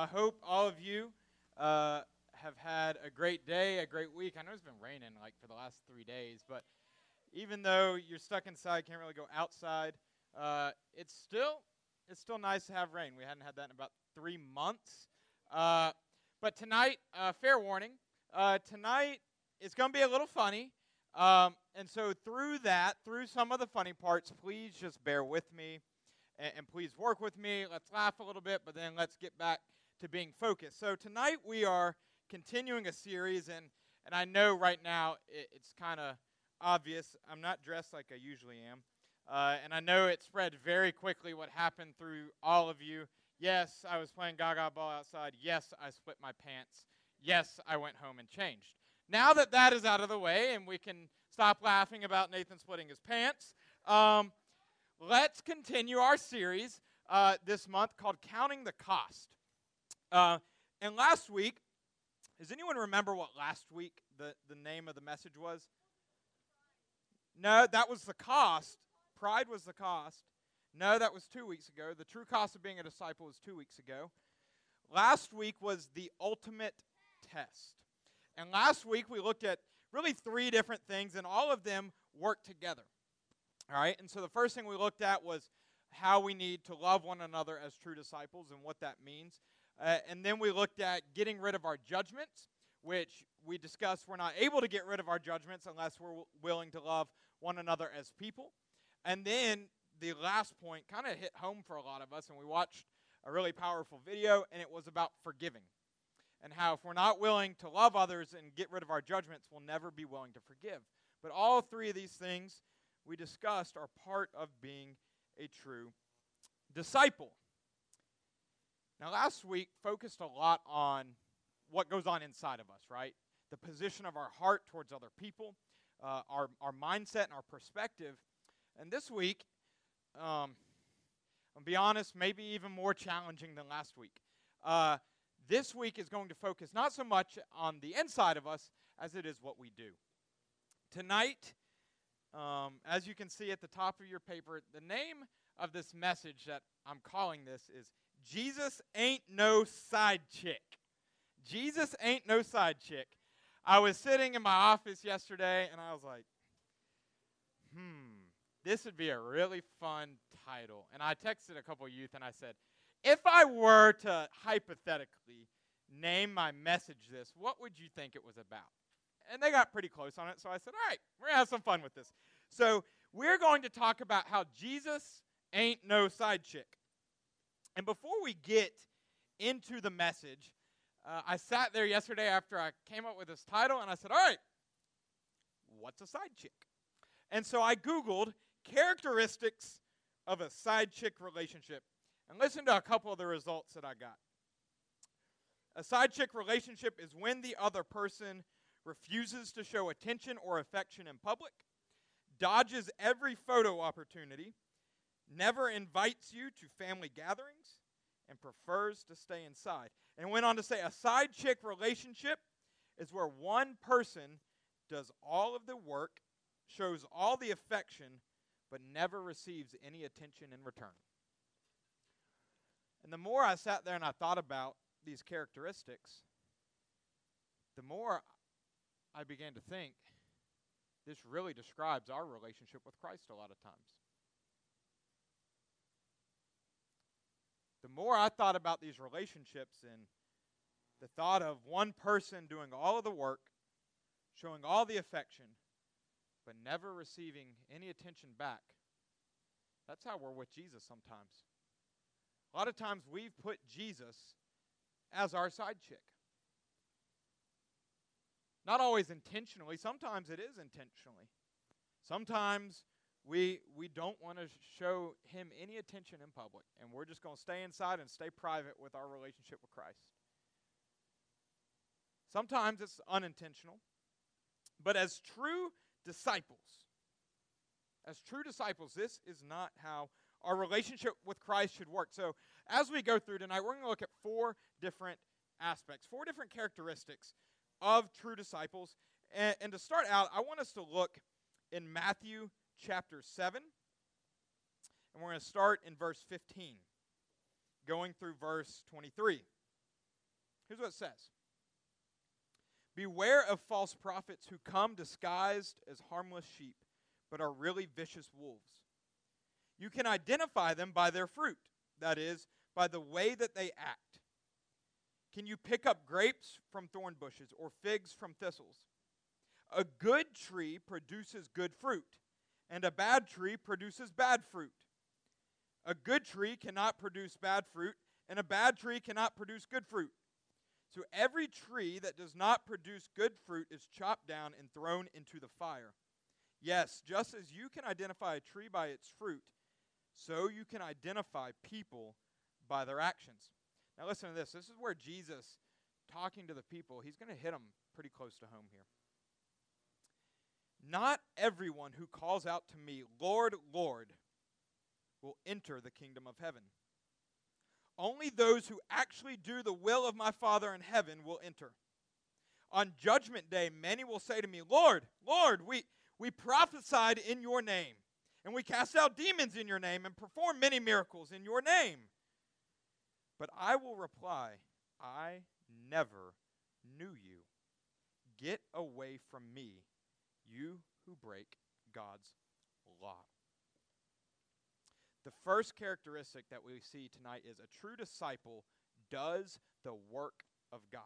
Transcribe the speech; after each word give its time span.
I 0.00 0.06
hope 0.06 0.38
all 0.42 0.66
of 0.66 0.80
you 0.80 1.12
uh, 1.58 2.00
have 2.32 2.56
had 2.56 2.96
a 3.04 3.10
great 3.10 3.46
day, 3.46 3.80
a 3.80 3.86
great 3.86 4.14
week. 4.16 4.32
I 4.38 4.42
know 4.42 4.52
it's 4.54 4.62
been 4.62 4.72
raining 4.82 5.10
like 5.20 5.34
for 5.38 5.46
the 5.46 5.52
last 5.52 5.76
three 5.86 6.04
days, 6.04 6.42
but 6.48 6.62
even 7.34 7.60
though 7.60 7.98
you're 8.08 8.18
stuck 8.18 8.46
inside, 8.46 8.86
can't 8.86 8.98
really 8.98 9.12
go 9.12 9.26
outside, 9.36 9.92
uh, 10.40 10.70
it's 10.96 11.12
still 11.12 11.60
it's 12.08 12.18
still 12.18 12.38
nice 12.38 12.64
to 12.68 12.72
have 12.72 12.94
rain. 12.94 13.12
We 13.14 13.24
hadn't 13.24 13.42
had 13.42 13.56
that 13.56 13.66
in 13.66 13.72
about 13.72 13.90
three 14.14 14.38
months. 14.54 15.08
Uh, 15.52 15.90
but 16.40 16.56
tonight, 16.56 16.96
uh, 17.14 17.32
fair 17.38 17.58
warning, 17.58 17.90
uh, 18.32 18.58
tonight 18.66 19.18
is 19.60 19.74
going 19.74 19.92
to 19.92 19.98
be 19.98 20.02
a 20.02 20.08
little 20.08 20.26
funny. 20.26 20.70
Um, 21.14 21.56
and 21.74 21.90
so 21.90 22.14
through 22.24 22.60
that, 22.60 22.94
through 23.04 23.26
some 23.26 23.52
of 23.52 23.60
the 23.60 23.66
funny 23.66 23.92
parts, 23.92 24.32
please 24.42 24.72
just 24.72 25.04
bear 25.04 25.22
with 25.22 25.44
me 25.54 25.80
and, 26.38 26.52
and 26.56 26.66
please 26.66 26.96
work 26.96 27.20
with 27.20 27.36
me. 27.36 27.66
Let's 27.70 27.92
laugh 27.92 28.18
a 28.18 28.22
little 28.22 28.40
bit, 28.40 28.62
but 28.64 28.74
then 28.74 28.94
let's 28.96 29.18
get 29.18 29.36
back 29.36 29.60
to 30.00 30.08
being 30.08 30.32
focused. 30.40 30.80
So 30.80 30.96
tonight 30.96 31.38
we 31.46 31.64
are 31.64 31.94
continuing 32.30 32.86
a 32.86 32.92
series, 32.92 33.48
and, 33.48 33.66
and 34.06 34.14
I 34.14 34.24
know 34.24 34.54
right 34.54 34.78
now 34.82 35.16
it, 35.28 35.48
it's 35.54 35.74
kind 35.78 36.00
of 36.00 36.16
obvious. 36.58 37.16
I'm 37.30 37.42
not 37.42 37.62
dressed 37.62 37.92
like 37.92 38.06
I 38.10 38.14
usually 38.14 38.56
am. 38.70 38.78
Uh, 39.30 39.56
and 39.62 39.74
I 39.74 39.80
know 39.80 40.06
it 40.06 40.22
spread 40.22 40.54
very 40.64 40.90
quickly 40.90 41.34
what 41.34 41.50
happened 41.54 41.92
through 41.98 42.28
all 42.42 42.70
of 42.70 42.80
you. 42.80 43.04
Yes, 43.38 43.84
I 43.88 43.98
was 43.98 44.10
playing 44.10 44.36
gaga 44.38 44.70
ball 44.74 44.90
outside. 44.90 45.32
Yes, 45.38 45.74
I 45.84 45.90
split 45.90 46.16
my 46.22 46.32
pants. 46.46 46.86
Yes, 47.22 47.60
I 47.68 47.76
went 47.76 47.96
home 48.00 48.18
and 48.18 48.28
changed. 48.28 48.72
Now 49.10 49.34
that 49.34 49.50
that 49.52 49.74
is 49.74 49.84
out 49.84 50.00
of 50.00 50.08
the 50.08 50.18
way 50.18 50.54
and 50.54 50.66
we 50.66 50.78
can 50.78 51.08
stop 51.30 51.58
laughing 51.62 52.04
about 52.04 52.30
Nathan 52.30 52.58
splitting 52.58 52.88
his 52.88 53.00
pants, 53.00 53.54
um, 53.86 54.32
let's 54.98 55.42
continue 55.42 55.98
our 55.98 56.16
series 56.16 56.80
uh, 57.10 57.36
this 57.44 57.68
month 57.68 57.98
called 57.98 58.16
Counting 58.22 58.64
the 58.64 58.72
Cost. 58.72 59.28
Uh, 60.12 60.38
and 60.82 60.96
last 60.96 61.30
week, 61.30 61.56
does 62.38 62.50
anyone 62.50 62.76
remember 62.76 63.14
what 63.14 63.30
last 63.38 63.66
week 63.70 63.92
the, 64.18 64.34
the 64.48 64.56
name 64.56 64.88
of 64.88 64.94
the 64.94 65.00
message 65.00 65.36
was? 65.36 65.68
No, 67.40 67.66
that 67.70 67.88
was 67.88 68.02
the 68.02 68.14
cost. 68.14 68.78
Pride 69.18 69.48
was 69.48 69.62
the 69.62 69.72
cost. 69.72 70.24
No, 70.78 70.98
that 70.98 71.12
was 71.12 71.26
two 71.26 71.46
weeks 71.46 71.68
ago. 71.68 71.92
The 71.96 72.04
true 72.04 72.24
cost 72.24 72.54
of 72.54 72.62
being 72.62 72.78
a 72.78 72.82
disciple 72.82 73.26
was 73.26 73.38
two 73.38 73.56
weeks 73.56 73.78
ago. 73.78 74.10
Last 74.92 75.32
week 75.32 75.56
was 75.60 75.88
the 75.94 76.10
ultimate 76.20 76.74
test. 77.32 77.74
And 78.36 78.50
last 78.50 78.84
week 78.84 79.08
we 79.08 79.20
looked 79.20 79.44
at 79.44 79.60
really 79.92 80.12
three 80.12 80.50
different 80.50 80.82
things, 80.88 81.14
and 81.14 81.26
all 81.26 81.52
of 81.52 81.62
them 81.62 81.92
work 82.18 82.42
together. 82.42 82.82
All 83.72 83.80
right, 83.80 83.96
and 84.00 84.10
so 84.10 84.20
the 84.20 84.28
first 84.28 84.54
thing 84.54 84.66
we 84.66 84.76
looked 84.76 85.02
at 85.02 85.24
was 85.24 85.50
how 85.92 86.20
we 86.20 86.34
need 86.34 86.64
to 86.64 86.74
love 86.74 87.04
one 87.04 87.20
another 87.20 87.58
as 87.64 87.76
true 87.76 87.94
disciples 87.94 88.50
and 88.50 88.62
what 88.62 88.80
that 88.80 88.96
means. 89.04 89.40
Uh, 89.82 89.98
and 90.08 90.24
then 90.24 90.38
we 90.38 90.50
looked 90.50 90.80
at 90.80 91.02
getting 91.14 91.40
rid 91.40 91.54
of 91.54 91.64
our 91.64 91.78
judgments, 91.88 92.48
which 92.82 93.24
we 93.44 93.56
discussed 93.56 94.06
we're 94.06 94.16
not 94.16 94.34
able 94.38 94.60
to 94.60 94.68
get 94.68 94.84
rid 94.86 95.00
of 95.00 95.08
our 95.08 95.18
judgments 95.18 95.66
unless 95.66 95.98
we're 95.98 96.10
w- 96.10 96.26
willing 96.42 96.70
to 96.70 96.80
love 96.80 97.08
one 97.40 97.58
another 97.58 97.90
as 97.98 98.12
people. 98.18 98.52
And 99.04 99.24
then 99.24 99.68
the 100.00 100.12
last 100.12 100.54
point 100.62 100.84
kind 100.92 101.06
of 101.06 101.18
hit 101.18 101.32
home 101.34 101.62
for 101.66 101.76
a 101.76 101.82
lot 101.82 102.02
of 102.02 102.12
us, 102.12 102.28
and 102.28 102.38
we 102.38 102.44
watched 102.44 102.84
a 103.24 103.32
really 103.32 103.52
powerful 103.52 104.00
video, 104.04 104.44
and 104.52 104.60
it 104.60 104.70
was 104.70 104.86
about 104.86 105.12
forgiving. 105.22 105.62
And 106.42 106.52
how 106.52 106.74
if 106.74 106.84
we're 106.84 106.92
not 106.92 107.20
willing 107.20 107.54
to 107.60 107.68
love 107.68 107.96
others 107.96 108.34
and 108.38 108.54
get 108.54 108.70
rid 108.70 108.82
of 108.82 108.90
our 108.90 109.02
judgments, 109.02 109.48
we'll 109.50 109.60
never 109.60 109.90
be 109.90 110.04
willing 110.04 110.32
to 110.32 110.40
forgive. 110.40 110.80
But 111.22 111.32
all 111.32 111.60
three 111.60 111.90
of 111.90 111.94
these 111.94 112.12
things 112.12 112.62
we 113.06 113.16
discussed 113.16 113.76
are 113.76 113.88
part 114.04 114.30
of 114.38 114.48
being 114.62 114.96
a 115.38 115.48
true 115.48 115.92
disciple. 116.74 117.32
Now, 119.00 119.10
last 119.10 119.46
week 119.46 119.68
focused 119.82 120.20
a 120.20 120.26
lot 120.26 120.60
on 120.66 121.06
what 121.70 121.88
goes 121.88 122.06
on 122.06 122.22
inside 122.22 122.60
of 122.60 122.66
us, 122.68 122.82
right? 122.90 123.14
The 123.50 123.56
position 123.56 124.04
of 124.04 124.14
our 124.14 124.28
heart 124.38 124.62
towards 124.70 124.92
other 124.92 125.08
people, 125.18 125.54
uh, 126.04 126.20
our, 126.28 126.50
our 126.60 126.72
mindset 126.72 127.24
and 127.24 127.32
our 127.32 127.44
perspective. 127.50 128.16
And 128.78 128.90
this 128.90 129.10
week, 129.10 129.46
um, 130.18 130.50
I'll 131.56 131.62
be 131.64 131.76
honest, 131.76 132.14
maybe 132.14 132.42
even 132.42 132.72
more 132.72 132.92
challenging 132.92 133.54
than 133.54 133.68
last 133.70 133.96
week. 133.96 134.20
Uh, 134.62 134.98
this 135.48 135.74
week 135.74 135.98
is 135.98 136.10
going 136.10 136.28
to 136.28 136.34
focus 136.34 136.68
not 136.74 136.92
so 136.92 137.02
much 137.02 137.38
on 137.56 137.78
the 137.80 137.94
inside 137.98 138.36
of 138.36 138.46
us 138.46 138.70
as 139.00 139.14
it 139.14 139.24
is 139.24 139.38
what 139.40 139.58
we 139.58 139.72
do. 139.74 139.92
Tonight, 140.92 141.54
um, 142.34 142.74
as 142.86 143.06
you 143.06 143.14
can 143.14 143.30
see 143.30 143.50
at 143.50 143.62
the 143.62 143.66
top 143.66 143.98
of 143.98 144.06
your 144.06 144.20
paper, 144.20 144.60
the 144.74 144.86
name 144.86 145.24
of 145.58 145.72
this 145.72 145.94
message 145.94 146.44
that 146.46 146.60
I'm 146.86 147.00
calling 147.02 147.46
this 147.46 147.70
is 147.74 147.86
Jesus 148.28 148.80
Ain't 148.94 149.22
No 149.28 149.64
Side 149.64 150.22
Chick. 150.30 150.62
Jesus 151.46 151.94
Ain't 152.02 152.26
No 152.26 152.42
Side 152.42 152.76
Chick. 152.80 153.08
I 153.64 153.78
was 153.78 153.96
sitting 153.96 154.34
in 154.34 154.42
my 154.42 154.54
office 154.54 155.04
yesterday 155.04 155.68
and 155.70 155.80
I 155.80 155.92
was 155.92 156.02
like, 156.02 156.24
hmm, 157.74 158.24
this 158.64 158.84
would 158.84 158.96
be 158.96 159.10
a 159.10 159.18
really 159.18 159.62
fun 159.78 160.10
title. 160.46 160.86
And 160.92 161.02
I 161.02 161.14
texted 161.14 161.58
a 161.58 161.62
couple 161.62 161.88
youth 161.88 162.10
and 162.14 162.24
I 162.24 162.30
said, 162.38 162.54
if 163.04 163.20
I 163.24 163.44
were 163.44 163.92
to 164.02 164.28
hypothetically 164.44 165.48
name 166.00 166.32
my 166.34 166.52
message 166.52 167.08
this, 167.10 167.32
what 167.36 167.60
would 167.60 167.78
you 167.78 167.86
think 167.94 168.14
it 168.14 168.24
was 168.24 168.36
about? 168.36 168.66
and 169.30 169.40
they 169.40 169.50
got 169.50 169.72
pretty 169.72 169.88
close 169.88 170.18
on 170.18 170.28
it. 170.28 170.40
So 170.40 170.50
I 170.50 170.58
said, 170.58 170.74
all 170.74 170.88
right, 170.88 170.98
we're 171.20 171.28
going 171.28 171.34
to 171.34 171.38
have 171.38 171.48
some 171.48 171.62
fun 171.62 171.82
with 171.82 171.94
this. 171.94 172.12
So 172.50 172.84
we're 173.12 173.38
going 173.38 173.62
to 173.62 173.68
talk 173.68 174.00
about 174.00 174.24
how 174.28 174.44
Jesus 174.58 175.22
ain't 175.52 175.80
no 175.86 176.08
side 176.08 176.42
chick. 176.42 176.66
And 177.76 177.86
before 177.86 178.22
we 178.22 178.34
get 178.34 178.72
into 179.38 179.80
the 179.80 179.90
message, 179.90 180.52
uh, 181.06 181.22
I 181.26 181.36
sat 181.36 181.72
there 181.72 181.86
yesterday 181.86 182.26
after 182.26 182.58
I 182.58 182.70
came 182.92 183.06
up 183.06 183.16
with 183.18 183.28
this 183.28 183.44
title 183.44 183.80
and 183.80 183.90
I 183.90 183.94
said, 183.94 184.10
all 184.10 184.18
right, 184.18 184.38
what's 185.78 186.00
a 186.00 186.06
side 186.06 186.30
chick? 186.36 186.52
And 187.32 187.46
so 187.46 187.62
I 187.62 187.74
Googled 187.74 188.34
characteristics 188.64 189.80
of 190.26 190.40
a 190.40 190.50
side 190.50 190.92
chick 190.92 191.14
relationship 191.20 191.82
and 192.28 192.38
listen 192.38 192.64
to 192.66 192.76
a 192.76 192.80
couple 192.80 193.12
of 193.12 193.18
the 193.18 193.26
results 193.26 193.74
that 193.74 193.84
I 193.84 193.94
got. 193.94 194.16
A 195.76 195.84
side 195.84 196.12
chick 196.12 196.34
relationship 196.34 197.00
is 197.02 197.14
when 197.18 197.42
the 197.42 197.56
other 197.58 197.82
person 197.82 198.44
refuses 198.84 199.52
to 199.52 199.64
show 199.64 199.88
attention 199.88 200.36
or 200.44 200.58
affection 200.58 201.06
in 201.06 201.16
public, 201.22 201.52
dodges 202.38 202.90
every 202.98 203.34
photo 203.34 203.80
opportunity, 203.80 204.54
never 205.34 205.68
invites 205.68 206.32
you 206.32 206.50
to 206.60 206.84
family 206.84 207.10
gatherings, 207.14 207.78
and 208.28 208.40
prefers 208.40 209.04
to 209.08 209.16
stay 209.16 209.44
inside. 209.44 209.90
And 210.16 210.30
went 210.30 210.46
on 210.46 210.56
to 210.56 210.62
say 210.62 210.80
a 210.80 210.90
side 210.90 211.30
chick 211.32 211.58
relationship 211.62 212.38
is 212.98 213.12
where 213.12 213.26
one 213.26 213.76
person 213.84 214.38
does 214.88 215.10
all 215.22 215.56
of 215.56 215.66
the 215.66 215.76
work, 215.76 216.20
shows 216.66 217.04
all 217.12 217.36
the 217.36 217.50
affection, 217.50 218.06
but 218.70 218.80
never 218.94 219.22
receives 219.22 219.74
any 219.84 220.04
attention 220.04 220.48
in 220.52 220.64
return. 220.64 220.94
And 223.02 223.12
the 223.12 223.18
more 223.18 223.42
I 223.42 223.56
sat 223.56 223.84
there 223.84 223.96
and 223.96 224.04
I 224.04 224.12
thought 224.12 224.38
about 224.38 224.76
these 225.04 225.22
characteristics, 225.22 226.10
the 227.76 227.82
more 227.82 228.22
I 229.14 229.24
began 229.24 229.54
to 229.54 229.60
think 229.60 229.94
this 231.06 231.18
really 231.28 231.54
describes 231.54 232.10
our 232.10 232.26
relationship 232.26 232.82
with 232.84 232.94
Christ 233.00 233.24
a 233.30 233.34
lot 233.34 233.50
of 233.50 233.60
times. 233.62 233.99
More 237.94 238.16
I 238.16 238.28
thought 238.28 238.56
about 238.56 238.80
these 238.80 238.98
relationships 238.98 239.78
and 239.82 240.02
the 241.00 241.08
thought 241.08 241.42
of 241.42 241.58
one 241.64 241.92
person 241.92 242.46
doing 242.48 242.68
all 242.72 242.98
of 242.98 243.04
the 243.04 243.10
work, 243.10 243.40
showing 244.34 244.60
all 244.64 244.84
the 244.84 244.98
affection, 244.98 245.46
but 246.44 246.54
never 246.64 246.92
receiving 246.92 247.48
any 247.74 247.88
attention 247.88 248.30
back, 248.38 248.60
that's 249.88 250.04
how 250.04 250.18
we're 250.18 250.30
with 250.30 250.52
Jesus 250.52 250.84
sometimes. 250.86 251.46
A 252.54 252.58
lot 252.58 252.68
of 252.68 252.76
times 252.76 253.04
we've 253.10 253.36
put 253.42 253.58
Jesus 253.66 254.16
as 255.12 255.34
our 255.34 255.50
side 255.50 255.76
chick. 255.86 256.02
Not 258.66 258.80
always 258.80 259.10
intentionally, 259.10 259.76
sometimes 259.76 260.30
it 260.30 260.38
is 260.38 260.58
intentionally. 260.58 261.28
Sometimes 262.06 262.84
we 263.26 263.60
we 263.76 263.88
don't 263.88 264.16
want 264.20 264.38
to 264.38 264.48
show 264.78 265.14
him 265.24 265.48
any 265.60 265.76
attention 265.76 266.18
in 266.22 266.30
public 266.34 266.64
and 266.80 266.90
we're 266.92 267.04
just 267.04 267.22
going 267.22 267.36
to 267.36 267.40
stay 267.40 267.62
inside 267.62 268.00
and 268.00 268.10
stay 268.10 268.28
private 268.30 268.74
with 268.80 268.94
our 268.94 269.08
relationship 269.08 269.58
with 269.62 269.70
Christ. 269.70 270.00
Sometimes 272.32 272.80
it's 272.80 273.00
unintentional. 273.08 273.78
But 274.82 274.96
as 274.96 275.20
true 275.34 275.72
disciples, 276.06 276.86
as 278.06 278.20
true 278.20 278.42
disciples, 278.42 278.94
this 278.94 279.20
is 279.26 279.44
not 279.46 279.70
how 279.82 280.08
our 280.42 280.56
relationship 280.56 281.12
with 281.24 281.38
Christ 281.40 281.76
should 281.76 281.88
work. 281.88 282.08
So, 282.12 282.34
as 282.68 282.90
we 282.90 283.02
go 283.02 283.18
through 283.18 283.38
tonight, 283.38 283.60
we're 283.60 283.72
going 283.72 283.82
to 283.82 283.88
look 283.88 284.02
at 284.02 284.08
four 284.22 284.56
different 284.80 285.18
aspects, 285.60 286.06
four 286.08 286.24
different 286.24 286.54
characteristics 286.54 287.34
of 287.82 288.10
true 288.12 288.36
disciples. 288.36 288.96
And, 289.34 289.54
and 289.60 289.72
to 289.72 289.78
start 289.78 290.06
out, 290.08 290.28
I 290.34 290.40
want 290.40 290.60
us 290.60 290.72
to 290.72 290.82
look 290.82 291.18
in 291.72 291.92
Matthew 291.92 292.48
chapter 292.80 293.22
7. 293.22 293.62
And 295.14 295.22
we're 295.22 295.30
going 295.30 295.40
to 295.40 295.44
start 295.44 295.80
in 295.86 295.94
verse 295.94 296.24
15, 296.28 296.74
going 297.86 298.12
through 298.18 298.34
verse 298.40 298.82
23. 298.90 299.40
Here's 300.68 300.80
what 300.80 300.88
it 300.88 300.94
says 300.94 301.30
Beware 302.96 303.44
of 303.44 303.60
false 303.68 303.94
prophets 303.94 304.46
who 304.48 304.58
come 304.64 304.94
disguised 304.94 305.76
as 305.90 306.02
harmless 306.10 306.44
sheep, 306.44 306.76
but 307.30 307.40
are 307.40 307.52
really 307.52 307.88
vicious 307.96 308.28
wolves. 308.38 308.64
You 309.78 309.90
can 309.90 310.06
identify 310.06 310.74
them 310.74 310.92
by 310.94 311.10
their 311.10 311.26
fruit, 311.26 311.58
that 312.00 312.18
is, 312.18 312.48
by 312.76 312.88
the 312.88 313.00
way 313.00 313.34
that 313.34 313.54
they 313.54 313.70
act. 313.78 314.20
Can 315.34 315.46
you 315.46 315.56
pick 315.56 315.86
up 315.86 316.06
grapes 316.06 316.58
from 316.72 316.88
thorn 316.88 317.14
bushes 317.18 317.54
or 317.58 317.70
figs 317.82 318.14
from 318.18 318.34
thistles? 318.34 318.82
A 319.74 319.84
good 319.84 320.34
tree 320.34 320.78
produces 320.78 321.48
good 321.48 321.72
fruit, 321.80 322.16
and 322.70 322.84
a 322.84 322.90
bad 322.90 323.26
tree 323.26 323.56
produces 323.56 324.10
bad 324.10 324.42
fruit. 324.50 324.72
A 325.84 325.94
good 325.94 326.24
tree 326.24 326.56
cannot 326.56 326.98
produce 326.98 327.36
bad 327.36 327.64
fruit, 327.72 327.94
and 328.28 328.38
a 328.38 328.44
bad 328.44 328.76
tree 328.76 329.00
cannot 329.00 329.36
produce 329.36 329.66
good 329.66 329.86
fruit. 329.86 330.10
So 330.88 331.02
every 331.12 331.46
tree 331.46 331.98
that 332.00 332.16
does 332.16 332.34
not 332.34 332.66
produce 332.66 333.08
good 333.16 333.32
fruit 333.46 333.66
is 333.70 333.88
chopped 333.96 334.26
down 334.26 334.52
and 334.58 334.70
thrown 334.72 335.06
into 335.14 335.40
the 335.40 335.48
fire. 335.58 335.94
Yes, 336.60 337.02
just 337.06 337.34
as 337.34 337.52
you 337.52 337.68
can 337.68 337.84
identify 337.84 338.36
a 338.36 338.40
tree 338.40 338.68
by 338.70 338.88
its 338.88 339.08
fruit, 339.18 339.42
so 340.14 340.48
you 340.48 340.64
can 340.64 340.82
identify 340.82 341.50
people 341.62 342.16
by 342.68 342.84
their 342.84 343.00
actions. 343.00 343.50
Now, 343.98 344.06
listen 344.06 344.28
to 344.28 344.34
this. 344.34 344.52
This 344.52 344.64
is 344.64 344.78
where 344.78 344.94
Jesus, 344.94 345.58
talking 346.12 346.46
to 346.46 346.54
the 346.54 346.62
people, 346.62 347.00
he's 347.04 347.16
going 347.16 347.34
to 347.34 347.40
hit 347.40 347.52
them 347.52 347.72
pretty 347.94 348.10
close 348.10 348.36
to 348.38 348.46
home 348.46 348.66
here. 348.70 348.86
Not 350.88 351.20
everyone 351.36 351.92
who 351.98 352.06
calls 352.06 352.46
out 352.46 352.64
to 352.72 352.78
me, 352.78 353.02
Lord, 353.20 353.54
Lord, 353.72 354.08
will 355.22 355.36
enter 355.46 355.80
the 355.80 355.90
kingdom 355.90 356.26
of 356.26 356.36
heaven. 356.40 356.62
Only 357.98 358.30
those 358.30 358.68
who 358.68 358.80
actually 358.90 359.36
do 359.36 359.62
the 359.62 359.72
will 359.72 360.08
of 360.08 360.16
my 360.16 360.30
Father 360.30 360.72
in 360.74 360.80
heaven 360.80 361.18
will 361.22 361.38
enter. 361.44 361.72
On 362.72 362.92
judgment 362.98 363.50
day, 363.50 363.68
many 363.68 364.04
will 364.04 364.20
say 364.20 364.40
to 364.40 364.48
me, 364.48 364.62
Lord, 364.68 365.04
Lord, 365.26 365.66
we, 365.66 365.84
we 366.18 366.30
prophesied 366.30 367.18
in 367.18 367.42
your 367.42 367.60
name, 367.60 367.94
and 368.44 368.54
we 368.54 368.62
cast 368.62 368.96
out 368.96 369.16
demons 369.16 369.56
in 369.56 369.68
your 369.68 369.78
name, 369.78 370.06
and 370.06 370.16
performed 370.16 370.60
many 370.60 370.80
miracles 370.80 371.30
in 371.32 371.44
your 371.44 371.60
name. 371.60 371.98
But 373.38 373.50
I 373.58 373.76
will 373.76 373.96
reply, 373.96 374.52
I 375.00 375.40
never 375.90 376.34
knew 376.98 377.10
you. 377.10 377.40
Get 378.40 378.60
away 378.72 379.18
from 379.30 379.42
me, 379.52 379.82
you 380.50 380.78
who 381.06 381.14
break 381.22 381.46
God's 381.94 382.34
law. 383.00 383.22
The 385.24 385.32
first 385.44 385.76
characteristic 385.76 386.44
that 386.50 386.64
we 386.64 386.80
see 386.80 387.08
tonight 387.08 387.42
is 387.48 387.58
a 387.58 387.80
true 387.80 387.96
disciple 387.96 388.64
does 389.10 389.58
the 389.84 389.94
work 390.10 390.44
of 390.72 390.80
God. 390.92 391.02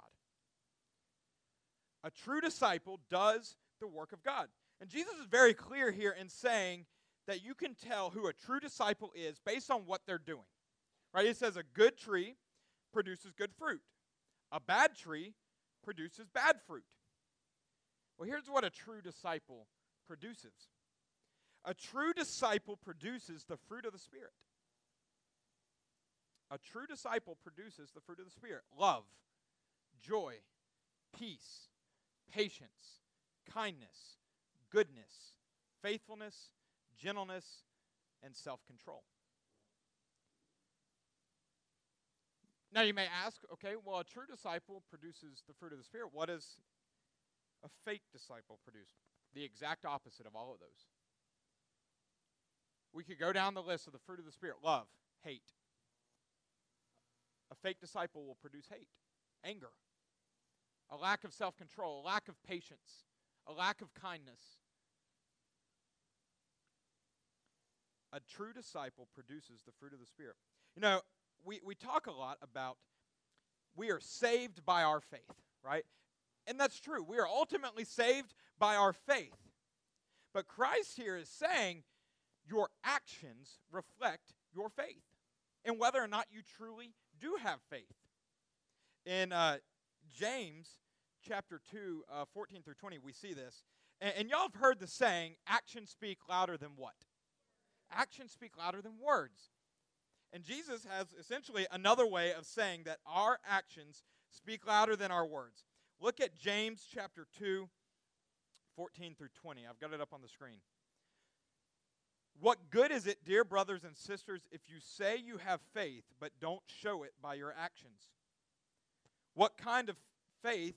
A 2.04 2.10
true 2.10 2.40
disciple 2.40 3.00
does 3.10 3.56
the 3.80 3.88
work 3.88 4.12
of 4.12 4.22
God. 4.22 4.48
And 4.80 4.90
Jesus 4.90 5.14
is 5.20 5.26
very 5.26 5.54
clear 5.54 5.90
here 5.90 6.14
in 6.18 6.28
saying 6.28 6.84
that 7.26 7.42
you 7.42 7.54
can 7.54 7.74
tell 7.74 8.10
who 8.10 8.26
a 8.26 8.32
true 8.32 8.60
disciple 8.60 9.10
is 9.14 9.38
based 9.44 9.70
on 9.70 9.82
what 9.86 10.02
they're 10.06 10.18
doing. 10.18 10.44
Right? 11.12 11.26
He 11.26 11.32
says 11.32 11.56
a 11.56 11.62
good 11.62 11.96
tree 11.96 12.36
produces 12.92 13.32
good 13.32 13.52
fruit. 13.58 13.80
A 14.52 14.60
bad 14.60 14.94
tree 14.96 15.34
produces 15.82 16.26
bad 16.28 16.56
fruit. 16.66 16.84
Well, 18.18 18.28
here's 18.28 18.48
what 18.48 18.64
a 18.64 18.70
true 18.70 19.00
disciple 19.02 19.66
produces 20.06 20.68
a 21.64 21.72
true 21.72 22.12
disciple 22.12 22.76
produces 22.76 23.44
the 23.44 23.56
fruit 23.56 23.86
of 23.86 23.92
the 23.92 23.98
Spirit. 23.98 24.32
A 26.50 26.58
true 26.58 26.86
disciple 26.86 27.38
produces 27.42 27.90
the 27.90 28.02
fruit 28.02 28.18
of 28.18 28.26
the 28.26 28.30
Spirit 28.30 28.62
love, 28.78 29.04
joy, 30.00 30.34
peace, 31.18 31.68
patience, 32.30 33.00
kindness, 33.52 34.18
goodness, 34.70 35.36
faithfulness, 35.82 36.50
gentleness, 36.98 37.64
and 38.22 38.36
self 38.36 38.60
control. 38.66 39.04
Now 42.72 42.82
you 42.82 42.92
may 42.92 43.06
ask, 43.24 43.40
okay, 43.52 43.74
well, 43.84 44.00
a 44.00 44.04
true 44.04 44.26
disciple 44.28 44.82
produces 44.90 45.44
the 45.46 45.54
fruit 45.54 45.72
of 45.72 45.78
the 45.78 45.84
Spirit. 45.84 46.08
What 46.12 46.28
does 46.28 46.58
a 47.64 47.68
fake 47.84 48.02
disciple 48.12 48.58
produce? 48.64 48.94
The 49.34 49.44
exact 49.44 49.84
opposite 49.84 50.26
of 50.26 50.36
all 50.36 50.52
of 50.52 50.60
those. 50.60 50.86
We 52.92 53.02
could 53.02 53.18
go 53.18 53.32
down 53.32 53.54
the 53.54 53.62
list 53.62 53.86
of 53.86 53.92
the 53.92 53.98
fruit 53.98 54.20
of 54.20 54.24
the 54.24 54.32
Spirit 54.32 54.56
love, 54.62 54.86
hate. 55.24 55.50
A 57.50 57.54
fake 57.56 57.80
disciple 57.80 58.24
will 58.24 58.36
produce 58.40 58.66
hate, 58.70 58.88
anger, 59.44 59.70
a 60.90 60.96
lack 60.96 61.24
of 61.24 61.32
self 61.32 61.56
control, 61.56 62.02
a 62.02 62.06
lack 62.06 62.28
of 62.28 62.40
patience, 62.44 63.04
a 63.48 63.52
lack 63.52 63.80
of 63.80 63.92
kindness. 63.94 64.58
A 68.12 68.20
true 68.20 68.52
disciple 68.52 69.08
produces 69.12 69.62
the 69.66 69.72
fruit 69.72 69.92
of 69.92 69.98
the 69.98 70.06
Spirit. 70.06 70.36
You 70.76 70.82
know, 70.82 71.00
we, 71.44 71.60
we 71.64 71.74
talk 71.74 72.06
a 72.06 72.12
lot 72.12 72.38
about 72.42 72.76
we 73.76 73.90
are 73.90 73.98
saved 74.00 74.64
by 74.64 74.84
our 74.84 75.00
faith, 75.00 75.20
right? 75.64 75.84
And 76.46 76.58
that's 76.58 76.80
true. 76.80 77.02
We 77.02 77.18
are 77.18 77.26
ultimately 77.26 77.84
saved 77.84 78.34
by 78.58 78.76
our 78.76 78.92
faith. 78.92 79.36
But 80.32 80.46
Christ 80.46 80.96
here 80.96 81.16
is 81.16 81.28
saying 81.28 81.84
your 82.46 82.68
actions 82.84 83.58
reflect 83.70 84.34
your 84.54 84.68
faith 84.68 85.02
and 85.64 85.78
whether 85.78 86.02
or 86.02 86.08
not 86.08 86.26
you 86.30 86.40
truly 86.56 86.92
do 87.20 87.36
have 87.42 87.60
faith. 87.70 87.94
In 89.06 89.32
uh, 89.32 89.58
James 90.12 90.68
chapter 91.26 91.60
2, 91.70 92.04
uh, 92.12 92.24
14 92.32 92.62
through 92.62 92.74
20, 92.74 92.98
we 92.98 93.12
see 93.12 93.32
this. 93.32 93.64
And, 94.00 94.12
and 94.18 94.28
y'all 94.28 94.42
have 94.42 94.60
heard 94.60 94.80
the 94.80 94.86
saying, 94.86 95.34
actions 95.46 95.90
speak 95.90 96.18
louder 96.28 96.56
than 96.56 96.70
what? 96.76 96.94
Actions 97.90 98.32
speak 98.32 98.56
louder 98.58 98.82
than 98.82 98.92
words. 99.04 99.50
And 100.32 100.42
Jesus 100.42 100.84
has 100.90 101.06
essentially 101.18 101.66
another 101.70 102.06
way 102.06 102.32
of 102.32 102.44
saying 102.44 102.82
that 102.84 102.98
our 103.06 103.38
actions 103.48 104.02
speak 104.30 104.66
louder 104.66 104.96
than 104.96 105.12
our 105.12 105.24
words. 105.24 105.64
Look 106.04 106.20
at 106.20 106.36
James 106.36 106.86
chapter 106.92 107.26
2, 107.38 107.66
14 108.76 109.14
through 109.14 109.28
20. 109.40 109.62
I've 109.66 109.80
got 109.80 109.94
it 109.94 110.02
up 110.02 110.12
on 110.12 110.20
the 110.20 110.28
screen. 110.28 110.58
What 112.38 112.58
good 112.68 112.90
is 112.92 113.06
it, 113.06 113.24
dear 113.24 113.42
brothers 113.42 113.84
and 113.84 113.96
sisters, 113.96 114.42
if 114.52 114.60
you 114.68 114.76
say 114.80 115.16
you 115.16 115.38
have 115.38 115.60
faith 115.72 116.04
but 116.20 116.32
don't 116.42 116.60
show 116.66 117.04
it 117.04 117.14
by 117.22 117.32
your 117.32 117.54
actions? 117.58 118.10
What 119.32 119.56
kind 119.56 119.88
of 119.88 119.96
faith? 120.42 120.76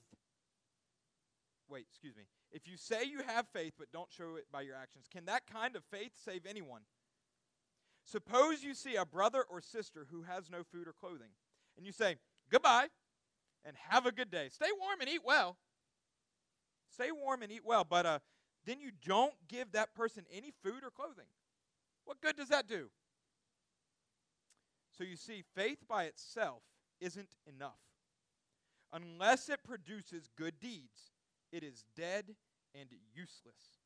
Wait, 1.68 1.84
excuse 1.90 2.16
me. 2.16 2.22
If 2.50 2.66
you 2.66 2.78
say 2.78 3.04
you 3.04 3.20
have 3.26 3.48
faith 3.52 3.74
but 3.78 3.92
don't 3.92 4.10
show 4.10 4.36
it 4.36 4.46
by 4.50 4.62
your 4.62 4.76
actions, 4.76 5.04
can 5.12 5.26
that 5.26 5.42
kind 5.46 5.76
of 5.76 5.84
faith 5.90 6.12
save 6.24 6.46
anyone? 6.46 6.80
Suppose 8.06 8.62
you 8.62 8.72
see 8.72 8.96
a 8.96 9.04
brother 9.04 9.44
or 9.50 9.60
sister 9.60 10.06
who 10.10 10.22
has 10.22 10.48
no 10.50 10.62
food 10.72 10.88
or 10.88 10.94
clothing, 10.94 11.32
and 11.76 11.84
you 11.84 11.92
say, 11.92 12.16
Goodbye, 12.50 12.86
and 13.64 13.76
have 13.88 14.06
a 14.06 14.12
good 14.12 14.30
day. 14.30 14.48
Stay 14.50 14.68
warm 14.78 15.00
and 15.00 15.08
eat 15.08 15.20
well. 15.24 15.56
Stay 16.90 17.10
warm 17.12 17.42
and 17.42 17.52
eat 17.52 17.64
well, 17.64 17.84
but 17.84 18.06
uh, 18.06 18.18
then 18.64 18.80
you 18.80 18.90
don't 19.04 19.34
give 19.48 19.72
that 19.72 19.94
person 19.94 20.24
any 20.32 20.52
food 20.62 20.82
or 20.82 20.90
clothing. 20.90 21.26
What 22.04 22.20
good 22.20 22.36
does 22.36 22.48
that 22.48 22.66
do? 22.66 22.88
So 24.96 25.04
you 25.04 25.16
see, 25.16 25.44
faith 25.54 25.78
by 25.88 26.04
itself 26.04 26.62
isn't 27.00 27.36
enough. 27.46 27.78
Unless 28.92 29.48
it 29.48 29.60
produces 29.62 30.28
good 30.36 30.58
deeds, 30.58 31.12
it 31.52 31.62
is 31.62 31.84
dead 31.94 32.34
and 32.74 32.88
useless. 33.14 33.78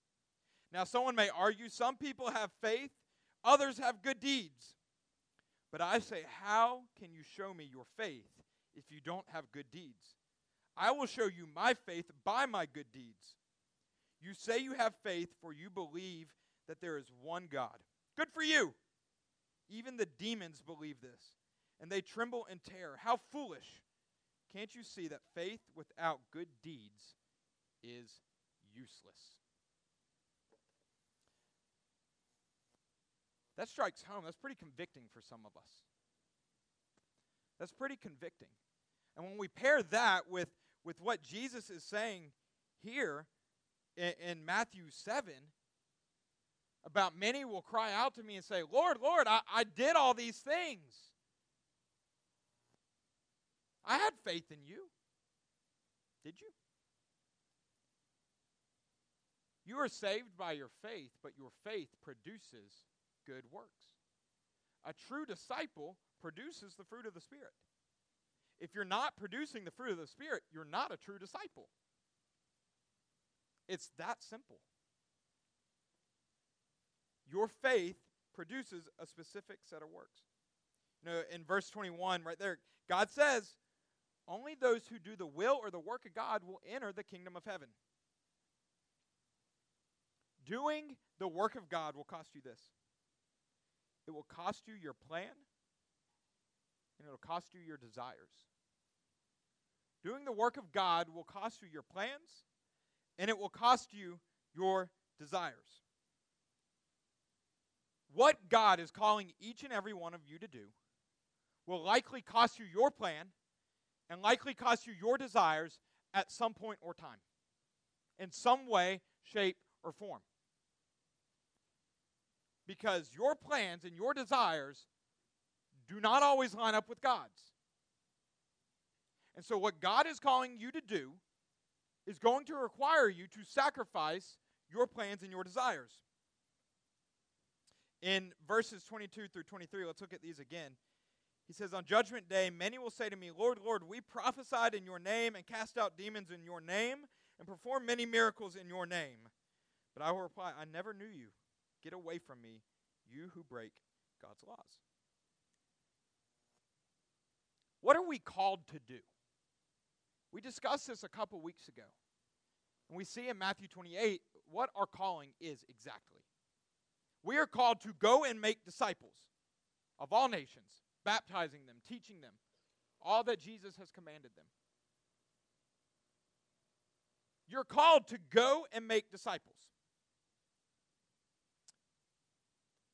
Now, 0.73 0.85
someone 0.85 1.15
may 1.15 1.29
argue 1.37 1.69
some 1.69 1.97
people 1.97 2.31
have 2.31 2.51
faith, 2.63 2.91
others 3.45 3.79
have 3.79 4.01
good 4.01 4.21
deeds. 4.21 4.77
But 5.71 5.81
I 5.81 5.99
say, 5.99 6.23
how 6.43 6.83
can 6.99 7.13
you 7.13 7.23
show 7.37 7.53
me 7.53 7.69
your 7.71 7.85
faith 7.97 8.42
if 8.77 8.85
you 8.91 9.01
don't 9.05 9.27
have 9.33 9.51
good 9.53 9.67
deeds? 9.73 10.17
I 10.77 10.91
will 10.91 11.07
show 11.07 11.27
you 11.27 11.47
my 11.55 11.75
faith 11.87 12.11
by 12.25 12.47
my 12.47 12.67
good 12.67 12.87
deeds. 12.93 13.37
You 14.21 14.35
say 14.35 14.59
you 14.59 14.75
have 14.75 14.95
faith, 15.03 15.29
for 15.41 15.53
you 15.53 15.69
believe 15.69 16.33
that 16.69 16.81
there 16.81 16.97
is 16.97 17.11
one 17.23 17.49
God. 17.51 17.77
Good 18.17 18.29
for 18.33 18.43
you. 18.43 18.73
Even 19.69 19.97
the 19.97 20.07
demons 20.19 20.61
believe 20.65 21.01
this, 21.01 21.35
and 21.81 21.91
they 21.91 22.01
tremble 22.01 22.47
in 22.51 22.59
terror. 22.59 22.99
How 23.03 23.19
foolish. 23.33 23.83
Can't 24.55 24.75
you 24.75 24.83
see 24.83 25.09
that 25.09 25.21
faith 25.35 25.61
without 25.75 26.21
good 26.31 26.49
deeds 26.63 27.17
is 27.83 28.11
useless? 28.75 29.39
That 33.57 33.69
strikes 33.69 34.03
home. 34.03 34.25
That's 34.25 34.37
pretty 34.37 34.57
convicting 34.57 35.05
for 35.13 35.23
some 35.23 35.41
of 35.47 35.57
us. 35.57 35.73
That's 37.63 37.71
pretty 37.73 37.95
convicting. 37.95 38.49
And 39.17 39.25
when 39.25 39.39
we 39.39 39.47
pair 39.47 39.85
that 39.85 40.29
with, 40.29 40.49
with 40.85 40.97
what 41.01 41.23
Jesus 41.23 41.71
is 41.71 41.85
saying 41.85 42.33
here 42.83 43.27
in, 43.97 44.15
in 44.29 44.45
Matthew 44.45 44.87
7, 44.91 45.33
about 46.85 47.17
many 47.17 47.45
will 47.45 47.63
cry 47.63 47.93
out 47.93 48.15
to 48.15 48.25
me 48.25 48.35
and 48.35 48.45
say, 48.45 48.63
Lord, 48.73 48.97
Lord, 49.01 49.29
I, 49.29 49.43
I 49.55 49.63
did 49.63 49.95
all 49.95 50.13
these 50.13 50.39
things. 50.39 51.13
I 53.87 53.97
had 53.97 54.15
faith 54.25 54.51
in 54.51 54.65
you. 54.67 54.89
Did 56.25 56.41
you? 56.41 56.49
You 59.65 59.79
are 59.79 59.89
saved 59.89 60.37
by 60.37 60.51
your 60.51 60.71
faith, 60.85 61.13
but 61.23 61.31
your 61.39 61.51
faith 61.63 61.91
produces 62.03 62.89
good 63.25 63.45
works. 63.53 63.87
A 64.85 64.93
true 65.07 65.25
disciple 65.25 65.95
produces 66.23 66.75
the 66.75 66.85
fruit 66.85 67.07
of 67.07 67.15
the 67.15 67.21
Spirit. 67.21 67.53
If 68.61 68.75
you're 68.75 68.85
not 68.85 69.17
producing 69.17 69.65
the 69.65 69.73
fruit 69.73 69.91
of 69.91 69.99
the 69.99 70.07
Spirit, 70.07 70.43
you're 70.53 70.65
not 70.65 70.93
a 70.93 70.97
true 70.97 71.19
disciple. 71.19 71.69
It's 73.69 73.91
that 73.99 74.23
simple. 74.23 74.61
Your 77.31 77.49
faith 77.49 77.97
produces 78.35 78.85
a 79.01 79.07
specific 79.07 79.59
set 79.69 79.83
of 79.83 79.89
works. 79.89 80.23
You 81.05 81.11
know, 81.11 81.21
in 81.35 81.45
verse 81.45 81.69
21, 81.71 82.23
right 82.23 82.39
there, 82.39 82.59
God 82.89 83.11
says, 83.11 83.57
only 84.29 84.55
those 84.55 84.87
who 84.87 84.99
do 84.99 85.17
the 85.17 85.27
will 85.27 85.59
or 85.61 85.71
the 85.71 85.81
work 85.81 86.07
of 86.07 86.15
God 86.15 86.43
will 86.47 86.61
enter 86.73 86.93
the 86.93 87.03
kingdom 87.03 87.37
of 87.37 87.45
heaven. 87.45 87.69
Doing 90.47 90.97
the 91.19 91.29
work 91.29 91.57
of 91.57 91.69
God 91.69 91.97
will 91.97 92.05
cost 92.05 92.31
you 92.35 92.41
this 92.41 92.61
it 94.07 94.11
will 94.11 94.27
cost 94.29 94.67
you 94.67 94.75
your 94.75 94.95
plan, 95.09 95.31
and 97.03 97.09
it'll 97.09 97.19
cost 97.19 97.53
you 97.53 97.61
your 97.61 97.77
desires. 97.77 98.47
Doing 100.05 100.25
the 100.25 100.33
work 100.33 100.57
of 100.57 100.71
God 100.73 101.09
will 101.13 101.25
cost 101.25 101.61
you 101.63 101.69
your 101.73 101.83
plans, 101.83 102.45
and 103.19 103.29
it 103.29 103.39
will 103.39 103.49
cost 103.49 103.93
you 103.93 104.21
your 104.55 104.89
desires. 105.19 105.83
What 108.15 108.49
God 108.49 108.79
is 108.79 108.91
calling 108.91 109.33
each 109.41 109.65
and 109.65 109.73
every 109.73 109.93
one 109.93 110.15
of 110.15 110.21
you 110.27 110.39
to 110.39 110.47
do 110.47 110.67
will 111.67 111.83
likely 111.83 112.21
cost 112.21 112.59
you 112.59 112.65
your 112.73 112.91
plan 112.91 113.27
and 114.09 114.23
likely 114.23 114.55
cost 114.55 114.87
you 114.87 114.93
your 115.01 115.19
desires 115.19 115.81
at 116.15 116.31
some 116.31 116.53
point 116.53 116.79
or 116.81 116.95
time, 116.95 117.21
in 118.19 118.31
some 118.31 118.69
way, 118.69 119.01
shape, 119.23 119.57
or 119.83 119.93
form. 119.93 120.21
Because 122.67 123.11
your 123.17 123.35
plans 123.35 123.85
and 123.85 123.97
your 123.97 124.15
desires 124.15 124.87
do 125.89 126.01
not 126.01 126.23
always 126.23 126.55
line 126.55 126.75
up 126.75 126.89
with 126.89 127.01
God's. 127.01 127.53
And 129.37 129.45
so, 129.45 129.57
what 129.57 129.81
God 129.81 130.07
is 130.07 130.21
calling 130.21 130.57
you 130.59 130.71
to 130.71 130.81
do 130.81 131.13
is 132.07 132.19
going 132.19 132.45
to 132.47 132.55
require 132.55 133.09
you 133.09 133.27
to 133.29 133.41
sacrifice 133.49 134.37
your 134.71 134.87
plans 134.87 135.23
and 135.23 135.31
your 135.31 135.45
desires. 135.45 135.93
In 138.03 138.33
verses 138.47 138.83
22 138.85 139.29
through 139.29 139.45
23, 139.45 139.87
let's 139.87 140.01
look 140.01 140.13
at 140.13 140.23
these 140.23 140.41
again. 140.41 140.73
He 141.47 141.53
says, 141.53 141.73
On 141.73 141.85
judgment 141.85 142.29
day, 142.29 142.51
many 142.51 142.79
will 142.79 142.91
say 142.91 143.09
to 143.09 143.17
me, 143.17 143.31
Lord, 143.37 143.59
Lord, 143.65 143.83
we 143.89 144.01
prophesied 144.01 144.75
in 144.75 144.85
your 144.85 144.99
name 144.99 145.37
and 145.37 145.47
cast 145.47 145.79
out 145.79 145.97
demons 145.97 146.31
in 146.31 146.43
your 146.43 146.61
name 146.61 146.99
and 147.39 147.47
performed 147.47 147.87
many 147.87 148.07
miracles 148.07 148.57
in 148.57 148.69
your 148.69 148.87
name. 148.87 149.29
But 149.95 150.05
I 150.05 150.11
will 150.11 150.23
reply, 150.23 150.53
I 150.59 150.65
never 150.73 150.93
knew 150.93 151.07
you. 151.07 151.29
Get 151.83 151.93
away 151.93 152.19
from 152.19 152.41
me, 152.41 152.63
you 153.09 153.31
who 153.35 153.43
break 153.45 153.73
God's 154.21 154.43
laws. 154.47 154.79
What 157.83 157.97
are 157.97 158.07
we 158.07 158.19
called 158.19 158.61
to 158.69 158.79
do? 158.87 159.01
We 160.33 160.41
discussed 160.41 160.87
this 160.87 161.03
a 161.03 161.09
couple 161.09 161.41
weeks 161.41 161.69
ago. 161.69 161.83
And 162.89 162.97
we 162.97 163.05
see 163.05 163.29
in 163.29 163.39
Matthew 163.39 163.69
28 163.69 164.23
what 164.51 164.71
our 164.75 164.87
calling 164.87 165.31
is 165.41 165.65
exactly. 165.69 166.21
We 167.23 167.37
are 167.39 167.47
called 167.47 167.81
to 167.83 167.93
go 167.99 168.25
and 168.25 168.41
make 168.41 168.65
disciples 168.65 169.15
of 169.99 170.13
all 170.13 170.29
nations, 170.29 170.83
baptizing 171.05 171.67
them, 171.67 171.77
teaching 171.87 172.21
them 172.21 172.33
all 173.03 173.25
that 173.25 173.41
Jesus 173.41 173.77
has 173.77 173.91
commanded 173.91 174.31
them. 174.37 174.47
You're 177.49 177.65
called 177.65 178.07
to 178.09 178.19
go 178.31 178.67
and 178.73 178.87
make 178.87 179.11
disciples. 179.11 179.59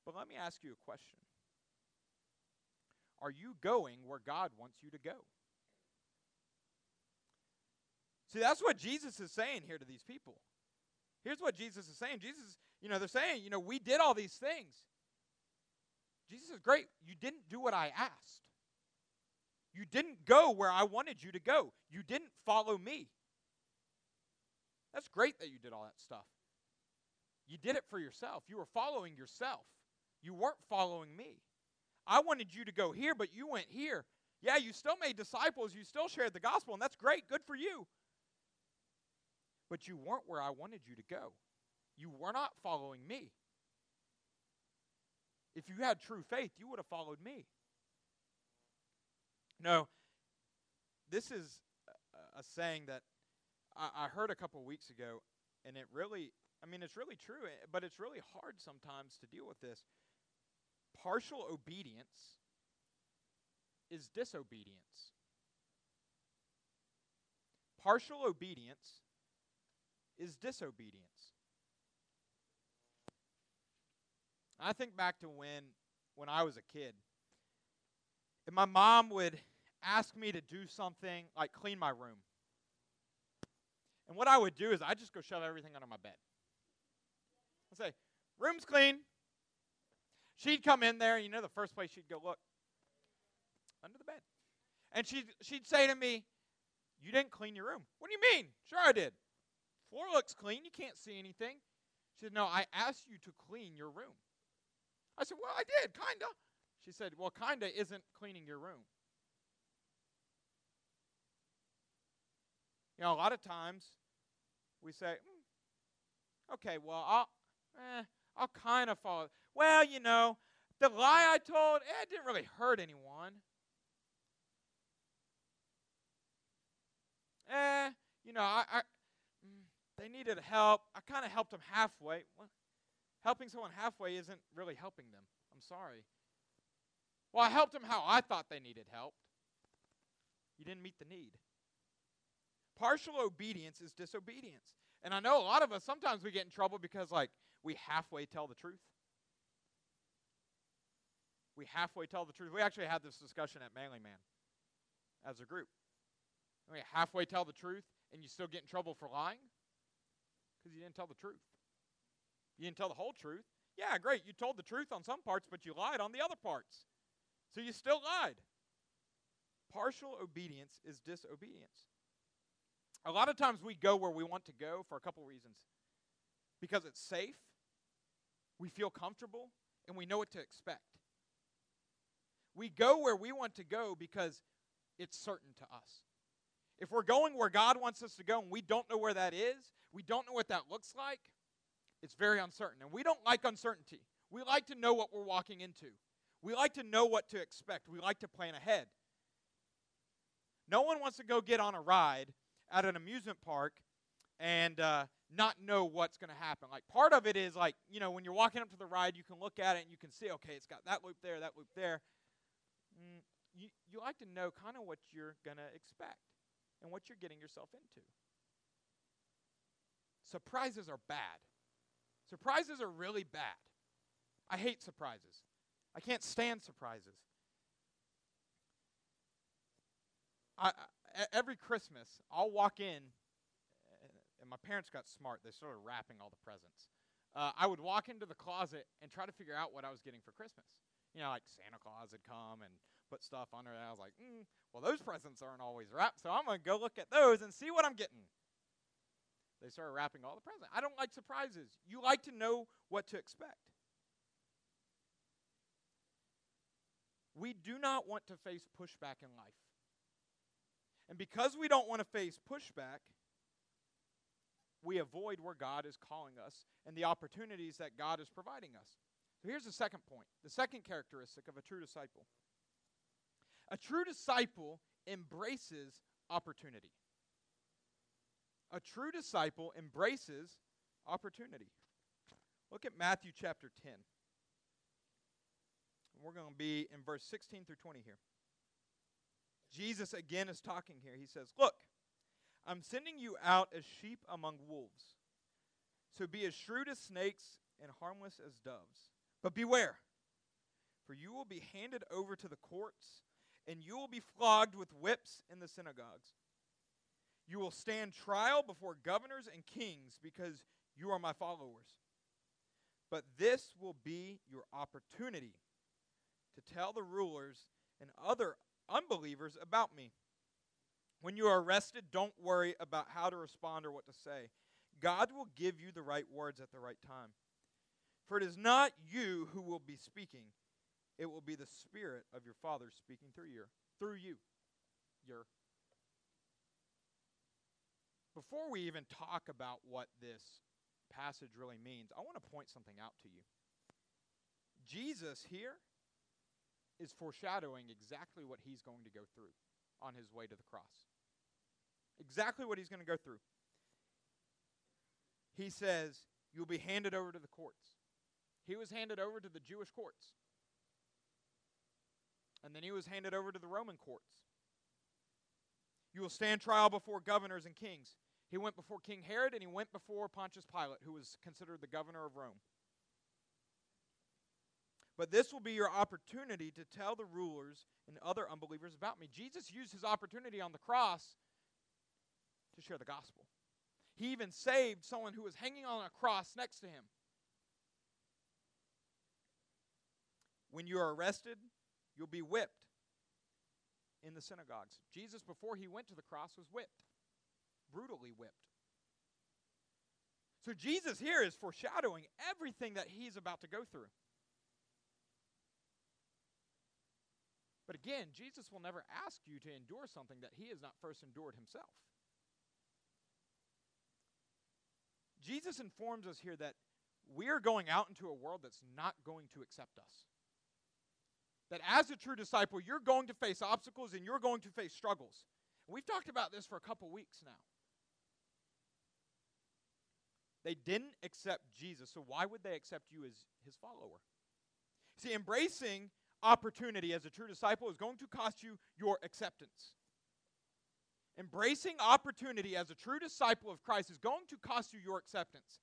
But 0.05 0.17
let 0.17 0.29
me 0.29 0.35
ask 0.37 0.65
you 0.65 0.73
a 0.73 0.85
question 0.85 1.19
Are 3.21 3.31
you 3.31 3.57
going 3.63 3.97
where 4.07 4.21
God 4.25 4.51
wants 4.59 4.77
you 4.83 4.91
to 4.91 4.99
go? 4.99 5.17
See, 8.33 8.41
that's 8.41 8.61
what 8.61 8.77
Jesus 8.77 9.19
is 9.21 9.31
saying 9.31 9.63
here 9.67 9.79
to 9.79 9.85
these 9.85 10.03
people. 10.03 10.37
Here's 11.25 11.41
what 11.41 11.55
Jesus 11.55 11.89
is 11.89 11.97
saying. 11.97 12.19
Jesus, 12.21 12.59
you 12.81 12.89
know, 12.89 12.99
they're 12.99 13.09
saying, 13.09 13.43
you 13.43 13.51
know, 13.51 13.59
we 13.59 13.79
did 13.79 14.01
all 14.01 14.15
these 14.15 14.35
things. 14.35 14.75
Jesus 16.31 16.51
is 16.51 16.61
great. 16.61 16.87
You 17.07 17.15
didn't 17.19 17.49
do 17.49 17.59
what 17.59 17.75
I 17.75 17.91
asked. 17.97 18.43
You 19.73 19.85
didn't 19.91 20.25
go 20.27 20.51
where 20.51 20.71
I 20.71 20.85
wanted 20.85 21.23
you 21.23 21.33
to 21.33 21.41
go. 21.41 21.73
You 21.91 22.03
didn't 22.03 22.31
follow 22.45 22.77
me. 22.77 23.09
That's 24.93 25.09
great 25.09 25.39
that 25.41 25.51
you 25.51 25.59
did 25.59 25.73
all 25.73 25.85
that 25.85 26.01
stuff. 26.01 26.27
You 27.47 27.57
did 27.57 27.77
it 27.77 27.85
for 27.89 27.99
yourself. 27.99 28.45
You 28.49 28.59
were 28.59 28.67
following 28.75 29.17
yourself. 29.17 29.61
You 30.23 30.35
weren't 30.35 30.57
following 30.69 31.17
me. 31.17 31.37
I 32.09 32.21
wanted 32.21 32.55
you 32.55 32.65
to 32.65 32.73
go 32.73 32.91
here, 32.91 33.15
but 33.15 33.29
you 33.35 33.47
went 33.47 33.67
here. 33.69 34.05
Yeah, 34.41 34.57
you 34.57 34.73
still 34.73 34.97
made 35.01 35.17
disciples. 35.17 35.75
You 35.75 35.85
still 35.85 36.09
shared 36.09 36.33
the 36.33 36.41
gospel, 36.41 36.73
and 36.73 36.83
that's 36.83 36.97
great. 36.97 37.29
Good 37.29 37.43
for 37.47 37.55
you. 37.55 37.87
But 39.69 39.87
you 39.87 39.99
weren't 39.99 40.23
where 40.27 40.41
I 40.41 40.51
wanted 40.51 40.81
you 40.87 40.95
to 40.97 41.03
go. 41.11 41.33
You 41.97 42.11
were 42.11 42.33
not 42.33 42.53
following 42.63 43.07
me. 43.07 43.33
If 45.55 45.69
you 45.69 45.83
had 45.83 46.01
true 46.01 46.23
faith, 46.31 46.53
you 46.57 46.69
would 46.69 46.79
have 46.79 46.87
followed 46.87 47.19
me. 47.23 47.47
No, 49.61 49.89
this 51.11 51.33
is 51.33 51.59
a, 52.39 52.43
saying 52.55 52.83
that 52.87 53.03
I, 53.77 54.05
I 54.05 54.09
heard 54.09 54.31
a 54.31 54.37
couple 54.37 54.63
weeks 54.65 54.89
ago, 54.89 55.21
and 55.67 55.77
it 55.77 55.87
really, 55.93 56.31
I 56.63 56.71
mean, 56.71 56.83
it's 56.83 56.97
really 56.97 57.17
true, 57.17 57.43
eh, 57.45 57.67
but 57.73 57.83
it's 57.83 57.99
really 57.99 58.21
hard 58.33 58.55
sometimes 58.59 59.19
to 59.21 59.27
deal 59.27 59.49
with 59.49 59.61
this. 59.61 59.83
Partial 61.03 61.47
obedience 61.51 62.37
is 63.91 64.09
disobedience. 64.09 65.13
Partial 67.83 68.25
obedience 68.27 69.03
is 70.19 70.37
disobedience. 70.37 71.05
I 74.61 74.73
think 74.73 74.97
back 74.97 75.19
to 75.21 75.29
when 75.29 75.63
when 76.17 76.29
I 76.29 76.43
was 76.43 76.57
a 76.57 76.63
kid. 76.73 76.95
And 78.47 78.55
my 78.55 78.65
mom 78.65 79.09
would 79.11 79.39
ask 79.85 80.17
me 80.17 80.33
to 80.33 80.41
do 80.41 80.67
something 80.67 81.25
like 81.37 81.53
clean 81.53 81.79
my 81.79 81.91
room. 81.91 82.19
And 84.09 84.17
what 84.17 84.27
I 84.27 84.37
would 84.37 84.57
do 84.57 84.73
is 84.73 84.81
I'd 84.83 84.99
just 84.99 85.13
go 85.13 85.21
shove 85.21 85.43
everything 85.43 85.73
under 85.77 85.87
my 85.87 85.99
bed. 86.03 86.17
I'd 87.71 87.79
say, 87.79 87.93
room's 88.39 88.65
clean. 88.65 89.01
She'd 90.39 90.63
come 90.63 90.85
in 90.85 90.99
there, 90.99 91.17
and 91.17 91.25
you 91.25 91.31
know 91.31 91.41
the 91.41 91.49
first 91.49 91.75
place 91.75 91.91
she'd 91.93 92.09
go 92.09 92.21
look? 92.25 92.39
Under 93.85 93.99
the 93.99 94.05
bed. 94.05 94.21
And 94.93 95.07
she'd, 95.07 95.27
she'd 95.43 95.67
say 95.67 95.87
to 95.89 95.95
me, 95.95 96.25
You 97.01 97.13
didn't 97.13 97.31
clean 97.31 97.57
your 97.57 97.67
room. 97.67 97.83
What 97.99 98.09
do 98.09 98.15
you 98.15 98.37
mean? 98.37 98.47
Sure, 98.71 98.79
I 98.85 98.93
did. 98.93 99.13
Floor 99.91 100.05
looks 100.13 100.35
clean. 100.35 100.65
You 100.65 100.71
can't 100.71 100.97
see 100.97 101.19
anything. 101.19 101.57
She 102.15 102.27
said, 102.27 102.33
No, 102.33 102.45
I 102.45 102.67
asked 102.73 103.05
you 103.09 103.17
to 103.25 103.33
clean 103.49 103.77
your 103.77 103.91
room. 103.91 104.15
I 105.19 105.25
said, 105.25 105.39
Well, 105.43 105.53
I 105.57 105.65
did, 105.65 105.93
kind 105.93 106.23
of. 106.23 106.35
She 106.85 106.93
said, 106.93 107.13
Well, 107.19 107.31
kind 107.31 107.63
of 107.63 107.71
isn't 107.77 108.03
cleaning 108.19 108.47
your 108.47 108.59
room. 108.59 108.87
You 112.97 113.05
know, 113.05 113.13
a 113.13 113.15
lot 113.15 113.33
of 113.33 113.41
times 113.41 113.87
we 114.83 114.93
say, 114.93 115.07
mm, 115.07 116.55
Okay, 116.55 116.79
well, 116.83 117.05
I'll, 117.07 117.29
eh, 117.77 118.03
I'll 118.37 118.49
kind 118.49 118.89
of 118.89 118.99
follow. 119.01 119.29
Well, 119.59 119.85
you 119.85 119.99
know, 119.99 120.37
the 120.79 120.89
lie 120.89 121.35
I 121.35 121.39
told, 121.39 121.81
eh, 121.83 122.03
it 122.05 122.11
didn't 122.11 122.27
really 122.27 122.47
hurt 122.59 122.79
anyone. 122.79 123.33
Eh, 127.51 127.91
you 128.25 128.33
know, 128.33 128.43
I, 128.43 128.63
I 128.73 128.79
mm, 129.45 129.65
they 129.99 130.09
needed 130.09 130.39
help. 130.39 130.83
I 130.95 131.01
kind 131.13 131.25
of 131.25 131.33
helped 131.33 131.51
them 131.51 131.61
halfway. 131.73 132.23
Well, 132.39 132.49
helping 133.25 133.49
someone 133.49 133.73
halfway 133.77 134.15
isn't 134.17 134.39
really 134.55 134.77
helping 134.77 135.07
them. 135.11 135.23
I'm 135.53 135.61
sorry. 135.61 136.05
Well, 137.33 137.45
I 137.45 137.49
helped 137.49 137.73
them 137.73 137.83
how 137.85 138.05
I 138.07 138.21
thought 138.21 138.47
they 138.49 138.61
needed 138.61 138.87
help. 138.93 139.15
You 140.57 140.65
didn't 140.65 140.83
meet 140.83 141.01
the 141.01 141.05
need. 141.05 141.33
Partial 142.79 143.15
obedience 143.21 143.81
is 143.81 143.91
disobedience. 143.91 144.77
And 145.03 145.13
I 145.13 145.19
know 145.19 145.41
a 145.41 145.43
lot 145.43 145.63
of 145.63 145.73
us 145.73 145.83
sometimes 145.83 146.23
we 146.23 146.31
get 146.31 146.45
in 146.45 146.51
trouble 146.53 146.79
because 146.79 147.11
like 147.11 147.31
we 147.65 147.77
halfway 147.89 148.25
tell 148.25 148.47
the 148.47 148.55
truth. 148.55 148.79
We 151.59 151.67
halfway 151.75 152.07
tell 152.07 152.25
the 152.25 152.33
truth. 152.33 152.53
We 152.55 152.63
actually 152.63 152.87
had 152.87 153.03
this 153.03 153.17
discussion 153.17 153.63
at 153.67 153.75
Manly 153.75 153.99
Man 153.99 154.23
as 155.27 155.41
a 155.41 155.45
group. 155.45 155.67
We 156.71 156.79
halfway 156.93 157.25
tell 157.25 157.45
the 157.45 157.53
truth 157.53 157.83
and 158.13 158.23
you 158.23 158.29
still 158.29 158.47
get 158.47 158.63
in 158.63 158.69
trouble 158.69 158.95
for 158.95 159.09
lying 159.13 159.43
because 160.63 160.77
you 160.77 160.81
didn't 160.81 160.95
tell 160.95 161.09
the 161.09 161.19
truth. 161.21 161.43
You 162.59 162.67
didn't 162.67 162.77
tell 162.77 162.89
the 162.89 162.95
whole 162.95 163.13
truth. 163.13 163.45
Yeah, 163.77 163.99
great. 163.99 164.23
You 164.25 164.33
told 164.33 164.57
the 164.57 164.63
truth 164.63 164.93
on 164.93 165.03
some 165.03 165.21
parts, 165.21 165.49
but 165.51 165.67
you 165.67 165.75
lied 165.77 165.99
on 166.01 166.13
the 166.13 166.21
other 166.21 166.37
parts. 166.41 166.87
So 167.53 167.61
you 167.61 167.73
still 167.73 168.01
lied. 168.05 168.37
partial 169.73 170.17
obedience 170.23 170.79
is 170.85 171.01
disobedience. 171.01 171.91
A 173.05 173.11
lot 173.11 173.29
of 173.29 173.37
times 173.37 173.63
we 173.63 173.75
go 173.75 173.97
where 173.97 174.11
we 174.11 174.23
want 174.23 174.45
to 174.45 174.53
go 174.53 174.85
for 174.89 174.97
a 174.97 175.01
couple 175.01 175.25
reasons. 175.25 175.57
Because 176.61 176.85
it's 176.85 177.01
safe, 177.01 177.37
we 178.59 178.69
feel 178.69 178.91
comfortable, 178.91 179.51
and 179.87 179.97
we 179.97 180.07
know 180.07 180.19
what 180.19 180.31
to 180.33 180.41
expect. 180.41 180.98
We 182.59 182.69
go 182.69 182.99
where 182.99 183.15
we 183.15 183.31
want 183.31 183.55
to 183.55 183.65
go 183.65 183.97
because 183.97 184.43
it's 184.99 185.17
certain 185.17 185.51
to 185.59 185.65
us. 185.65 186.03
If 186.81 186.91
we're 186.91 187.05
going 187.05 187.39
where 187.39 187.51
God 187.51 187.81
wants 187.81 188.03
us 188.03 188.17
to 188.17 188.25
go 188.25 188.43
and 188.43 188.51
we 188.51 188.63
don't 188.63 188.85
know 188.91 188.99
where 188.99 189.15
that 189.15 189.33
is, 189.33 189.71
we 189.93 190.03
don't 190.03 190.27
know 190.27 190.33
what 190.33 190.49
that 190.49 190.63
looks 190.69 190.93
like, 190.97 191.21
it's 192.03 192.15
very 192.15 192.41
uncertain. 192.41 192.83
And 192.83 192.91
we 192.91 193.05
don't 193.05 193.19
like 193.25 193.45
uncertainty. 193.45 194.01
We 194.31 194.43
like 194.43 194.67
to 194.67 194.75
know 194.75 194.93
what 194.93 195.09
we're 195.15 195.23
walking 195.23 195.61
into. 195.61 195.87
We 196.43 196.53
like 196.55 196.75
to 196.75 196.83
know 196.83 197.07
what 197.07 197.29
to 197.29 197.41
expect. 197.41 197.89
We 197.89 198.01
like 198.01 198.19
to 198.21 198.29
plan 198.29 198.55
ahead. 198.57 198.87
No 200.69 200.83
one 200.83 200.99
wants 201.01 201.17
to 201.19 201.25
go 201.25 201.41
get 201.41 201.61
on 201.61 201.77
a 201.77 201.81
ride 201.81 202.33
at 202.73 202.85
an 202.85 202.97
amusement 202.97 203.39
park 203.45 203.75
and 204.41 204.81
uh, 204.81 205.07
not 205.37 205.55
know 205.65 205.85
what's 205.85 206.19
going 206.19 206.31
to 206.31 206.45
happen. 206.45 206.69
Like 206.73 206.83
part 206.93 207.13
of 207.13 207.25
it 207.27 207.37
is 207.37 207.55
like, 207.55 207.77
you 207.89 208.01
know, 208.01 208.11
when 208.11 208.25
you're 208.25 208.35
walking 208.35 208.63
up 208.63 208.71
to 208.71 208.77
the 208.77 208.87
ride, 208.87 209.17
you 209.17 209.23
can 209.25 209.37
look 209.41 209.59
at 209.59 209.77
it 209.77 209.83
and 209.83 209.91
you 209.91 209.97
can 209.97 210.11
see, 210.11 210.31
okay, 210.31 210.55
it's 210.55 210.67
got 210.67 210.81
that 210.87 211.05
loop 211.05 211.17
there, 211.23 211.39
that 211.41 211.53
loop 211.57 211.69
there. 211.77 212.01
Mm, 212.99 213.21
you, 213.55 213.69
you 213.91 214.01
like 214.01 214.19
to 214.19 214.27
know 214.35 214.51
kind 214.51 214.77
of 214.77 214.83
what 214.87 214.99
you're 215.13 215.37
going 215.45 215.57
to 215.57 215.69
expect 215.75 216.19
and 216.83 216.91
what 216.91 217.09
you're 217.09 217.19
getting 217.21 217.39
yourself 217.39 217.69
into. 217.73 218.05
Surprises 220.31 220.89
are 220.89 221.01
bad. 221.09 221.39
Surprises 222.29 222.81
are 222.81 222.91
really 222.91 223.25
bad. 223.25 223.59
I 224.51 224.57
hate 224.57 224.83
surprises. 224.83 225.43
I 225.97 226.01
can't 226.01 226.23
stand 226.23 226.63
surprises. 226.63 227.15
I, 230.59 230.69
I, 230.69 231.25
every 231.33 231.57
Christmas, 231.57 232.09
I'll 232.33 232.51
walk 232.51 232.81
in, 232.81 233.01
and 234.41 234.51
my 234.51 234.57
parents 234.63 234.91
got 234.91 235.09
smart. 235.09 235.41
They 235.45 235.51
started 235.51 235.79
wrapping 235.85 236.17
all 236.21 236.31
the 236.31 236.45
presents. 236.45 236.89
Uh, 237.35 237.53
I 237.59 237.67
would 237.67 237.81
walk 237.81 238.09
into 238.09 238.27
the 238.27 238.35
closet 238.35 238.87
and 239.03 239.11
try 239.11 239.27
to 239.27 239.33
figure 239.33 239.55
out 239.55 239.73
what 239.73 239.85
I 239.85 239.91
was 239.91 240.01
getting 240.01 240.21
for 240.25 240.33
Christmas. 240.33 240.67
You 241.19 241.25
know, 241.25 241.31
like 241.31 241.43
Santa 241.51 241.83
Claus 241.83 242.15
had 242.15 242.23
come 242.23 242.63
and 242.63 242.71
put 243.11 243.25
stuff 243.27 243.49
under 243.51 243.75
it. 243.75 243.83
I 243.83 243.91
was 243.91 243.99
like, 243.99 244.15
mm, 244.23 244.47
well, 244.71 244.79
those 244.79 245.03
presents 245.03 245.43
aren't 245.43 245.61
always 245.61 245.91
wrapped, 245.91 246.23
so 246.23 246.31
I'm 246.31 246.47
going 246.47 246.61
to 246.61 246.65
go 246.65 246.79
look 246.79 246.95
at 246.95 247.11
those 247.11 247.43
and 247.43 247.53
see 247.53 247.73
what 247.73 247.85
I'm 247.85 247.99
getting. 247.99 248.23
They 249.59 249.69
started 249.69 249.91
wrapping 249.91 250.23
all 250.23 250.39
the 250.39 250.47
presents. 250.47 250.71
I 250.71 250.81
don't 250.81 250.95
like 250.97 251.11
surprises. 251.11 251.75
You 251.91 252.01
like 252.01 252.23
to 252.31 252.31
know 252.31 252.69
what 252.89 253.09
to 253.09 253.17
expect. 253.19 253.59
We 257.35 257.51
do 257.53 257.83
not 257.83 258.07
want 258.09 258.23
to 258.29 258.37
face 258.37 258.63
pushback 258.81 259.19
in 259.19 259.35
life. 259.35 259.59
And 261.09 261.19
because 261.19 261.57
we 261.59 261.67
don't 261.67 261.89
want 261.89 261.99
to 261.99 262.07
face 262.07 262.39
pushback, 262.47 263.03
we 264.85 264.99
avoid 264.99 265.39
where 265.43 265.57
God 265.59 265.85
is 265.85 265.99
calling 265.99 266.35
us 266.39 266.55
and 266.87 266.95
the 266.95 267.03
opportunities 267.03 267.79
that 267.79 267.99
God 267.99 268.21
is 268.21 268.29
providing 268.33 268.71
us. 268.79 269.03
So 269.43 269.49
here's 269.49 269.65
the 269.65 269.73
second 269.73 270.01
point 270.11 270.27
the 270.45 270.51
second 270.51 270.85
characteristic 270.85 271.45
of 271.49 271.57
a 271.57 271.63
true 271.63 271.81
disciple. 271.81 272.27
A 273.71 273.77
true 273.77 274.05
disciple 274.05 274.81
embraces 275.07 275.95
opportunity. 276.31 276.91
A 278.73 278.81
true 278.81 279.11
disciple 279.11 279.73
embraces 279.79 280.57
opportunity. 281.07 281.69
Look 282.71 282.85
at 282.85 282.93
Matthew 282.99 283.31
chapter 283.35 283.71
10. 283.83 283.93
We're 286.23 286.33
going 286.33 286.49
to 286.49 286.55
be 286.55 286.87
in 286.93 287.03
verse 287.05 287.25
16 287.31 287.65
through 287.65 287.77
20 287.77 288.01
here. 288.05 288.19
Jesus 289.73 290.13
again 290.13 290.49
is 290.49 290.61
talking 290.61 290.97
here. 291.03 291.13
He 291.19 291.27
says, 291.27 291.49
Look, 291.59 291.75
I'm 292.67 292.83
sending 292.83 293.19
you 293.19 293.37
out 293.45 293.69
as 293.77 293.85
sheep 293.85 294.21
among 294.31 294.57
wolves. 294.69 295.17
So 296.17 296.27
be 296.27 296.45
as 296.45 296.55
shrewd 296.55 296.89
as 296.89 296.99
snakes 296.99 297.59
and 297.81 297.91
harmless 298.01 298.41
as 298.45 298.55
doves. 298.65 299.13
But 299.43 299.55
beware, 299.55 299.97
for 301.07 301.15
you 301.15 301.33
will 301.33 301.45
be 301.45 301.63
handed 301.73 302.03
over 302.11 302.37
to 302.37 302.49
the 302.49 302.57
courts, 302.57 303.23
and 303.67 303.81
you 303.81 303.97
will 303.97 304.09
be 304.09 304.23
flogged 304.37 304.75
with 304.75 304.89
whips 304.93 305.43
in 305.51 305.61
the 305.61 305.69
synagogues. 305.69 306.35
You 307.47 307.59
will 307.59 307.71
stand 307.71 308.13
trial 308.13 308.63
before 308.63 308.97
governors 309.03 309.49
and 309.53 309.65
kings 309.65 310.19
because 310.23 310.65
you 310.97 311.11
are 311.11 311.19
my 311.19 311.33
followers. 311.33 311.97
But 313.11 313.25
this 313.39 313.75
will 313.81 313.97
be 314.05 314.41
your 314.51 314.65
opportunity 314.73 315.55
to 316.55 316.75
tell 316.75 316.93
the 316.93 317.03
rulers 317.03 317.69
and 318.01 318.11
other 318.23 318.57
unbelievers 318.89 319.57
about 319.63 319.97
me. 319.97 320.13
When 321.21 321.37
you 321.37 321.47
are 321.47 321.61
arrested, 321.61 322.05
don't 322.13 322.35
worry 322.41 322.75
about 322.79 323.07
how 323.15 323.31
to 323.31 323.37
respond 323.37 323.87
or 323.87 323.93
what 323.93 324.07
to 324.07 324.13
say. 324.13 324.51
God 325.01 325.31
will 325.33 325.49
give 325.57 325.81
you 325.81 325.91
the 325.93 326.03
right 326.03 326.27
words 326.33 326.61
at 326.61 326.71
the 326.71 326.81
right 326.81 326.99
time. 327.07 327.31
For 328.29 328.37
it 328.37 328.45
is 328.45 328.59
not 328.59 328.93
you 329.11 329.49
who 329.55 329.63
will 329.63 329.81
be 329.85 329.97
speaking, 329.97 330.53
it 331.19 331.27
will 331.27 331.41
be 331.41 331.55
the 331.55 331.67
Spirit 331.67 332.25
of 332.35 332.45
your 332.45 332.55
Father 332.61 332.87
speaking 332.95 333.29
through 333.35 333.49
you. 333.49 333.65
Through 333.99 334.17
you. 334.17 334.37
Your. 335.27 335.47
Before 338.35 338.71
we 338.71 338.83
even 338.83 339.05
talk 339.09 339.49
about 339.49 339.81
what 339.89 340.07
this 340.21 340.43
passage 341.11 341.57
really 341.59 341.79
means, 341.83 342.13
I 342.17 342.21
want 342.21 342.37
to 342.37 342.51
point 342.53 342.69
something 342.69 342.95
out 343.03 343.17
to 343.23 343.29
you. 343.29 343.43
Jesus 344.87 345.45
here 345.51 345.81
is 347.01 347.13
foreshadowing 347.19 347.85
exactly 347.89 348.45
what 348.45 348.61
he's 348.65 348.83
going 348.83 349.05
to 349.05 349.11
go 349.11 349.25
through 349.35 349.53
on 350.03 350.15
his 350.15 350.33
way 350.33 350.47
to 350.47 350.55
the 350.55 350.69
cross. 350.71 351.09
Exactly 352.21 352.67
what 352.67 352.79
he's 352.79 352.89
going 352.89 353.01
to 353.01 353.07
go 353.07 353.17
through. 353.17 353.41
He 355.57 355.71
says, 355.71 356.23
You'll 356.55 356.67
be 356.67 356.79
handed 356.79 357.15
over 357.15 357.33
to 357.33 357.39
the 357.39 357.49
courts. 357.49 357.98
He 358.69 358.77
was 358.77 358.91
handed 358.91 359.19
over 359.19 359.41
to 359.41 359.49
the 359.49 359.61
Jewish 359.61 359.91
courts. 359.91 360.27
And 362.63 362.75
then 362.75 362.83
he 362.83 362.93
was 362.93 363.07
handed 363.07 363.33
over 363.33 363.51
to 363.51 363.59
the 363.59 363.67
Roman 363.67 363.97
courts. 363.97 364.29
You 366.15 366.21
will 366.21 366.29
stand 366.29 366.61
trial 366.61 366.91
before 366.91 367.21
governors 367.21 367.65
and 367.65 367.75
kings. 367.75 368.17
He 368.51 368.59
went 368.59 368.77
before 368.77 368.99
King 369.01 369.23
Herod 369.27 369.55
and 369.55 369.63
he 369.63 369.67
went 369.67 369.91
before 369.91 370.29
Pontius 370.29 370.67
Pilate, 370.71 370.99
who 371.05 371.15
was 371.15 371.39
considered 371.43 371.81
the 371.81 371.87
governor 371.87 372.27
of 372.27 372.37
Rome. 372.37 372.61
But 375.17 375.31
this 375.31 375.53
will 375.53 375.61
be 375.61 375.73
your 375.73 375.91
opportunity 375.91 376.71
to 376.73 376.85
tell 376.97 377.17
the 377.17 377.25
rulers 377.25 377.87
and 378.07 378.19
other 378.23 378.51
unbelievers 378.51 378.95
about 378.95 379.19
me. 379.19 379.29
Jesus 379.33 379.73
used 379.73 379.93
his 379.93 380.05
opportunity 380.05 380.61
on 380.61 380.73
the 380.73 380.79
cross 380.79 381.25
to 382.77 382.83
share 382.83 382.99
the 382.99 383.05
gospel. 383.05 383.45
He 384.15 384.33
even 384.33 384.53
saved 384.53 385.05
someone 385.05 385.33
who 385.33 385.43
was 385.43 385.55
hanging 385.55 385.87
on 385.87 386.05
a 386.05 386.11
cross 386.21 386.53
next 386.57 386.81
to 386.81 386.87
him. 386.87 387.05
When 390.71 390.87
you 390.87 390.99
are 390.99 391.15
arrested, 391.15 391.59
you'll 392.17 392.27
be 392.27 392.43
whipped 392.43 392.85
in 394.27 394.35
the 394.35 394.41
synagogues. 394.41 395.01
Jesus, 395.13 395.43
before 395.43 395.77
he 395.77 395.89
went 395.89 396.09
to 396.09 396.15
the 396.15 396.23
cross, 396.23 396.53
was 396.57 396.67
whipped, 396.73 397.05
brutally 397.93 398.33
whipped. 398.37 398.53
So 400.65 400.75
Jesus 400.75 401.19
here 401.19 401.43
is 401.43 401.55
foreshadowing 401.55 402.25
everything 402.51 402.95
that 402.95 403.07
he's 403.09 403.37
about 403.37 403.61
to 403.63 403.69
go 403.69 403.85
through. 403.91 404.11
But 407.87 407.97
again, 407.97 408.27
Jesus 408.37 408.71
will 408.71 408.83
never 408.83 409.03
ask 409.25 409.41
you 409.47 409.59
to 409.61 409.75
endure 409.75 410.07
something 410.13 410.37
that 410.43 410.51
he 410.55 410.69
has 410.69 410.83
not 410.83 410.93
first 411.01 411.23
endured 411.23 411.55
himself. 411.55 411.89
Jesus 415.43 415.81
informs 415.81 416.27
us 416.27 416.39
here 416.39 416.57
that 416.57 416.75
we 417.35 417.49
are 417.49 417.61
going 417.61 417.89
out 417.89 418.09
into 418.11 418.29
a 418.29 418.35
world 418.35 418.61
that's 418.63 418.83
not 418.95 419.15
going 419.25 419.47
to 419.55 419.63
accept 419.63 419.97
us. 419.97 420.27
That 421.71 421.81
as 421.89 422.11
a 422.11 422.17
true 422.17 422.37
disciple, 422.37 422.81
you're 422.81 423.01
going 423.01 423.27
to 423.27 423.35
face 423.35 423.61
obstacles 423.61 424.15
and 424.15 424.25
you're 424.25 424.39
going 424.39 424.61
to 424.61 424.71
face 424.71 424.93
struggles. 424.95 425.45
We've 425.87 426.07
talked 426.07 426.29
about 426.29 426.53
this 426.53 426.67
for 426.67 426.77
a 426.77 426.81
couple 426.81 427.11
weeks 427.11 427.43
now. 427.45 427.59
They 430.65 430.75
didn't 430.75 431.13
accept 431.23 431.61
Jesus, 431.79 432.11
so 432.13 432.25
why 432.27 432.45
would 432.45 432.63
they 432.63 432.75
accept 432.75 433.05
you 433.11 433.25
as 433.25 433.33
his 433.65 433.75
follower? 433.77 434.21
See, 435.17 435.33
embracing 435.33 436.11
opportunity 436.43 437.15
as 437.15 437.25
a 437.25 437.31
true 437.31 437.49
disciple 437.49 437.89
is 437.89 437.97
going 437.97 438.19
to 438.19 438.27
cost 438.27 438.63
you 438.63 438.79
your 438.99 439.19
acceptance. 439.23 439.93
Embracing 441.39 441.95
opportunity 442.01 442.77
as 442.77 442.91
a 442.91 442.95
true 442.95 443.19
disciple 443.19 443.71
of 443.71 443.83
Christ 443.83 444.11
is 444.11 444.19
going 444.19 444.45
to 444.49 444.57
cost 444.57 444.93
you 444.93 444.99
your 445.05 445.19
acceptance. 445.19 445.81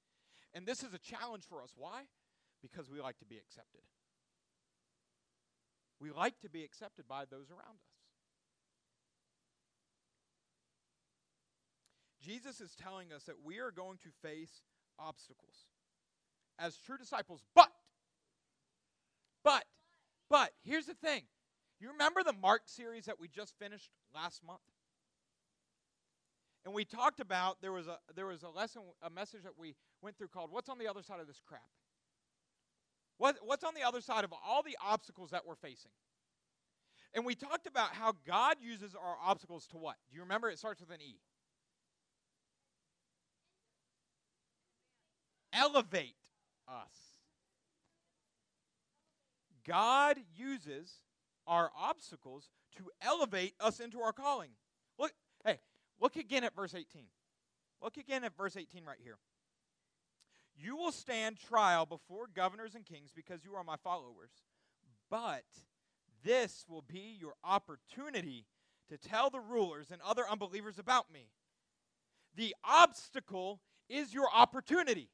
And 0.54 0.66
this 0.66 0.84
is 0.84 0.94
a 0.94 1.00
challenge 1.00 1.44
for 1.48 1.62
us. 1.62 1.72
Why? 1.76 2.04
Because 2.62 2.90
we 2.90 3.02
like 3.02 3.18
to 3.20 3.26
be 3.26 3.38
accepted. 3.38 3.82
We 6.00 6.12
like 6.12 6.40
to 6.42 6.50
be 6.50 6.64
accepted 6.64 7.08
by 7.08 7.26
those 7.26 7.50
around 7.50 7.78
us. 7.78 7.96
Jesus 12.22 12.60
is 12.60 12.76
telling 12.76 13.14
us 13.14 13.24
that 13.24 13.36
we 13.44 13.60
are 13.60 13.72
going 13.72 13.98
to 14.00 14.10
face 14.28 14.62
obstacles 14.98 15.68
as 16.58 16.78
true 16.78 16.98
disciples, 16.98 17.42
but, 17.54 17.70
but, 19.44 19.64
but 20.30 20.52
here's 20.64 20.86
the 20.86 20.96
thing 20.96 21.24
You 21.80 21.92
remember 21.92 22.24
the 22.24 22.34
Mark 22.34 22.64
series 22.66 23.06
that 23.06 23.20
we 23.20 23.28
just 23.28 23.54
finished 23.60 23.92
last 24.14 24.44
month? 24.44 24.62
And 26.66 26.74
we 26.74 26.84
talked 26.84 27.20
about 27.20 27.62
there 27.62 27.72
was 27.72 27.88
a 27.88 28.00
there 28.16 28.26
was 28.26 28.42
a 28.42 28.50
lesson 28.50 28.82
a 29.04 29.10
message 29.10 29.44
that 29.44 29.58
we 29.58 29.76
went 30.02 30.18
through 30.18 30.30
called 30.30 30.52
what's 30.52 30.68
on 30.68 30.80
the 30.80 30.88
other 30.88 31.04
side 31.04 31.20
of 31.20 31.28
this 31.28 31.40
crap? 31.46 31.62
What, 33.18 33.38
what's 33.44 33.64
on 33.64 33.74
the 33.74 33.84
other 33.84 34.02
side 34.02 34.24
of 34.24 34.34
all 34.46 34.62
the 34.64 34.78
obstacles 34.84 35.32
that 35.32 35.46
we're 35.46 35.56
facing? 35.56 35.92
And 37.14 37.26
we 37.26 37.34
talked 37.34 37.66
about 37.66 37.94
how 37.94 38.14
God 38.28 38.58
uses 38.62 38.94
our 38.94 39.16
obstacles 39.24 39.68
to 39.68 39.78
what? 39.78 39.96
Do 40.10 40.16
you 40.16 40.22
remember? 40.22 40.50
It 40.50 40.60
starts 40.60 40.82
with 40.82 40.92
an 40.92 41.02
E. 41.02 41.18
Elevate 45.54 46.16
us. 46.68 47.16
God 49.66 50.18
uses 50.36 51.00
our 51.48 51.72
obstacles 51.80 52.50
to 52.78 52.90
elevate 53.02 53.54
us 53.62 53.80
into 53.80 54.02
our 54.02 54.12
calling. 54.12 54.50
Look, 55.00 55.14
hey, 55.46 55.60
look 56.02 56.18
again 56.18 56.44
at 56.44 56.54
verse 56.54 56.76
18. 56.76 57.06
Look 57.82 57.98
again 57.98 58.24
at 58.26 58.36
verse 58.36 58.58
18 58.58 58.84
right 58.84 58.98
here. 59.02 59.18
You 60.58 60.76
will 60.76 60.92
stand 60.92 61.38
trial 61.38 61.86
before 61.86 62.28
governors 62.34 62.76
and 62.76 62.86
kings 62.86 63.12
because 63.14 63.44
you 63.44 63.56
are 63.56 63.64
my 63.64 63.76
followers. 63.78 64.32
But 65.10 65.44
this 66.24 66.66
will 66.68 66.82
be 66.82 67.18
your 67.20 67.34
opportunity 67.44 68.46
to 68.90 68.98
tell 68.98 69.30
the 69.30 69.40
rulers 69.40 69.88
and 69.92 70.02
other 70.02 70.24
unbelievers 70.30 70.80
about 70.80 71.12
me. 71.12 71.28
The 72.36 72.56
obstacle 72.64 73.62
is 73.90 74.14
your 74.14 74.28
opportunity. 74.34 75.10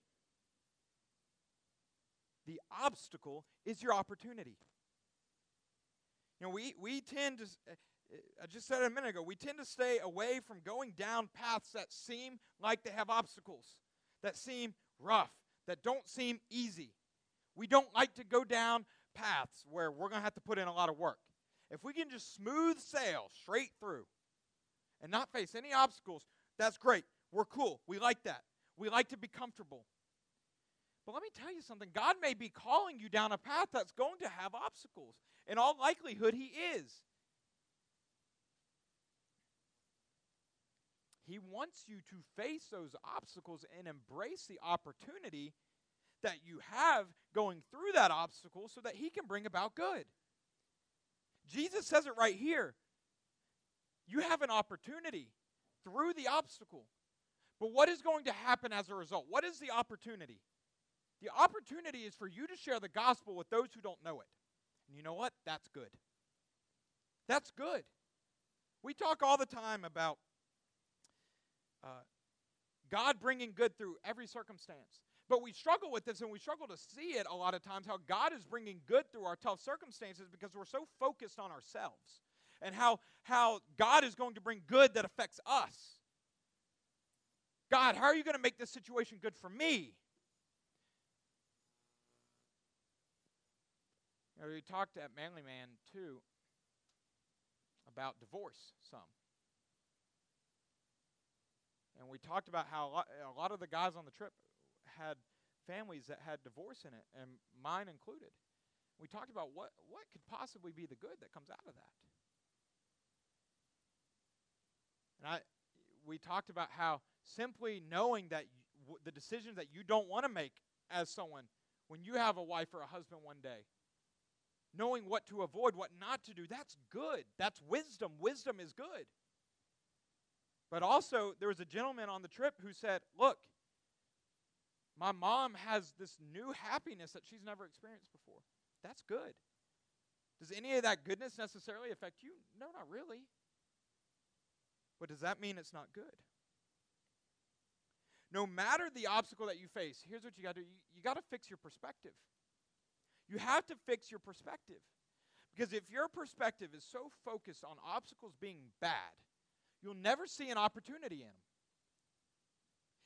The 2.47 2.59
obstacle 2.81 3.45
is 3.65 3.81
your 3.81 3.93
opportunity. 3.93 4.57
You 6.39 6.47
know, 6.47 6.53
we, 6.53 6.73
we 6.79 7.01
tend 7.01 7.37
to, 7.37 7.43
uh, 7.43 7.75
I 8.43 8.47
just 8.47 8.67
said 8.67 8.81
it 8.81 8.87
a 8.87 8.89
minute 8.89 9.11
ago, 9.11 9.21
we 9.21 9.35
tend 9.35 9.59
to 9.59 9.65
stay 9.65 9.99
away 10.03 10.39
from 10.45 10.57
going 10.65 10.93
down 10.97 11.29
paths 11.33 11.71
that 11.73 11.93
seem 11.93 12.39
like 12.59 12.83
they 12.83 12.89
have 12.89 13.09
obstacles, 13.09 13.77
that 14.23 14.35
seem 14.35 14.73
rough, 15.01 15.31
that 15.67 15.83
don't 15.83 16.07
seem 16.07 16.39
easy. 16.49 16.93
We 17.55 17.67
don't 17.67 17.93
like 17.93 18.13
to 18.15 18.23
go 18.23 18.43
down 18.43 18.85
paths 19.13 19.65
where 19.69 19.91
we're 19.91 20.09
going 20.09 20.19
to 20.19 20.23
have 20.23 20.33
to 20.35 20.41
put 20.41 20.57
in 20.57 20.67
a 20.67 20.73
lot 20.73 20.89
of 20.89 20.97
work. 20.97 21.19
If 21.69 21.83
we 21.83 21.93
can 21.93 22.09
just 22.09 22.35
smooth 22.35 22.79
sail 22.79 23.29
straight 23.41 23.71
through 23.79 24.05
and 25.01 25.11
not 25.11 25.31
face 25.31 25.55
any 25.55 25.73
obstacles, 25.73 26.23
that's 26.57 26.77
great. 26.77 27.05
We're 27.31 27.45
cool. 27.45 27.81
We 27.87 27.99
like 27.99 28.23
that. 28.23 28.41
We 28.77 28.89
like 28.89 29.09
to 29.09 29.17
be 29.17 29.27
comfortable. 29.27 29.85
But 31.05 31.13
let 31.13 31.23
me 31.23 31.29
tell 31.33 31.53
you 31.53 31.61
something 31.61 31.89
God 31.93 32.17
may 32.21 32.33
be 32.33 32.49
calling 32.49 32.99
you 32.99 33.09
down 33.09 33.31
a 33.31 33.37
path 33.37 33.67
that's 33.73 33.91
going 33.91 34.19
to 34.21 34.29
have 34.29 34.53
obstacles. 34.53 35.15
In 35.47 35.57
all 35.57 35.75
likelihood, 35.79 36.33
He 36.33 36.51
is. 36.75 37.01
He 41.25 41.39
wants 41.39 41.85
you 41.87 41.97
to 42.09 42.41
face 42.41 42.65
those 42.71 42.95
obstacles 43.15 43.65
and 43.77 43.87
embrace 43.87 44.47
the 44.47 44.59
opportunity 44.63 45.53
that 46.23 46.37
you 46.45 46.59
have 46.71 47.05
going 47.33 47.61
through 47.71 47.93
that 47.93 48.11
obstacle 48.11 48.67
so 48.67 48.81
that 48.81 48.95
He 48.95 49.09
can 49.09 49.25
bring 49.27 49.45
about 49.45 49.75
good. 49.75 50.05
Jesus 51.47 51.85
says 51.85 52.05
it 52.05 52.13
right 52.17 52.35
here. 52.35 52.75
You 54.07 54.19
have 54.19 54.41
an 54.41 54.49
opportunity 54.49 55.29
through 55.83 56.13
the 56.13 56.27
obstacle. 56.27 56.85
But 57.59 57.71
what 57.71 57.89
is 57.89 58.01
going 58.01 58.25
to 58.25 58.31
happen 58.31 58.73
as 58.73 58.89
a 58.89 58.95
result? 58.95 59.25
What 59.29 59.43
is 59.43 59.59
the 59.59 59.71
opportunity? 59.71 60.39
The 61.21 61.29
opportunity 61.37 61.99
is 61.99 62.15
for 62.15 62.27
you 62.27 62.47
to 62.47 62.57
share 62.57 62.79
the 62.79 62.89
gospel 62.89 63.35
with 63.35 63.49
those 63.49 63.67
who 63.75 63.81
don't 63.81 64.03
know 64.03 64.19
it. 64.21 64.27
And 64.87 64.97
you 64.97 65.03
know 65.03 65.13
what? 65.13 65.33
That's 65.45 65.67
good. 65.67 65.89
That's 67.27 67.51
good. 67.51 67.83
We 68.83 68.93
talk 68.93 69.21
all 69.21 69.37
the 69.37 69.45
time 69.45 69.85
about 69.85 70.17
uh, 71.83 72.03
God 72.89 73.19
bringing 73.19 73.53
good 73.55 73.77
through 73.77 73.95
every 74.03 74.27
circumstance. 74.27 74.99
But 75.29 75.41
we 75.41 75.53
struggle 75.53 75.91
with 75.91 76.03
this 76.03 76.19
and 76.21 76.29
we 76.29 76.39
struggle 76.39 76.67
to 76.67 76.77
see 76.77 77.17
it 77.17 77.25
a 77.29 77.35
lot 77.35 77.53
of 77.53 77.63
times 77.63 77.87
how 77.87 77.99
God 78.07 78.33
is 78.33 78.43
bringing 78.43 78.81
good 78.85 79.09
through 79.11 79.23
our 79.23 79.37
tough 79.37 79.61
circumstances 79.61 80.27
because 80.29 80.53
we're 80.53 80.65
so 80.65 80.87
focused 80.99 81.39
on 81.39 81.51
ourselves 81.51 82.21
and 82.61 82.75
how, 82.75 82.99
how 83.23 83.59
God 83.77 84.03
is 84.03 84.13
going 84.13 84.35
to 84.35 84.41
bring 84.41 84.61
good 84.67 84.93
that 84.95 85.05
affects 85.05 85.39
us. 85.45 86.01
God, 87.71 87.95
how 87.95 88.05
are 88.05 88.15
you 88.15 88.25
going 88.25 88.35
to 88.35 88.41
make 88.41 88.57
this 88.57 88.69
situation 88.69 89.19
good 89.21 89.35
for 89.37 89.49
me? 89.49 89.93
You 94.35 94.43
know, 94.47 94.53
we 94.53 94.61
talked 94.61 94.97
at 94.97 95.11
Manly 95.15 95.43
Man 95.43 95.69
too 95.93 96.17
about 97.87 98.19
divorce 98.19 98.73
some. 98.89 98.99
And 101.99 102.09
we 102.09 102.17
talked 102.17 102.47
about 102.47 102.67
how 102.71 102.87
a 102.87 102.91
lot, 102.91 103.07
a 103.23 103.39
lot 103.39 103.51
of 103.51 103.59
the 103.59 103.67
guys 103.67 103.93
on 103.95 104.05
the 104.05 104.11
trip 104.11 104.33
had 104.97 105.15
families 105.67 106.07
that 106.07 106.19
had 106.25 106.41
divorce 106.43 106.85
in 106.85 106.93
it, 106.93 107.05
and 107.19 107.29
mine 107.63 107.87
included. 107.87 108.29
We 108.99 109.07
talked 109.07 109.31
about 109.31 109.49
what, 109.53 109.69
what 109.89 110.03
could 110.11 110.21
possibly 110.29 110.71
be 110.71 110.85
the 110.85 110.95
good 110.95 111.17
that 111.21 111.31
comes 111.31 111.49
out 111.49 111.65
of 111.67 111.73
that. 111.73 111.93
And 115.23 115.33
I, 115.33 115.39
we 116.05 116.17
talked 116.17 116.49
about 116.49 116.69
how 116.75 117.01
simply 117.23 117.81
knowing 117.89 118.27
that 118.29 118.45
you, 118.87 118.97
the 119.03 119.11
decisions 119.11 119.55
that 119.57 119.67
you 119.73 119.83
don't 119.83 120.07
want 120.07 120.25
to 120.25 120.31
make 120.31 120.53
as 120.89 121.09
someone 121.09 121.43
when 121.87 122.03
you 122.03 122.15
have 122.15 122.37
a 122.37 122.43
wife 122.43 122.69
or 122.73 122.81
a 122.81 122.85
husband 122.85 123.21
one 123.23 123.37
day, 123.43 123.65
knowing 124.77 125.03
what 125.09 125.25
to 125.27 125.41
avoid, 125.41 125.75
what 125.75 125.89
not 125.99 126.23
to 126.23 126.33
do, 126.33 126.47
that's 126.49 126.77
good. 126.89 127.25
That's 127.37 127.61
wisdom. 127.67 128.13
Wisdom 128.19 128.59
is 128.59 128.71
good. 128.71 129.05
But 130.71 130.83
also, 130.83 131.33
there 131.39 131.49
was 131.49 131.59
a 131.59 131.65
gentleman 131.65 132.07
on 132.07 132.21
the 132.21 132.29
trip 132.29 132.53
who 132.63 132.71
said, 132.71 133.01
Look, 133.19 133.37
my 134.97 135.11
mom 135.11 135.55
has 135.67 135.93
this 135.99 136.17
new 136.33 136.53
happiness 136.53 137.11
that 137.11 137.23
she's 137.29 137.43
never 137.45 137.65
experienced 137.65 138.11
before. 138.13 138.41
That's 138.81 139.01
good. 139.01 139.35
Does 140.39 140.51
any 140.55 140.75
of 140.75 140.83
that 140.83 141.03
goodness 141.03 141.37
necessarily 141.37 141.91
affect 141.91 142.23
you? 142.23 142.31
No, 142.59 142.67
not 142.73 142.89
really. 142.89 143.27
But 144.99 145.09
does 145.09 145.19
that 145.19 145.41
mean 145.41 145.57
it's 145.57 145.73
not 145.73 145.87
good? 145.93 146.15
No 148.31 148.47
matter 148.47 148.89
the 148.95 149.07
obstacle 149.07 149.47
that 149.47 149.59
you 149.59 149.67
face, 149.67 150.05
here's 150.09 150.23
what 150.23 150.37
you 150.37 150.43
got 150.43 150.55
to 150.55 150.61
do 150.61 150.67
you, 150.67 150.75
you 150.95 151.01
got 151.01 151.15
to 151.15 151.23
fix 151.29 151.49
your 151.49 151.57
perspective. 151.57 152.15
You 153.27 153.39
have 153.39 153.67
to 153.67 153.75
fix 153.85 154.09
your 154.09 154.19
perspective. 154.19 154.79
Because 155.53 155.73
if 155.73 155.83
your 155.89 156.07
perspective 156.07 156.69
is 156.75 156.85
so 156.89 157.11
focused 157.25 157.63
on 157.63 157.75
obstacles 157.85 158.33
being 158.39 158.59
bad, 158.79 159.11
you'll 159.81 159.95
never 159.95 160.27
see 160.27 160.49
an 160.49 160.57
opportunity 160.57 161.17
in 161.17 161.21
them. 161.21 161.51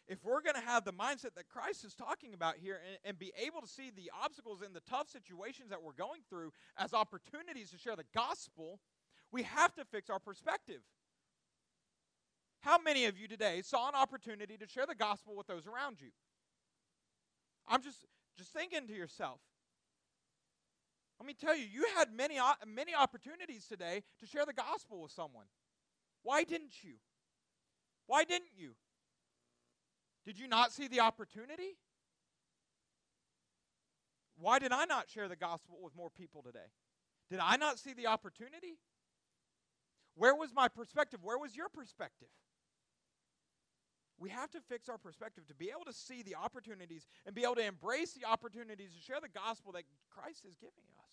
If 0.07 0.23
we're 0.23 0.41
going 0.41 0.55
to 0.55 0.61
have 0.61 0.85
the 0.85 0.93
mindset 0.93 1.33
that 1.35 1.47
Christ 1.49 1.83
is 1.83 1.95
talking 1.95 2.35
about 2.35 2.55
here 2.61 2.79
and, 2.87 2.99
and, 3.03 3.19
be 3.19 3.31
able 3.43 3.61
to 3.61 3.67
see 3.67 3.91
the 3.95 4.11
obstacles 4.23 4.61
and 4.63 4.75
the 4.75 4.81
tough 4.81 5.09
situations 5.09 5.71
that 5.71 5.81
we're 5.81 5.93
going 5.93 6.21
through 6.29 6.51
as 6.77 6.93
opportunities 6.93 7.71
to 7.71 7.77
share 7.79 7.95
the 7.95 8.05
gospel, 8.13 8.79
we 9.31 9.41
have 9.41 9.73
to 9.73 9.85
fix 9.85 10.11
our 10.11 10.19
perspective. 10.19 10.81
How 12.61 12.77
many 12.77 13.05
of 13.05 13.17
you 13.17 13.27
today 13.27 13.61
saw 13.63 13.89
an 13.89 13.95
opportunity 13.95 14.57
to 14.57 14.67
share 14.67 14.85
the 14.85 14.95
gospel 14.95 15.35
with 15.35 15.47
those 15.47 15.65
around 15.65 16.01
you? 16.01 16.09
I'm 17.67 17.81
just 17.81 18.05
just 18.37 18.51
thinking 18.51 18.87
to 18.87 18.93
yourself. 18.93 19.39
Let 21.19 21.27
me 21.27 21.33
tell 21.33 21.55
you, 21.55 21.65
you 21.65 21.85
had 21.95 22.11
many 22.11 22.37
many 22.67 22.93
opportunities 22.93 23.65
today 23.67 24.03
to 24.19 24.25
share 24.25 24.45
the 24.45 24.53
gospel 24.53 25.01
with 25.01 25.11
someone. 25.11 25.45
Why 26.25 26.43
didn't 26.43 26.83
you? 26.83 26.95
Why 28.07 28.23
didn't 28.23 28.49
you? 28.57 28.71
Did 30.25 30.39
you 30.39 30.47
not 30.47 30.71
see 30.71 30.87
the 30.87 31.01
opportunity? 31.01 31.77
Why 34.35 34.57
did 34.57 34.71
I 34.71 34.85
not 34.85 35.07
share 35.07 35.27
the 35.27 35.35
gospel 35.35 35.77
with 35.79 35.95
more 35.95 36.09
people 36.09 36.41
today? 36.41 36.71
Did 37.29 37.39
I 37.39 37.57
not 37.57 37.77
see 37.77 37.93
the 37.93 38.07
opportunity? 38.07 38.79
Where 40.15 40.33
was 40.33 40.49
my 40.51 40.67
perspective? 40.67 41.19
Where 41.21 41.37
was 41.37 41.55
your 41.55 41.69
perspective? 41.69 42.29
We 44.17 44.31
have 44.31 44.49
to 44.51 44.61
fix 44.67 44.89
our 44.89 44.97
perspective 44.97 45.45
to 45.47 45.53
be 45.53 45.69
able 45.69 45.85
to 45.85 45.93
see 45.93 46.23
the 46.23 46.35
opportunities 46.35 47.05
and 47.27 47.35
be 47.35 47.43
able 47.43 47.55
to 47.55 47.65
embrace 47.65 48.13
the 48.13 48.25
opportunities 48.25 48.95
to 48.95 48.99
share 48.99 49.21
the 49.21 49.29
gospel 49.29 49.73
that 49.73 49.83
Christ 50.09 50.43
is 50.49 50.55
giving 50.55 50.89
us. 50.97 51.04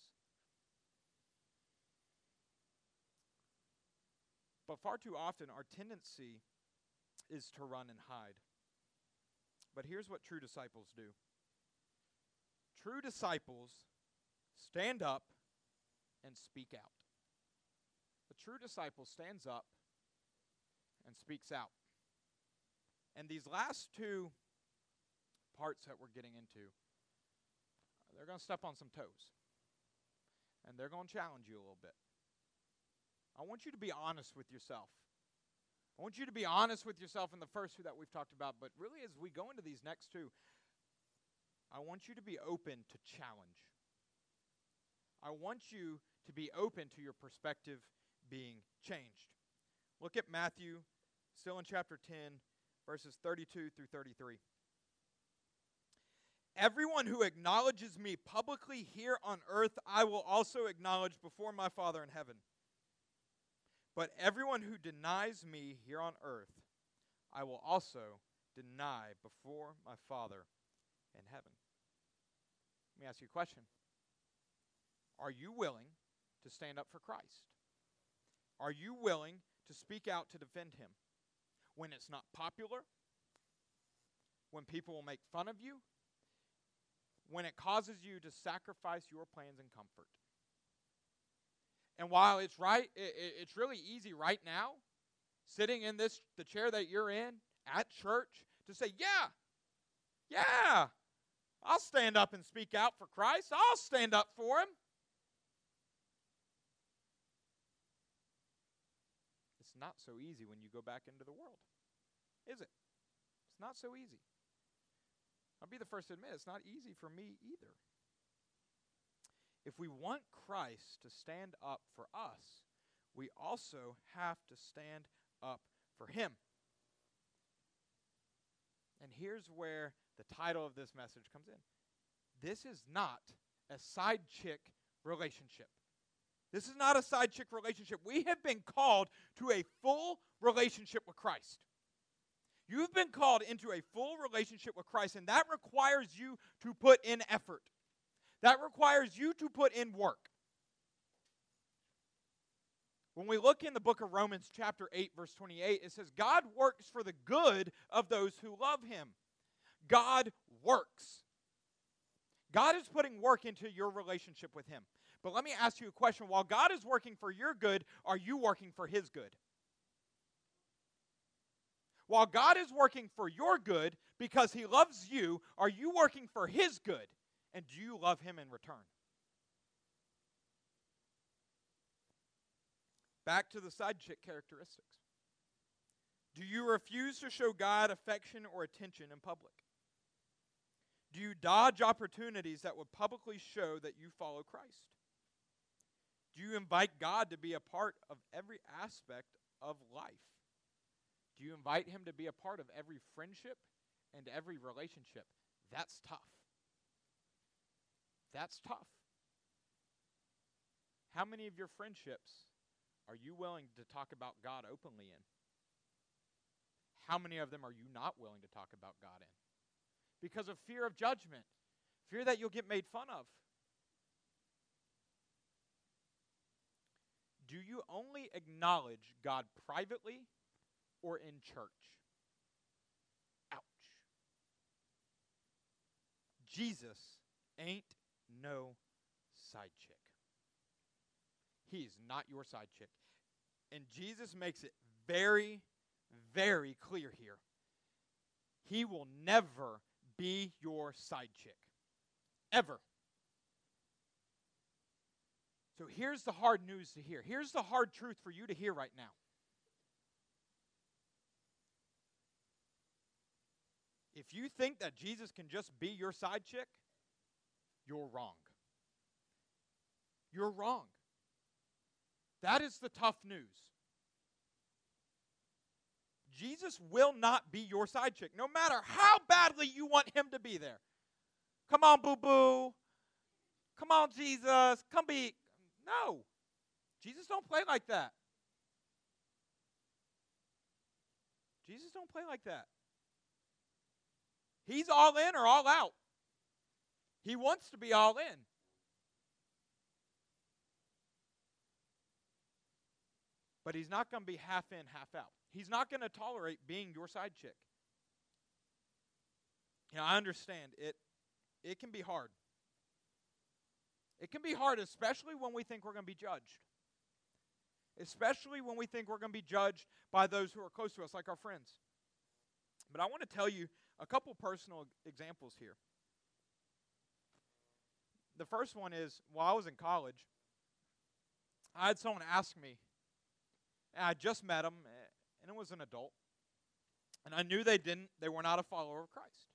But 4.67 4.79
far 4.79 4.97
too 4.97 5.15
often, 5.17 5.47
our 5.49 5.65
tendency 5.75 6.41
is 7.29 7.51
to 7.57 7.65
run 7.65 7.87
and 7.89 7.99
hide. 8.07 8.35
But 9.75 9.85
here's 9.85 10.09
what 10.09 10.23
true 10.23 10.39
disciples 10.39 10.87
do 10.95 11.13
true 12.81 13.01
disciples 13.01 13.71
stand 14.57 15.01
up 15.01 15.23
and 16.25 16.35
speak 16.37 16.69
out. 16.75 16.91
A 18.31 18.43
true 18.43 18.57
disciple 18.61 19.05
stands 19.05 19.45
up 19.47 19.65
and 21.05 21.15
speaks 21.17 21.51
out. 21.51 21.71
And 23.15 23.27
these 23.27 23.45
last 23.45 23.89
two 23.95 24.31
parts 25.57 25.85
that 25.85 25.95
we're 25.99 26.13
getting 26.15 26.33
into, 26.33 26.71
they're 28.15 28.25
going 28.25 28.39
to 28.39 28.43
step 28.43 28.61
on 28.63 28.75
some 28.75 28.89
toes. 28.95 29.31
And 30.67 30.77
they're 30.77 30.89
going 30.89 31.07
to 31.07 31.13
challenge 31.13 31.45
you 31.47 31.57
a 31.57 31.63
little 31.63 31.81
bit. 31.81 31.93
I 33.39 33.43
want 33.43 33.65
you 33.65 33.71
to 33.71 33.77
be 33.77 33.91
honest 33.91 34.35
with 34.35 34.51
yourself. 34.51 34.89
I 35.97 36.01
want 36.01 36.17
you 36.17 36.25
to 36.25 36.31
be 36.31 36.45
honest 36.45 36.85
with 36.85 36.99
yourself 36.99 37.33
in 37.33 37.39
the 37.39 37.51
first 37.53 37.75
two 37.75 37.83
that 37.83 37.93
we've 37.97 38.11
talked 38.11 38.33
about, 38.33 38.55
but 38.59 38.69
really 38.77 38.99
as 39.03 39.11
we 39.19 39.29
go 39.29 39.49
into 39.49 39.61
these 39.61 39.81
next 39.85 40.11
two, 40.11 40.29
I 41.71 41.79
want 41.79 42.07
you 42.07 42.15
to 42.15 42.21
be 42.21 42.37
open 42.39 42.73
to 42.91 42.97
challenge. 43.05 43.61
I 45.23 45.31
want 45.31 45.71
you 45.71 45.99
to 46.25 46.33
be 46.33 46.49
open 46.57 46.85
to 46.95 47.01
your 47.01 47.13
perspective 47.13 47.79
being 48.29 48.55
changed. 48.81 49.29
Look 50.01 50.17
at 50.17 50.25
Matthew, 50.31 50.79
still 51.39 51.59
in 51.59 51.65
chapter 51.65 51.99
10, 52.07 52.15
verses 52.87 53.17
32 53.23 53.69
through 53.75 53.85
33. 53.91 54.35
Everyone 56.55 57.07
who 57.07 57.23
acknowledges 57.23 57.97
me 57.97 58.15
publicly 58.15 58.85
here 58.93 59.17
on 59.23 59.39
earth, 59.49 59.77
I 59.87 60.03
will 60.03 60.23
also 60.27 60.65
acknowledge 60.65 61.13
before 61.21 61.51
my 61.51 61.69
Father 61.69 62.03
in 62.03 62.09
heaven. 62.13 62.35
But 63.95 64.11
everyone 64.19 64.61
who 64.61 64.77
denies 64.77 65.45
me 65.49 65.77
here 65.85 66.01
on 66.01 66.13
earth, 66.23 66.51
I 67.31 67.43
will 67.43 67.61
also 67.65 68.19
deny 68.55 69.13
before 69.21 69.75
my 69.85 69.93
Father 70.09 70.45
in 71.13 71.21
heaven. 71.31 71.51
Let 72.95 73.01
me 73.03 73.09
ask 73.09 73.21
you 73.21 73.27
a 73.29 73.33
question 73.33 73.63
Are 75.19 75.31
you 75.31 75.51
willing 75.51 75.85
to 76.43 76.49
stand 76.49 76.79
up 76.79 76.87
for 76.91 76.99
Christ? 76.99 77.49
Are 78.59 78.71
you 78.71 78.95
willing 78.99 79.35
to 79.67 79.73
speak 79.73 80.07
out 80.07 80.29
to 80.31 80.37
defend 80.37 80.71
him 80.77 80.89
when 81.75 81.93
it's 81.93 82.09
not 82.09 82.23
popular? 82.33 82.83
When 84.51 84.63
people 84.63 84.93
will 84.93 85.03
make 85.03 85.19
fun 85.31 85.47
of 85.47 85.55
you? 85.61 85.77
When 87.29 87.45
it 87.45 87.55
causes 87.57 87.97
you 88.03 88.19
to 88.19 88.31
sacrifice 88.31 89.07
your 89.11 89.25
plans 89.25 89.59
and 89.59 89.69
comfort? 89.75 90.07
And 91.97 92.09
while 92.09 92.39
it's 92.39 92.59
right, 92.59 92.89
it, 92.95 93.13
it's 93.41 93.55
really 93.55 93.77
easy 93.77 94.13
right 94.13 94.39
now, 94.45 94.71
sitting 95.45 95.83
in 95.83 95.97
this 95.97 96.21
the 96.37 96.43
chair 96.43 96.71
that 96.71 96.89
you're 96.89 97.09
in 97.09 97.35
at 97.73 97.89
church, 97.89 98.43
to 98.67 98.73
say, 98.73 98.93
"Yeah, 98.97 99.27
yeah, 100.29 100.87
I'll 101.63 101.79
stand 101.79 102.17
up 102.17 102.33
and 102.33 102.43
speak 102.43 102.73
out 102.73 102.97
for 102.97 103.07
Christ. 103.07 103.53
I'll 103.53 103.77
stand 103.77 104.13
up 104.13 104.29
for 104.35 104.59
Him." 104.59 104.69
It's 109.61 109.73
not 109.79 109.95
so 109.97 110.13
easy 110.19 110.45
when 110.45 110.61
you 110.61 110.69
go 110.73 110.81
back 110.81 111.03
into 111.07 111.23
the 111.23 111.31
world, 111.31 111.59
is 112.47 112.59
it? 112.59 112.69
It's 113.51 113.59
not 113.61 113.77
so 113.77 113.95
easy. 113.95 114.19
I'll 115.61 115.69
be 115.69 115.77
the 115.77 115.85
first 115.85 116.07
to 116.07 116.15
admit 116.15 116.31
it's 116.33 116.47
not 116.47 116.61
easy 116.65 116.93
for 116.99 117.09
me 117.09 117.37
either. 117.41 117.71
If 119.65 119.79
we 119.79 119.87
want 119.87 120.21
Christ 120.45 120.99
to 121.03 121.09
stand 121.09 121.55
up 121.65 121.81
for 121.95 122.05
us, 122.13 122.63
we 123.15 123.29
also 123.41 123.95
have 124.15 124.37
to 124.49 124.55
stand 124.57 125.05
up 125.41 125.61
for 125.97 126.07
him. 126.07 126.33
And 129.01 129.11
here's 129.19 129.49
where 129.53 129.93
the 130.17 130.35
title 130.35 130.65
of 130.65 130.75
this 130.75 130.93
message 130.95 131.25
comes 131.31 131.47
in. 131.47 132.47
This 132.47 132.65
is 132.65 132.83
not 132.93 133.21
a 133.69 133.77
side 133.77 134.21
chick 134.29 134.59
relationship. 135.03 135.67
This 136.51 136.67
is 136.67 136.75
not 136.77 136.97
a 136.97 137.01
side 137.01 137.31
chick 137.31 137.47
relationship. 137.51 137.99
We 138.05 138.23
have 138.23 138.41
been 138.43 138.61
called 138.65 139.07
to 139.39 139.51
a 139.51 139.63
full 139.81 140.19
relationship 140.39 141.03
with 141.07 141.15
Christ. 141.15 141.59
You've 142.67 142.93
been 142.93 143.09
called 143.09 143.41
into 143.41 143.71
a 143.71 143.81
full 143.93 144.17
relationship 144.17 144.77
with 144.77 144.85
Christ, 144.85 145.15
and 145.15 145.27
that 145.27 145.43
requires 145.51 146.07
you 146.15 146.37
to 146.61 146.73
put 146.73 147.03
in 147.03 147.21
effort. 147.29 147.61
That 148.43 148.57
requires 148.61 149.17
you 149.17 149.33
to 149.35 149.49
put 149.49 149.73
in 149.73 149.93
work. 149.93 150.29
When 153.15 153.25
we 153.25 153.37
look 153.37 153.63
in 153.63 153.73
the 153.73 153.79
book 153.79 154.01
of 154.01 154.11
Romans, 154.11 154.51
chapter 154.53 154.89
8, 154.91 155.11
verse 155.15 155.33
28, 155.33 155.81
it 155.83 155.91
says, 155.93 156.11
God 156.17 156.43
works 156.55 156.89
for 156.91 157.03
the 157.03 157.13
good 157.25 157.71
of 157.89 158.09
those 158.09 158.33
who 158.41 158.57
love 158.59 158.81
him. 158.83 159.09
God 159.87 160.31
works. 160.61 161.23
God 162.51 162.75
is 162.75 162.87
putting 162.87 163.21
work 163.21 163.45
into 163.45 163.71
your 163.71 163.89
relationship 163.89 164.51
with 164.53 164.67
him. 164.67 164.83
But 165.23 165.33
let 165.33 165.45
me 165.45 165.51
ask 165.59 165.79
you 165.79 165.87
a 165.87 165.91
question. 165.91 166.27
While 166.27 166.43
God 166.43 166.71
is 166.73 166.83
working 166.83 167.15
for 167.15 167.31
your 167.31 167.53
good, 167.53 167.85
are 168.03 168.17
you 168.17 168.37
working 168.37 168.71
for 168.75 168.87
his 168.87 169.09
good? 169.09 169.31
While 172.07 172.25
God 172.25 172.57
is 172.57 172.73
working 172.73 173.09
for 173.15 173.29
your 173.29 173.57
good 173.57 173.95
because 174.19 174.51
he 174.51 174.65
loves 174.65 175.07
you, 175.09 175.41
are 175.57 175.69
you 175.69 175.93
working 175.95 176.27
for 176.33 176.47
his 176.47 176.79
good? 176.79 177.07
And 177.53 177.65
do 177.67 177.79
you 177.79 177.97
love 178.01 178.19
him 178.21 178.39
in 178.39 178.49
return? 178.49 178.83
Back 183.25 183.49
to 183.51 183.59
the 183.59 183.71
side 183.71 183.99
chick 183.99 184.19
characteristics. 184.25 184.97
Do 186.35 186.43
you 186.43 186.67
refuse 186.67 187.19
to 187.19 187.29
show 187.29 187.53
God 187.53 187.91
affection 187.91 188.43
or 188.51 188.63
attention 188.63 189.05
in 189.11 189.19
public? 189.19 189.53
Do 191.13 191.19
you 191.19 191.33
dodge 191.39 191.81
opportunities 191.81 192.61
that 192.63 192.75
would 192.75 192.91
publicly 192.91 193.37
show 193.37 193.77
that 193.83 193.93
you 193.99 194.09
follow 194.17 194.41
Christ? 194.41 194.81
Do 196.35 196.41
you 196.41 196.57
invite 196.57 196.89
God 196.99 197.29
to 197.29 197.37
be 197.37 197.53
a 197.53 197.59
part 197.59 197.95
of 198.09 198.17
every 198.33 198.57
aspect 198.83 199.37
of 199.61 199.75
life? 199.95 200.25
Do 201.37 201.45
you 201.45 201.53
invite 201.53 201.87
Him 201.87 202.01
to 202.05 202.13
be 202.13 202.25
a 202.25 202.31
part 202.31 202.59
of 202.59 202.65
every 202.77 202.97
friendship 203.15 203.57
and 204.17 204.27
every 204.35 204.57
relationship? 204.57 205.25
That's 205.71 205.99
tough. 206.07 206.19
That's 208.33 208.59
tough. 208.67 208.87
How 211.13 211.25
many 211.25 211.47
of 211.47 211.57
your 211.57 211.67
friendships 211.77 212.49
are 213.07 213.15
you 213.15 213.35
willing 213.35 213.65
to 213.77 213.83
talk 213.93 214.09
about 214.11 214.33
God 214.43 214.63
openly 214.71 215.05
in? 215.05 215.23
How 217.07 217.17
many 217.17 217.37
of 217.37 217.51
them 217.51 217.61
are 217.63 217.71
you 217.71 217.85
not 217.93 218.15
willing 218.19 218.41
to 218.41 218.47
talk 218.47 218.69
about 218.73 218.95
God 219.01 219.21
in? 219.21 219.27
Because 220.21 220.47
of 220.47 220.57
fear 220.65 220.85
of 220.85 220.95
judgment, 220.95 221.43
fear 222.09 222.23
that 222.25 222.39
you'll 222.39 222.49
get 222.49 222.67
made 222.67 222.85
fun 222.91 223.07
of. 223.09 223.25
Do 227.47 227.57
you 227.57 227.81
only 227.89 228.31
acknowledge 228.33 229.13
God 229.23 229.45
privately 229.67 230.21
or 231.03 231.17
in 231.17 231.33
church? 231.53 231.67
Ouch. 233.53 233.59
Jesus 236.49 236.97
ain't 237.59 237.83
no 238.41 238.75
side 239.51 239.71
chick. 239.79 239.97
He's 241.69 241.97
not 242.07 242.25
your 242.29 242.43
side 242.43 242.67
chick. 242.77 242.89
And 243.71 243.83
Jesus 243.91 244.35
makes 244.35 244.63
it 244.63 244.73
very, 245.07 245.61
very 246.33 246.75
clear 246.79 247.13
here. 247.19 247.37
He 248.69 248.85
will 248.85 249.07
never 249.25 249.81
be 250.17 250.53
your 250.61 250.93
side 250.95 251.29
chick. 251.43 251.57
Ever. 252.51 252.79
So 255.77 255.85
here's 255.89 256.23
the 256.23 256.31
hard 256.31 256.61
news 256.65 256.91
to 256.93 257.01
hear. 257.01 257.23
Here's 257.25 257.51
the 257.51 257.63
hard 257.63 257.91
truth 257.91 258.17
for 258.23 258.31
you 258.31 258.45
to 258.45 258.53
hear 258.53 258.73
right 258.73 258.91
now. 258.95 259.11
If 264.15 264.33
you 264.33 264.47
think 264.47 264.79
that 264.79 264.95
Jesus 264.95 265.31
can 265.31 265.47
just 265.47 265.71
be 265.79 265.87
your 265.87 266.13
side 266.13 266.43
chick, 266.45 266.67
you're 267.87 268.07
wrong. 268.13 268.33
You're 270.31 270.51
wrong. 270.51 270.83
That 272.41 272.61
is 272.61 272.77
the 272.79 272.89
tough 272.89 273.15
news. 273.27 273.63
Jesus 276.35 276.79
will 276.89 277.13
not 277.13 277.51
be 277.51 277.59
your 277.59 277.87
side 277.87 278.15
chick, 278.15 278.31
no 278.37 278.47
matter 278.47 278.81
how 278.83 279.17
badly 279.29 279.67
you 279.67 279.85
want 279.85 280.09
him 280.15 280.25
to 280.31 280.39
be 280.39 280.57
there. 280.57 280.79
Come 281.69 281.83
on, 281.83 282.01
boo 282.01 282.15
boo. 282.15 282.73
Come 283.79 283.91
on, 283.91 284.09
Jesus. 284.15 284.83
Come 284.91 285.05
be. 285.07 285.33
No. 285.85 286.23
Jesus 287.03 287.27
don't 287.27 287.47
play 287.47 287.61
like 287.67 287.85
that. 287.87 288.11
Jesus 291.67 291.91
don't 291.91 292.11
play 292.11 292.23
like 292.27 292.43
that. 292.45 292.65
He's 294.67 294.89
all 294.89 295.15
in 295.17 295.35
or 295.35 295.45
all 295.45 295.67
out. 295.67 295.91
He 297.23 297.35
wants 297.35 297.69
to 297.69 297.77
be 297.77 297.93
all 297.93 298.17
in. 298.17 298.39
But 303.65 303.75
he's 303.75 303.89
not 303.89 304.11
going 304.11 304.23
to 304.23 304.27
be 304.27 304.37
half 304.37 304.65
in, 304.71 304.85
half 304.93 305.15
out. 305.15 305.31
He's 305.53 305.69
not 305.69 305.89
going 305.89 306.01
to 306.01 306.09
tolerate 306.09 306.59
being 306.67 306.91
your 306.93 307.07
side 307.07 307.31
chick. 307.39 307.55
You 309.91 309.99
know, 309.99 310.05
I 310.05 310.17
understand 310.17 310.71
it 310.77 310.95
it 311.63 311.79
can 311.79 311.91
be 311.91 312.01
hard. 312.01 312.29
It 314.19 314.31
can 314.31 314.41
be 314.41 314.53
hard 314.53 314.79
especially 314.79 315.35
when 315.35 315.53
we 315.53 315.63
think 315.63 315.85
we're 315.85 315.93
going 315.93 316.03
to 316.03 316.11
be 316.11 316.15
judged. 316.15 316.59
Especially 318.01 318.59
when 318.59 318.75
we 318.75 318.87
think 318.87 319.07
we're 319.07 319.19
going 319.19 319.31
to 319.31 319.37
be 319.37 319.43
judged 319.43 319.85
by 320.11 320.25
those 320.27 320.51
who 320.51 320.61
are 320.61 320.69
close 320.69 320.93
to 320.95 321.03
us 321.03 321.13
like 321.13 321.29
our 321.29 321.35
friends. 321.35 321.75
But 322.91 323.01
I 323.01 323.05
want 323.05 323.21
to 323.21 323.35
tell 323.35 323.47
you 323.47 323.67
a 323.99 324.05
couple 324.05 324.33
personal 324.33 324.87
examples 325.05 325.53
here. 325.59 325.75
The 328.37 328.45
first 328.45 328.75
one 328.75 328.93
is 328.93 329.21
while 329.31 329.47
I 329.47 329.53
was 329.53 329.67
in 329.67 329.75
college, 329.75 330.25
I 331.75 331.87
had 331.87 331.99
someone 331.99 332.23
ask 332.31 332.55
me, 332.59 332.77
And 333.95 334.05
I 334.05 334.13
just 334.13 334.43
met 334.43 334.63
them, 334.63 334.73
and 335.41 335.49
it 335.49 335.55
was 335.55 335.71
an 335.71 335.81
adult. 335.81 336.11
And 337.25 337.33
I 337.33 337.43
knew 337.43 337.63
they 337.63 337.77
didn't, 337.77 338.09
they 338.19 338.29
were 338.29 338.43
not 338.43 338.59
a 338.59 338.63
follower 338.63 339.01
of 339.01 339.11
Christ. 339.11 339.47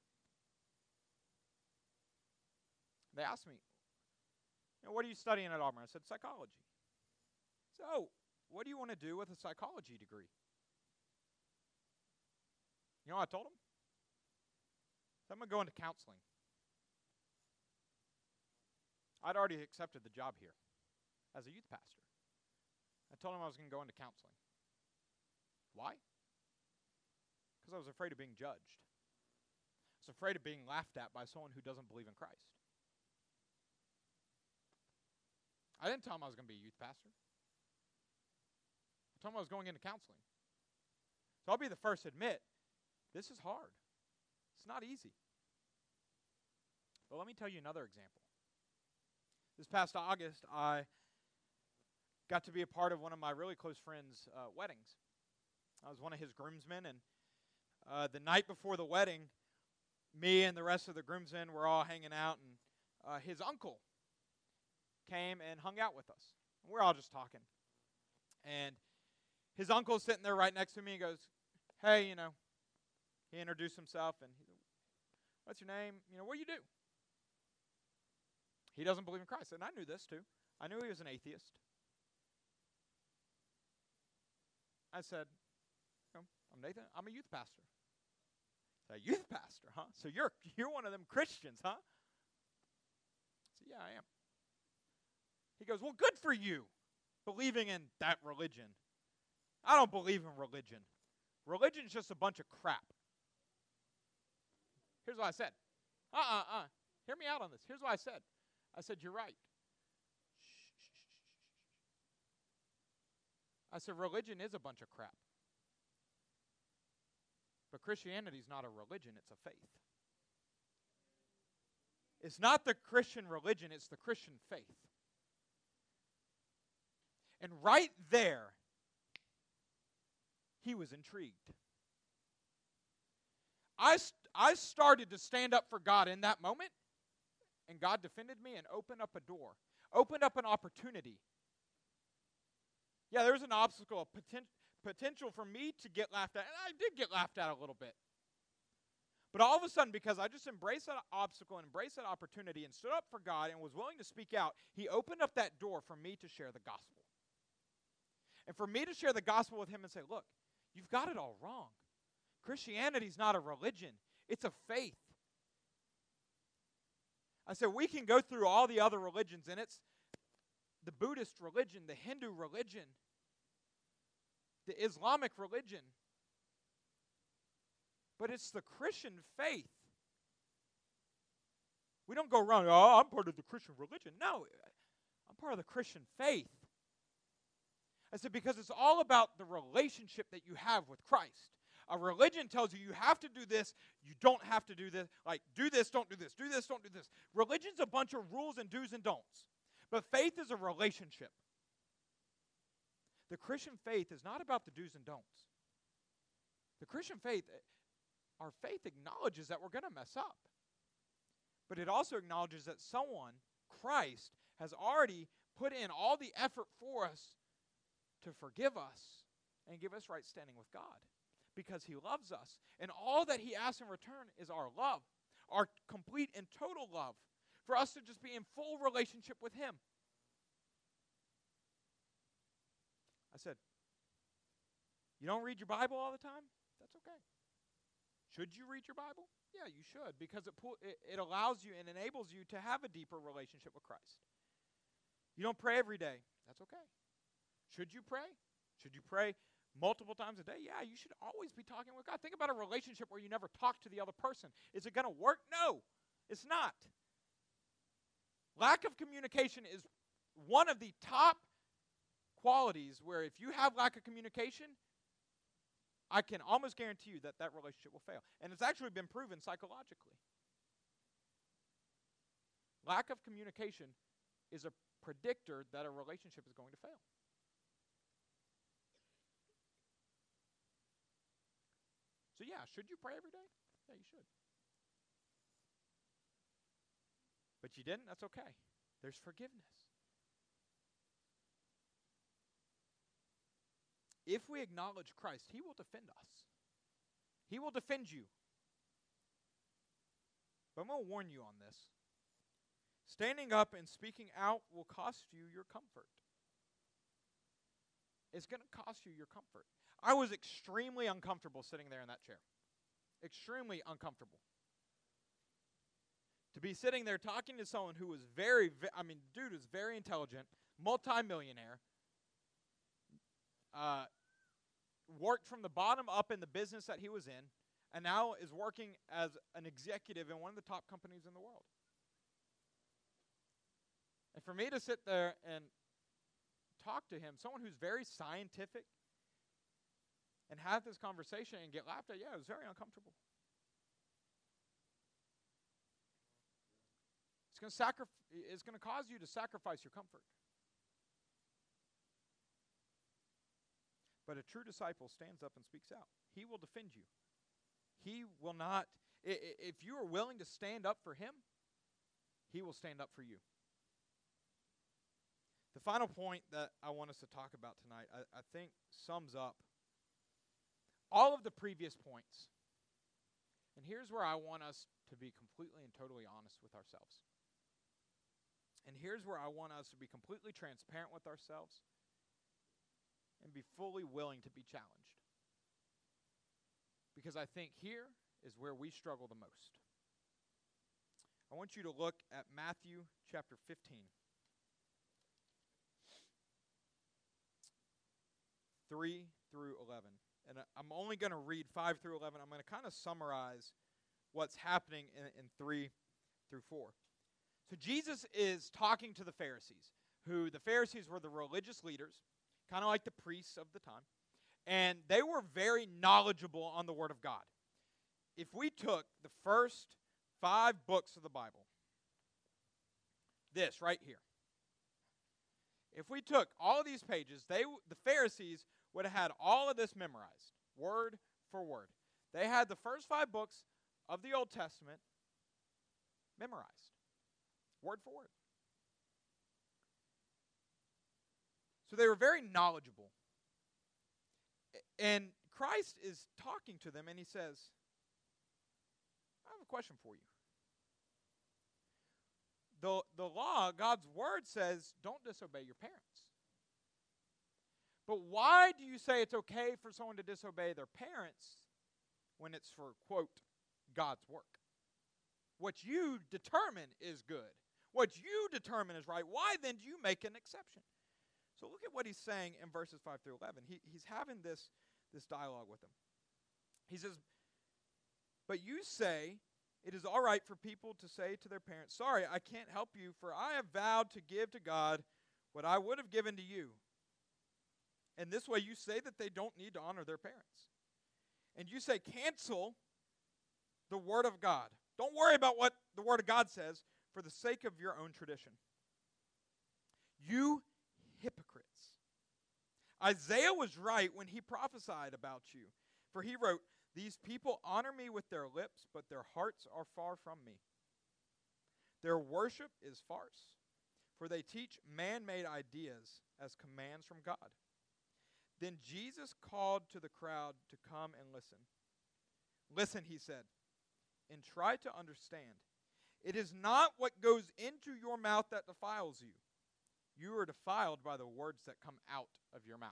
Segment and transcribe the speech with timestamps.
[3.15, 3.55] They asked me,
[4.81, 5.83] you know, what are you studying at Auburn?
[5.83, 6.63] I said, psychology.
[7.77, 8.09] So, oh,
[8.49, 10.31] what do you want to do with a psychology degree?
[13.05, 13.53] You know what I told them?
[15.31, 16.17] I'm going to go into counseling.
[19.29, 20.57] I'd already accepted the job here
[21.37, 22.01] as a youth pastor.
[23.13, 24.33] I told him I was going to go into counseling.
[25.77, 26.01] Why?
[27.61, 28.81] Because I was afraid of being judged.
[30.01, 32.57] I was afraid of being laughed at by someone who doesn't believe in Christ.
[35.77, 37.13] I didn't tell him I was going to be a youth pastor.
[39.13, 40.25] I told him I was going into counseling.
[41.45, 42.41] So I'll be the first to admit
[43.13, 43.77] this is hard.
[44.57, 45.13] It's not easy.
[47.13, 48.18] But let me tell you another example.
[49.59, 50.83] This past August, I
[52.31, 54.97] got to be a part of one of my really close friends' uh, weddings.
[55.85, 56.99] I was one of his groomsmen, and
[57.91, 59.23] uh, the night before the wedding,
[60.21, 62.53] me and the rest of the groomsmen were all hanging out, and
[63.13, 63.81] uh, his uncle
[65.11, 66.23] came and hung out with us.
[66.63, 67.41] And we're all just talking.
[68.45, 68.77] And
[69.57, 70.93] his uncle's sitting there right next to me.
[70.93, 71.19] He goes,
[71.83, 72.29] Hey, you know,
[73.33, 74.45] he introduced himself, and he
[75.49, 75.95] What's your name?
[76.13, 76.61] You know, what do you do?
[78.79, 79.53] He doesn't believe in Christ.
[79.53, 80.23] And I knew this too.
[80.61, 81.51] I knew he was an atheist.
[84.95, 85.27] I said,
[86.15, 86.85] I'm Nathan.
[86.97, 87.63] I'm a youth pastor.
[88.91, 89.85] A youth pastor, huh?
[90.01, 91.75] So you're you're one of them Christians, huh?
[91.75, 94.05] I said, Yeah, I am.
[95.59, 96.65] He goes, Well, good for you,
[97.27, 98.65] believing in that religion.
[99.67, 100.79] I don't believe in religion.
[101.47, 102.85] Religion's just a bunch of crap.
[105.05, 105.51] Here's what I said.
[106.15, 106.65] Uh uh uh.
[107.07, 107.61] Hear me out on this.
[107.67, 108.21] Here's what I said.
[108.79, 109.35] I said, You're right.
[113.73, 115.17] I said, Religion is a bunch of crap.
[117.73, 119.59] But Christianity is not a religion, it's a faith.
[122.23, 124.63] It's not the Christian religion, it's the Christian faith.
[127.41, 128.53] And right there,
[130.65, 131.35] he was intrigued.
[133.79, 136.71] I, st- I started to stand up for God in that moment,
[137.69, 139.53] and God defended me and opened up a door,
[139.93, 141.19] opened up an opportunity.
[143.11, 144.47] Yeah, there was an obstacle, a poten-
[144.85, 147.77] potential for me to get laughed at, and I did get laughed at a little
[147.79, 147.95] bit.
[149.33, 152.65] But all of a sudden, because I just embraced that obstacle and embraced that opportunity
[152.65, 155.59] and stood up for God and was willing to speak out, He opened up that
[155.59, 157.05] door for me to share the gospel.
[158.47, 160.25] And for me to share the gospel with Him and say, look,
[160.75, 161.69] you've got it all wrong.
[162.43, 163.91] Christianity is not a religion,
[164.29, 164.97] it's a faith.
[167.49, 169.81] I said, we can go through all the other religions, and it's
[170.85, 172.85] the Buddhist religion, the Hindu religion,
[174.67, 175.81] the Islamic religion.
[178.21, 179.69] But it's the Christian faith.
[182.07, 184.13] We don't go around, oh, I'm part of the Christian religion.
[184.21, 184.45] No,
[185.31, 186.49] I'm part of the Christian faith.
[188.13, 191.58] I said, because it's all about the relationship that you have with Christ.
[191.91, 195.09] A religion tells you you have to do this, you don't have to do this.
[195.27, 197.09] Like, do this, don't do this, do this, don't do this.
[197.35, 199.47] Religion's a bunch of rules and do's and don'ts.
[199.91, 201.31] But faith is a relationship.
[203.31, 205.47] The Christian faith is not about the do's and don'ts.
[206.81, 207.59] The Christian faith, eh,
[208.41, 210.37] our faith acknowledges that we're going to mess up.
[211.69, 213.33] But it also acknowledges that someone,
[213.83, 215.29] Christ, has already
[215.59, 217.33] put in all the effort for us
[218.25, 219.25] to forgive us
[219.69, 220.97] and give us right standing with God
[221.59, 222.55] because he loves us.
[222.79, 225.03] And all that he asks in return is our love,
[225.51, 227.19] our complete and total love,
[227.67, 229.75] for us to just be in full relationship with him.
[233.35, 233.57] I said,
[235.19, 236.47] You don't read your Bible all the time?
[236.79, 237.19] That's okay.
[238.31, 239.27] Should you read your Bible?
[239.51, 240.55] Yeah, you should, because it,
[240.87, 244.23] it, it allows you and enables you to have a deeper relationship with Christ.
[245.37, 246.23] You don't pray every day.
[246.47, 246.87] That's okay.
[247.75, 248.31] Should you pray?
[248.81, 249.35] Should you pray
[249.81, 250.59] multiple times a day?
[250.65, 252.19] Yeah, you should always be talking with God.
[252.21, 254.51] Think about a relationship where you never talk to the other person.
[254.73, 255.39] Is it going to work?
[255.53, 255.81] No,
[256.29, 256.75] it's not.
[258.59, 259.87] Lack of communication is
[260.47, 261.39] one of the top
[262.41, 264.67] qualities where if you have lack of communication,
[266.11, 268.23] I can almost guarantee you that that relationship will fail.
[268.41, 270.17] And it's actually been proven psychologically.
[272.87, 273.87] Lack of communication
[274.51, 274.73] is a
[275.05, 276.97] predictor that a relationship is going to fail.
[282.39, 283.51] So, yeah, should you pray every day?
[283.91, 284.25] Yeah, you should.
[287.61, 288.07] But you didn't?
[288.07, 288.55] That's okay.
[289.03, 289.89] There's forgiveness.
[294.29, 296.45] if we acknowledge Christ, He will defend us.
[297.49, 298.29] He will defend you.
[300.77, 301.89] But I'm going to warn you on this.
[303.07, 306.07] Standing up and speaking out will cost you your comfort.
[308.33, 309.65] It's going to cost you your comfort.
[310.03, 312.39] I was extremely uncomfortable sitting there in that chair.
[313.25, 314.39] Extremely uncomfortable.
[316.55, 319.97] To be sitting there talking to someone who was very, I mean, dude is very
[319.97, 320.47] intelligent,
[320.83, 321.79] multimillionaire,
[323.75, 324.05] uh,
[325.21, 327.45] worked from the bottom up in the business that he was in,
[327.95, 331.41] and now is working as an executive in one of the top companies in the
[331.41, 331.63] world.
[334.35, 335.65] And for me to sit there and
[336.89, 338.89] talk to him, someone who's very scientific,
[340.49, 343.13] and have this conversation and get laughed at, yeah, it was very uncomfortable.
[347.53, 350.23] It's going to sacrifice it's going to cause you to sacrifice your comfort.
[354.29, 356.07] But a true disciple stands up and speaks out.
[356.37, 357.03] He will defend you.
[358.05, 358.87] He will not
[359.25, 361.35] if you are willing to stand up for him,
[362.53, 363.43] he will stand up for you.
[365.79, 369.39] The final point that I want us to talk about tonight, I, I think, sums
[369.39, 369.55] up
[371.15, 372.51] all of the previous points.
[373.79, 377.23] And here's where I want us to be completely and totally honest with ourselves.
[378.91, 381.79] And here's where I want us to be completely transparent with ourselves
[383.47, 385.15] and be fully willing to be challenged.
[387.15, 388.11] Because I think here
[388.43, 389.79] is where we struggle the most.
[391.47, 394.11] I want you to look at Matthew chapter 15.
[398.89, 400.05] 3 through 11.
[400.49, 402.41] And I'm only going to read 5 through 11.
[402.43, 403.73] I'm going to kind of summarize
[404.33, 405.91] what's happening in, in 3
[406.51, 406.89] through 4.
[407.71, 409.93] So Jesus is talking to the Pharisees,
[410.27, 412.15] who the Pharisees were the religious leaders,
[412.71, 414.03] kind of like the priests of the time,
[414.67, 417.43] and they were very knowledgeable on the Word of God.
[418.37, 419.97] If we took the first
[420.41, 421.67] five books of the Bible,
[423.55, 424.21] this right here,
[425.95, 428.65] if we took all these pages, they the Pharisees
[428.99, 431.19] would have had all of this memorized, word
[431.53, 431.87] for word.
[432.35, 433.59] They had the first five books
[434.09, 434.99] of the Old Testament
[436.41, 436.97] memorized,
[437.81, 438.27] word for word.
[441.89, 443.13] So they were very knowledgeable.
[444.99, 445.27] And
[445.57, 447.57] Christ is talking to them, and he says,
[449.47, 450.23] I have a question for you.
[452.81, 456.28] The, the law, God's word says, don't disobey your parents.
[458.09, 461.61] But why do you say it's okay for someone to disobey their parents
[462.39, 463.29] when it's for, quote,
[463.95, 464.49] God's work?
[465.59, 467.53] What you determine is good.
[467.93, 469.25] What you determine is right.
[469.31, 470.83] Why then do you make an exception?
[471.61, 473.65] So look at what he's saying in verses 5 through 11.
[473.69, 474.71] He, he's having this,
[475.13, 475.91] this dialogue with them.
[476.89, 477.13] He says,
[478.47, 479.37] But you say
[479.85, 482.91] it is all right for people to say to their parents, Sorry, I can't help
[482.95, 485.03] you, for I have vowed to give to God
[485.53, 486.69] what I would have given to you.
[488.19, 490.67] And this way you say that they don't need to honor their parents.
[491.57, 492.75] And you say, cancel
[493.91, 494.67] the Word of God.
[494.99, 496.83] Don't worry about what the Word of God says
[497.15, 498.53] for the sake of your own tradition.
[500.27, 500.63] You
[501.21, 501.93] hypocrites.
[503.03, 505.63] Isaiah was right when he prophesied about you,
[506.13, 506.61] for he wrote,
[506.97, 510.59] These people honor me with their lips, but their hearts are far from me.
[512.03, 513.47] Their worship is farce,
[514.19, 517.37] for they teach man made ideas as commands from God.
[518.61, 521.59] Then Jesus called to the crowd to come and listen.
[522.75, 523.45] Listen, he said,
[524.31, 525.63] and try to understand.
[526.25, 529.33] It is not what goes into your mouth that defiles you.
[530.17, 532.91] You are defiled by the words that come out of your mouth.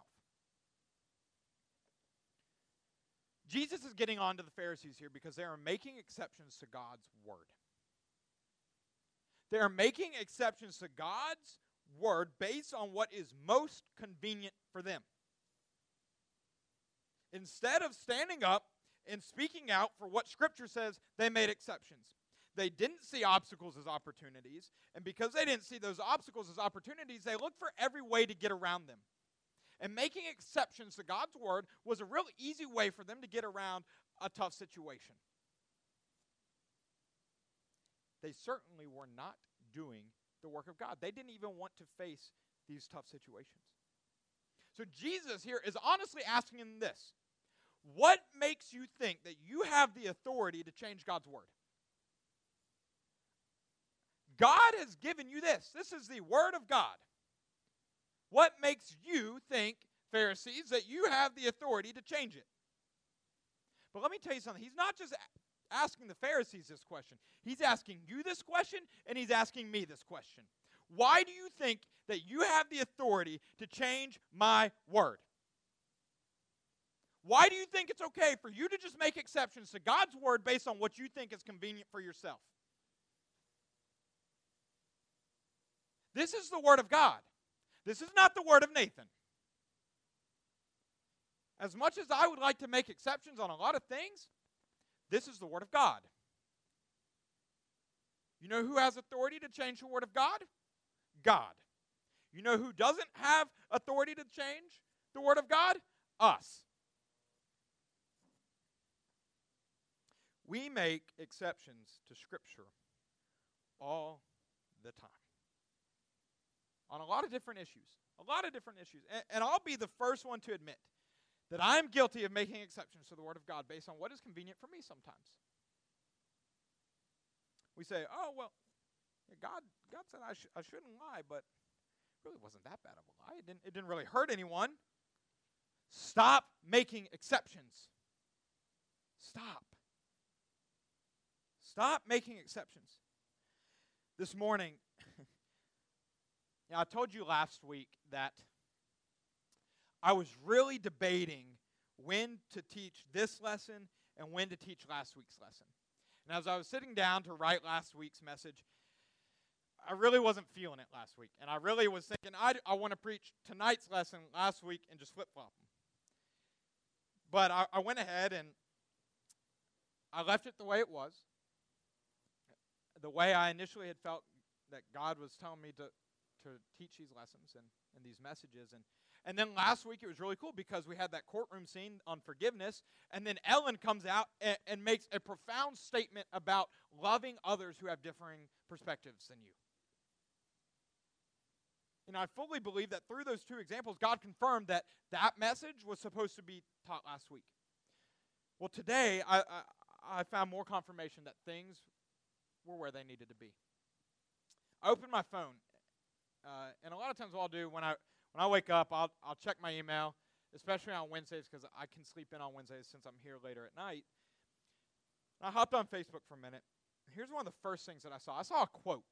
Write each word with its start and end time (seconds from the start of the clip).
Jesus 3.48 3.84
is 3.84 3.94
getting 3.94 4.18
on 4.18 4.36
to 4.36 4.42
the 4.42 4.50
Pharisees 4.50 4.96
here 4.98 5.10
because 5.12 5.36
they 5.36 5.44
are 5.44 5.56
making 5.56 5.98
exceptions 5.98 6.56
to 6.58 6.66
God's 6.66 7.08
word. 7.24 7.46
They 9.50 9.58
are 9.58 9.68
making 9.68 10.12
exceptions 10.20 10.78
to 10.78 10.88
God's 10.88 11.60
word 12.00 12.30
based 12.38 12.74
on 12.74 12.92
what 12.92 13.12
is 13.12 13.32
most 13.46 13.84
convenient 14.00 14.54
for 14.72 14.82
them. 14.82 15.02
Instead 17.32 17.82
of 17.82 17.94
standing 17.94 18.44
up 18.44 18.64
and 19.06 19.22
speaking 19.22 19.70
out 19.70 19.90
for 19.98 20.08
what 20.08 20.28
Scripture 20.28 20.68
says, 20.68 21.00
they 21.18 21.28
made 21.28 21.50
exceptions. 21.50 22.06
They 22.56 22.70
didn't 22.70 23.02
see 23.02 23.22
obstacles 23.22 23.76
as 23.76 23.86
opportunities, 23.86 24.72
and 24.94 25.04
because 25.04 25.32
they 25.32 25.44
didn't 25.44 25.64
see 25.64 25.78
those 25.78 26.00
obstacles 26.00 26.48
as 26.50 26.58
opportunities, 26.58 27.22
they 27.22 27.36
looked 27.36 27.58
for 27.58 27.68
every 27.78 28.00
way 28.00 28.24
to 28.24 28.34
get 28.34 28.50
around 28.50 28.88
them. 28.88 28.98
And 29.78 29.94
making 29.94 30.22
exceptions 30.30 30.96
to 30.96 31.04
God's 31.04 31.36
word 31.38 31.66
was 31.84 32.00
a 32.00 32.06
real 32.06 32.24
easy 32.38 32.64
way 32.64 32.88
for 32.88 33.04
them 33.04 33.18
to 33.20 33.28
get 33.28 33.44
around 33.44 33.84
a 34.22 34.30
tough 34.30 34.54
situation. 34.54 35.14
They 38.22 38.32
certainly 38.32 38.86
were 38.88 39.08
not 39.14 39.34
doing 39.74 40.04
the 40.42 40.48
work 40.48 40.68
of 40.68 40.78
God. 40.78 40.96
They 41.00 41.10
didn't 41.10 41.30
even 41.30 41.58
want 41.58 41.72
to 41.76 41.84
face 41.98 42.30
these 42.68 42.88
tough 42.90 43.06
situations. 43.06 43.62
So 44.76 44.84
Jesus 44.94 45.42
here 45.42 45.60
is 45.64 45.76
honestly 45.84 46.22
asking 46.26 46.58
them 46.58 46.78
this 46.78 47.12
What 47.94 48.20
makes 48.38 48.72
you 48.72 48.84
think 49.00 49.20
that 49.24 49.36
you 49.44 49.62
have 49.62 49.94
the 49.94 50.06
authority 50.06 50.62
to 50.62 50.70
change 50.70 51.04
God's 51.04 51.26
word? 51.26 51.44
God 54.38 54.74
has 54.78 54.96
given 54.96 55.30
you 55.30 55.40
this. 55.40 55.70
This 55.74 55.92
is 55.92 56.08
the 56.08 56.20
word 56.20 56.54
of 56.54 56.68
God. 56.68 56.94
What 58.30 58.52
makes 58.60 58.94
you 59.02 59.38
think, 59.50 59.76
Pharisees, 60.12 60.70
that 60.70 60.88
you 60.88 61.06
have 61.10 61.34
the 61.34 61.46
authority 61.46 61.92
to 61.92 62.02
change 62.02 62.36
it. 62.36 62.46
But 63.94 64.02
let 64.02 64.10
me 64.10 64.18
tell 64.22 64.34
you 64.34 64.42
something. 64.42 64.62
He's 64.62 64.76
not 64.76 64.96
just 64.96 65.14
asking 65.70 66.08
the 66.08 66.14
Pharisees 66.14 66.68
this 66.68 66.84
question, 66.84 67.16
he's 67.42 67.60
asking 67.60 68.00
you 68.06 68.22
this 68.22 68.42
question, 68.42 68.80
and 69.06 69.16
he's 69.16 69.30
asking 69.30 69.70
me 69.70 69.84
this 69.84 70.02
question. 70.02 70.44
Why 70.95 71.22
do 71.22 71.32
you 71.32 71.49
think 71.61 71.80
that 72.09 72.24
you 72.28 72.43
have 72.43 72.68
the 72.70 72.80
authority 72.80 73.41
to 73.59 73.66
change 73.66 74.18
my 74.34 74.70
word? 74.89 75.18
Why 77.24 77.49
do 77.49 77.57
you 77.57 77.66
think 77.66 77.91
it's 77.91 78.01
okay 78.01 78.37
for 78.41 78.49
you 78.49 78.68
to 78.68 78.78
just 78.78 78.99
make 78.99 79.16
exceptions 79.16 79.70
to 79.72 79.80
God's 79.80 80.14
word 80.14 80.45
based 80.45 80.68
on 80.68 80.76
what 80.78 80.97
you 80.97 81.09
think 81.09 81.32
is 81.32 81.43
convenient 81.43 81.89
for 81.91 82.01
yourself? 82.01 82.39
This 86.14 86.34
is 86.34 86.49
the 86.51 86.61
word 86.61 86.78
of 86.78 86.89
God. 86.89 87.18
This 87.84 88.01
is 88.01 88.09
not 88.16 88.34
the 88.34 88.43
word 88.43 88.62
of 88.62 88.72
Nathan. 88.72 89.07
As 91.59 91.74
much 91.74 91.99
as 91.99 92.07
I 92.11 92.28
would 92.28 92.39
like 92.39 92.59
to 92.59 92.68
make 92.68 92.89
exceptions 92.89 93.39
on 93.39 93.51
a 93.51 93.57
lot 93.57 93.74
of 93.74 93.82
things, 93.84 94.28
this 95.11 95.26
is 95.26 95.39
the 95.39 95.47
word 95.47 95.62
of 95.62 95.70
God. 95.70 96.01
You 98.41 98.49
know 98.49 98.64
who 98.64 98.76
has 98.76 98.97
authority 98.97 99.39
to 99.41 99.49
change 99.49 99.80
the 99.80 99.87
word 99.87 100.03
of 100.03 100.14
God? 100.14 100.41
God. 101.26 101.52
You 102.32 102.42
know 102.42 102.56
who 102.56 102.72
doesn't 102.72 103.08
have 103.14 103.48
authority 103.70 104.14
to 104.14 104.22
change 104.22 104.80
the 105.14 105.20
word 105.20 105.38
of 105.38 105.48
God? 105.48 105.76
Us. 106.20 106.62
We 110.46 110.68
make 110.68 111.02
exceptions 111.18 112.00
to 112.08 112.14
Scripture 112.14 112.70
all 113.80 114.22
the 114.84 114.92
time 114.92 115.10
on 116.88 117.00
a 117.00 117.04
lot 117.04 117.24
of 117.24 117.30
different 117.30 117.60
issues. 117.60 117.98
A 118.20 118.30
lot 118.30 118.46
of 118.46 118.52
different 118.52 118.78
issues. 118.80 119.02
And, 119.12 119.22
and, 119.30 119.44
I'll 119.44 119.62
be 119.64 119.76
the 119.76 119.90
first 119.98 120.24
one 120.24 120.40
to 120.40 120.54
admit 120.54 120.78
that 121.50 121.60
I'm 121.62 121.88
guilty 121.88 122.24
of 122.24 122.32
making 122.32 122.62
exceptions 122.62 123.06
to 123.08 123.14
the 123.14 123.22
Word 123.22 123.36
of 123.36 123.44
God 123.46 123.64
based 123.68 123.88
on 123.88 123.96
what 123.98 124.12
is 124.12 124.20
convenient 124.20 124.58
for 124.60 124.68
me 124.68 124.78
sometimes. 124.80 125.34
We 127.76 127.84
say, 127.84 128.04
oh, 128.10 128.30
well, 128.36 128.52
God, 129.42 129.62
God 129.92 130.02
said 130.10 130.20
I, 130.28 130.32
sh- 130.32 130.52
I 130.56 130.62
shouldn't 130.62 130.94
lie, 130.98 131.22
but 131.28 131.38
it 131.38 132.24
really 132.24 132.38
wasn't 132.42 132.64
that 132.64 132.78
bad 132.82 132.94
of 132.96 133.04
a 133.04 133.14
lie. 133.26 133.38
It 133.38 133.46
didn't, 133.46 133.60
it 133.64 133.74
didn't 133.74 133.88
really 133.88 134.04
hurt 134.04 134.30
anyone. 134.30 134.70
Stop 135.90 136.44
making 136.68 137.08
exceptions. 137.12 137.88
Stop. 139.18 139.64
Stop 141.62 142.02
making 142.08 142.38
exceptions. 142.38 142.90
This 144.18 144.34
morning, 144.34 144.72
now 146.70 146.80
I 146.80 146.84
told 146.84 147.12
you 147.12 147.24
last 147.24 147.62
week 147.62 147.88
that 148.10 148.32
I 150.02 150.12
was 150.12 150.28
really 150.44 150.78
debating 150.78 151.44
when 151.96 152.38
to 152.52 152.62
teach 152.62 153.04
this 153.12 153.40
lesson 153.40 153.88
and 154.16 154.32
when 154.32 154.48
to 154.48 154.56
teach 154.56 154.86
last 154.88 155.16
week's 155.16 155.38
lesson. 155.40 155.66
And 156.28 156.36
as 156.36 156.46
I 156.46 156.56
was 156.56 156.66
sitting 156.66 156.94
down 156.94 157.22
to 157.24 157.34
write 157.34 157.64
last 157.64 157.94
week's 157.94 158.22
message, 158.22 158.64
I 159.89 159.93
really 159.93 160.18
wasn't 160.18 160.47
feeling 160.55 160.80
it 160.80 160.87
last 160.93 161.16
week. 161.18 161.30
And 161.41 161.49
I 161.49 161.57
really 161.57 161.89
was 161.89 162.05
thinking, 162.05 162.32
I, 162.39 162.55
I 162.66 162.74
want 162.74 162.93
to 162.93 162.97
preach 162.97 163.32
tonight's 163.47 163.91
lesson 163.91 164.18
last 164.34 164.62
week 164.62 164.80
and 164.91 164.99
just 164.99 165.14
flip 165.14 165.28
flop 165.32 165.53
them. 165.59 165.68
But 167.30 167.51
I, 167.51 167.66
I 167.72 167.80
went 167.80 167.99
ahead 167.99 168.32
and 168.32 168.49
I 170.12 170.22
left 170.22 170.47
it 170.47 170.55
the 170.59 170.64
way 170.64 170.78
it 170.78 170.91
was 170.91 171.12
the 173.07 173.11
way 173.11 173.34
I 173.34 173.51
initially 173.51 173.87
had 173.87 173.99
felt 174.03 174.24
that 174.70 174.82
God 174.95 175.18
was 175.18 175.37
telling 175.39 175.61
me 175.61 175.70
to, 175.76 175.84
to 176.43 176.57
teach 176.76 176.97
these 176.99 177.12
lessons 177.16 177.55
and, 177.55 177.64
and 177.95 178.05
these 178.05 178.18
messages. 178.22 178.72
And, 178.72 178.82
and 179.24 179.39
then 179.39 179.55
last 179.55 179.87
week 179.87 180.01
it 180.03 180.09
was 180.09 180.20
really 180.20 180.37
cool 180.37 180.53
because 180.55 180.87
we 180.87 180.97
had 180.97 181.12
that 181.12 181.26
courtroom 181.26 181.66
scene 181.66 182.01
on 182.07 182.20
forgiveness. 182.24 182.82
And 183.12 183.26
then 183.26 183.37
Ellen 183.47 183.76
comes 183.76 184.07
out 184.07 184.26
and, 184.41 184.57
and 184.66 184.84
makes 184.84 185.07
a 185.12 185.20
profound 185.20 185.78
statement 185.78 186.26
about 186.32 186.68
loving 187.01 187.37
others 187.45 187.76
who 187.80 187.87
have 187.87 188.03
differing 188.03 188.41
perspectives 188.68 189.28
than 189.28 189.39
you. 189.41 189.53
And 192.07 192.16
I 192.16 192.26
fully 192.26 192.61
believe 192.61 192.90
that 192.90 193.02
through 193.09 193.24
those 193.24 193.42
two 193.42 193.59
examples, 193.59 193.96
God 194.00 194.20
confirmed 194.20 194.68
that 194.68 194.84
that 195.11 195.32
message 195.38 195.84
was 195.84 195.98
supposed 195.98 196.36
to 196.36 196.42
be 196.42 196.62
taught 196.86 197.02
last 197.04 197.30
week. 197.30 197.44
Well, 198.61 198.68
today 198.68 199.22
I, 199.28 199.38
I, 199.38 200.20
I 200.20 200.22
found 200.22 200.50
more 200.50 200.64
confirmation 200.64 201.24
that 201.24 201.34
things 201.44 201.78
were 202.64 202.76
where 202.76 202.90
they 202.90 203.02
needed 203.02 203.28
to 203.28 203.34
be. 203.34 203.52
I 204.82 204.90
opened 204.90 205.11
my 205.11 205.22
phone, 205.22 205.59
uh, 206.44 206.70
and 206.84 206.94
a 206.94 206.96
lot 206.96 207.11
of 207.11 207.16
times 207.16 207.32
what 207.32 207.40
I'll 207.40 207.48
do 207.48 207.68
when 207.68 207.82
I 207.82 207.94
when 208.32 208.44
I 208.44 208.46
wake 208.46 208.70
up, 208.70 208.88
I'll 208.92 209.11
I'll 209.24 209.34
check 209.34 209.57
my 209.61 209.72
email, 209.72 210.14
especially 210.54 210.92
on 210.92 211.11
Wednesdays 211.11 211.46
because 211.50 211.66
I 211.78 211.86
can 211.86 212.04
sleep 212.04 212.28
in 212.34 212.40
on 212.40 212.52
Wednesdays 212.54 212.86
since 212.90 213.04
I'm 213.07 213.18
here 213.22 213.36
later 213.42 213.66
at 213.66 213.82
night. 213.82 214.04
I 215.42 215.50
hopped 215.50 215.74
on 215.74 215.86
Facebook 215.86 216.22
for 216.28 216.34
a 216.34 216.40
minute. 216.40 216.62
Here's 217.14 217.30
one 217.30 217.40
of 217.40 217.46
the 217.46 217.59
first 217.62 217.86
things 217.86 218.02
that 218.02 218.12
I 218.12 218.18
saw. 218.18 218.38
I 218.38 218.42
saw 218.42 218.62
a 218.62 218.66
quote, 218.66 219.04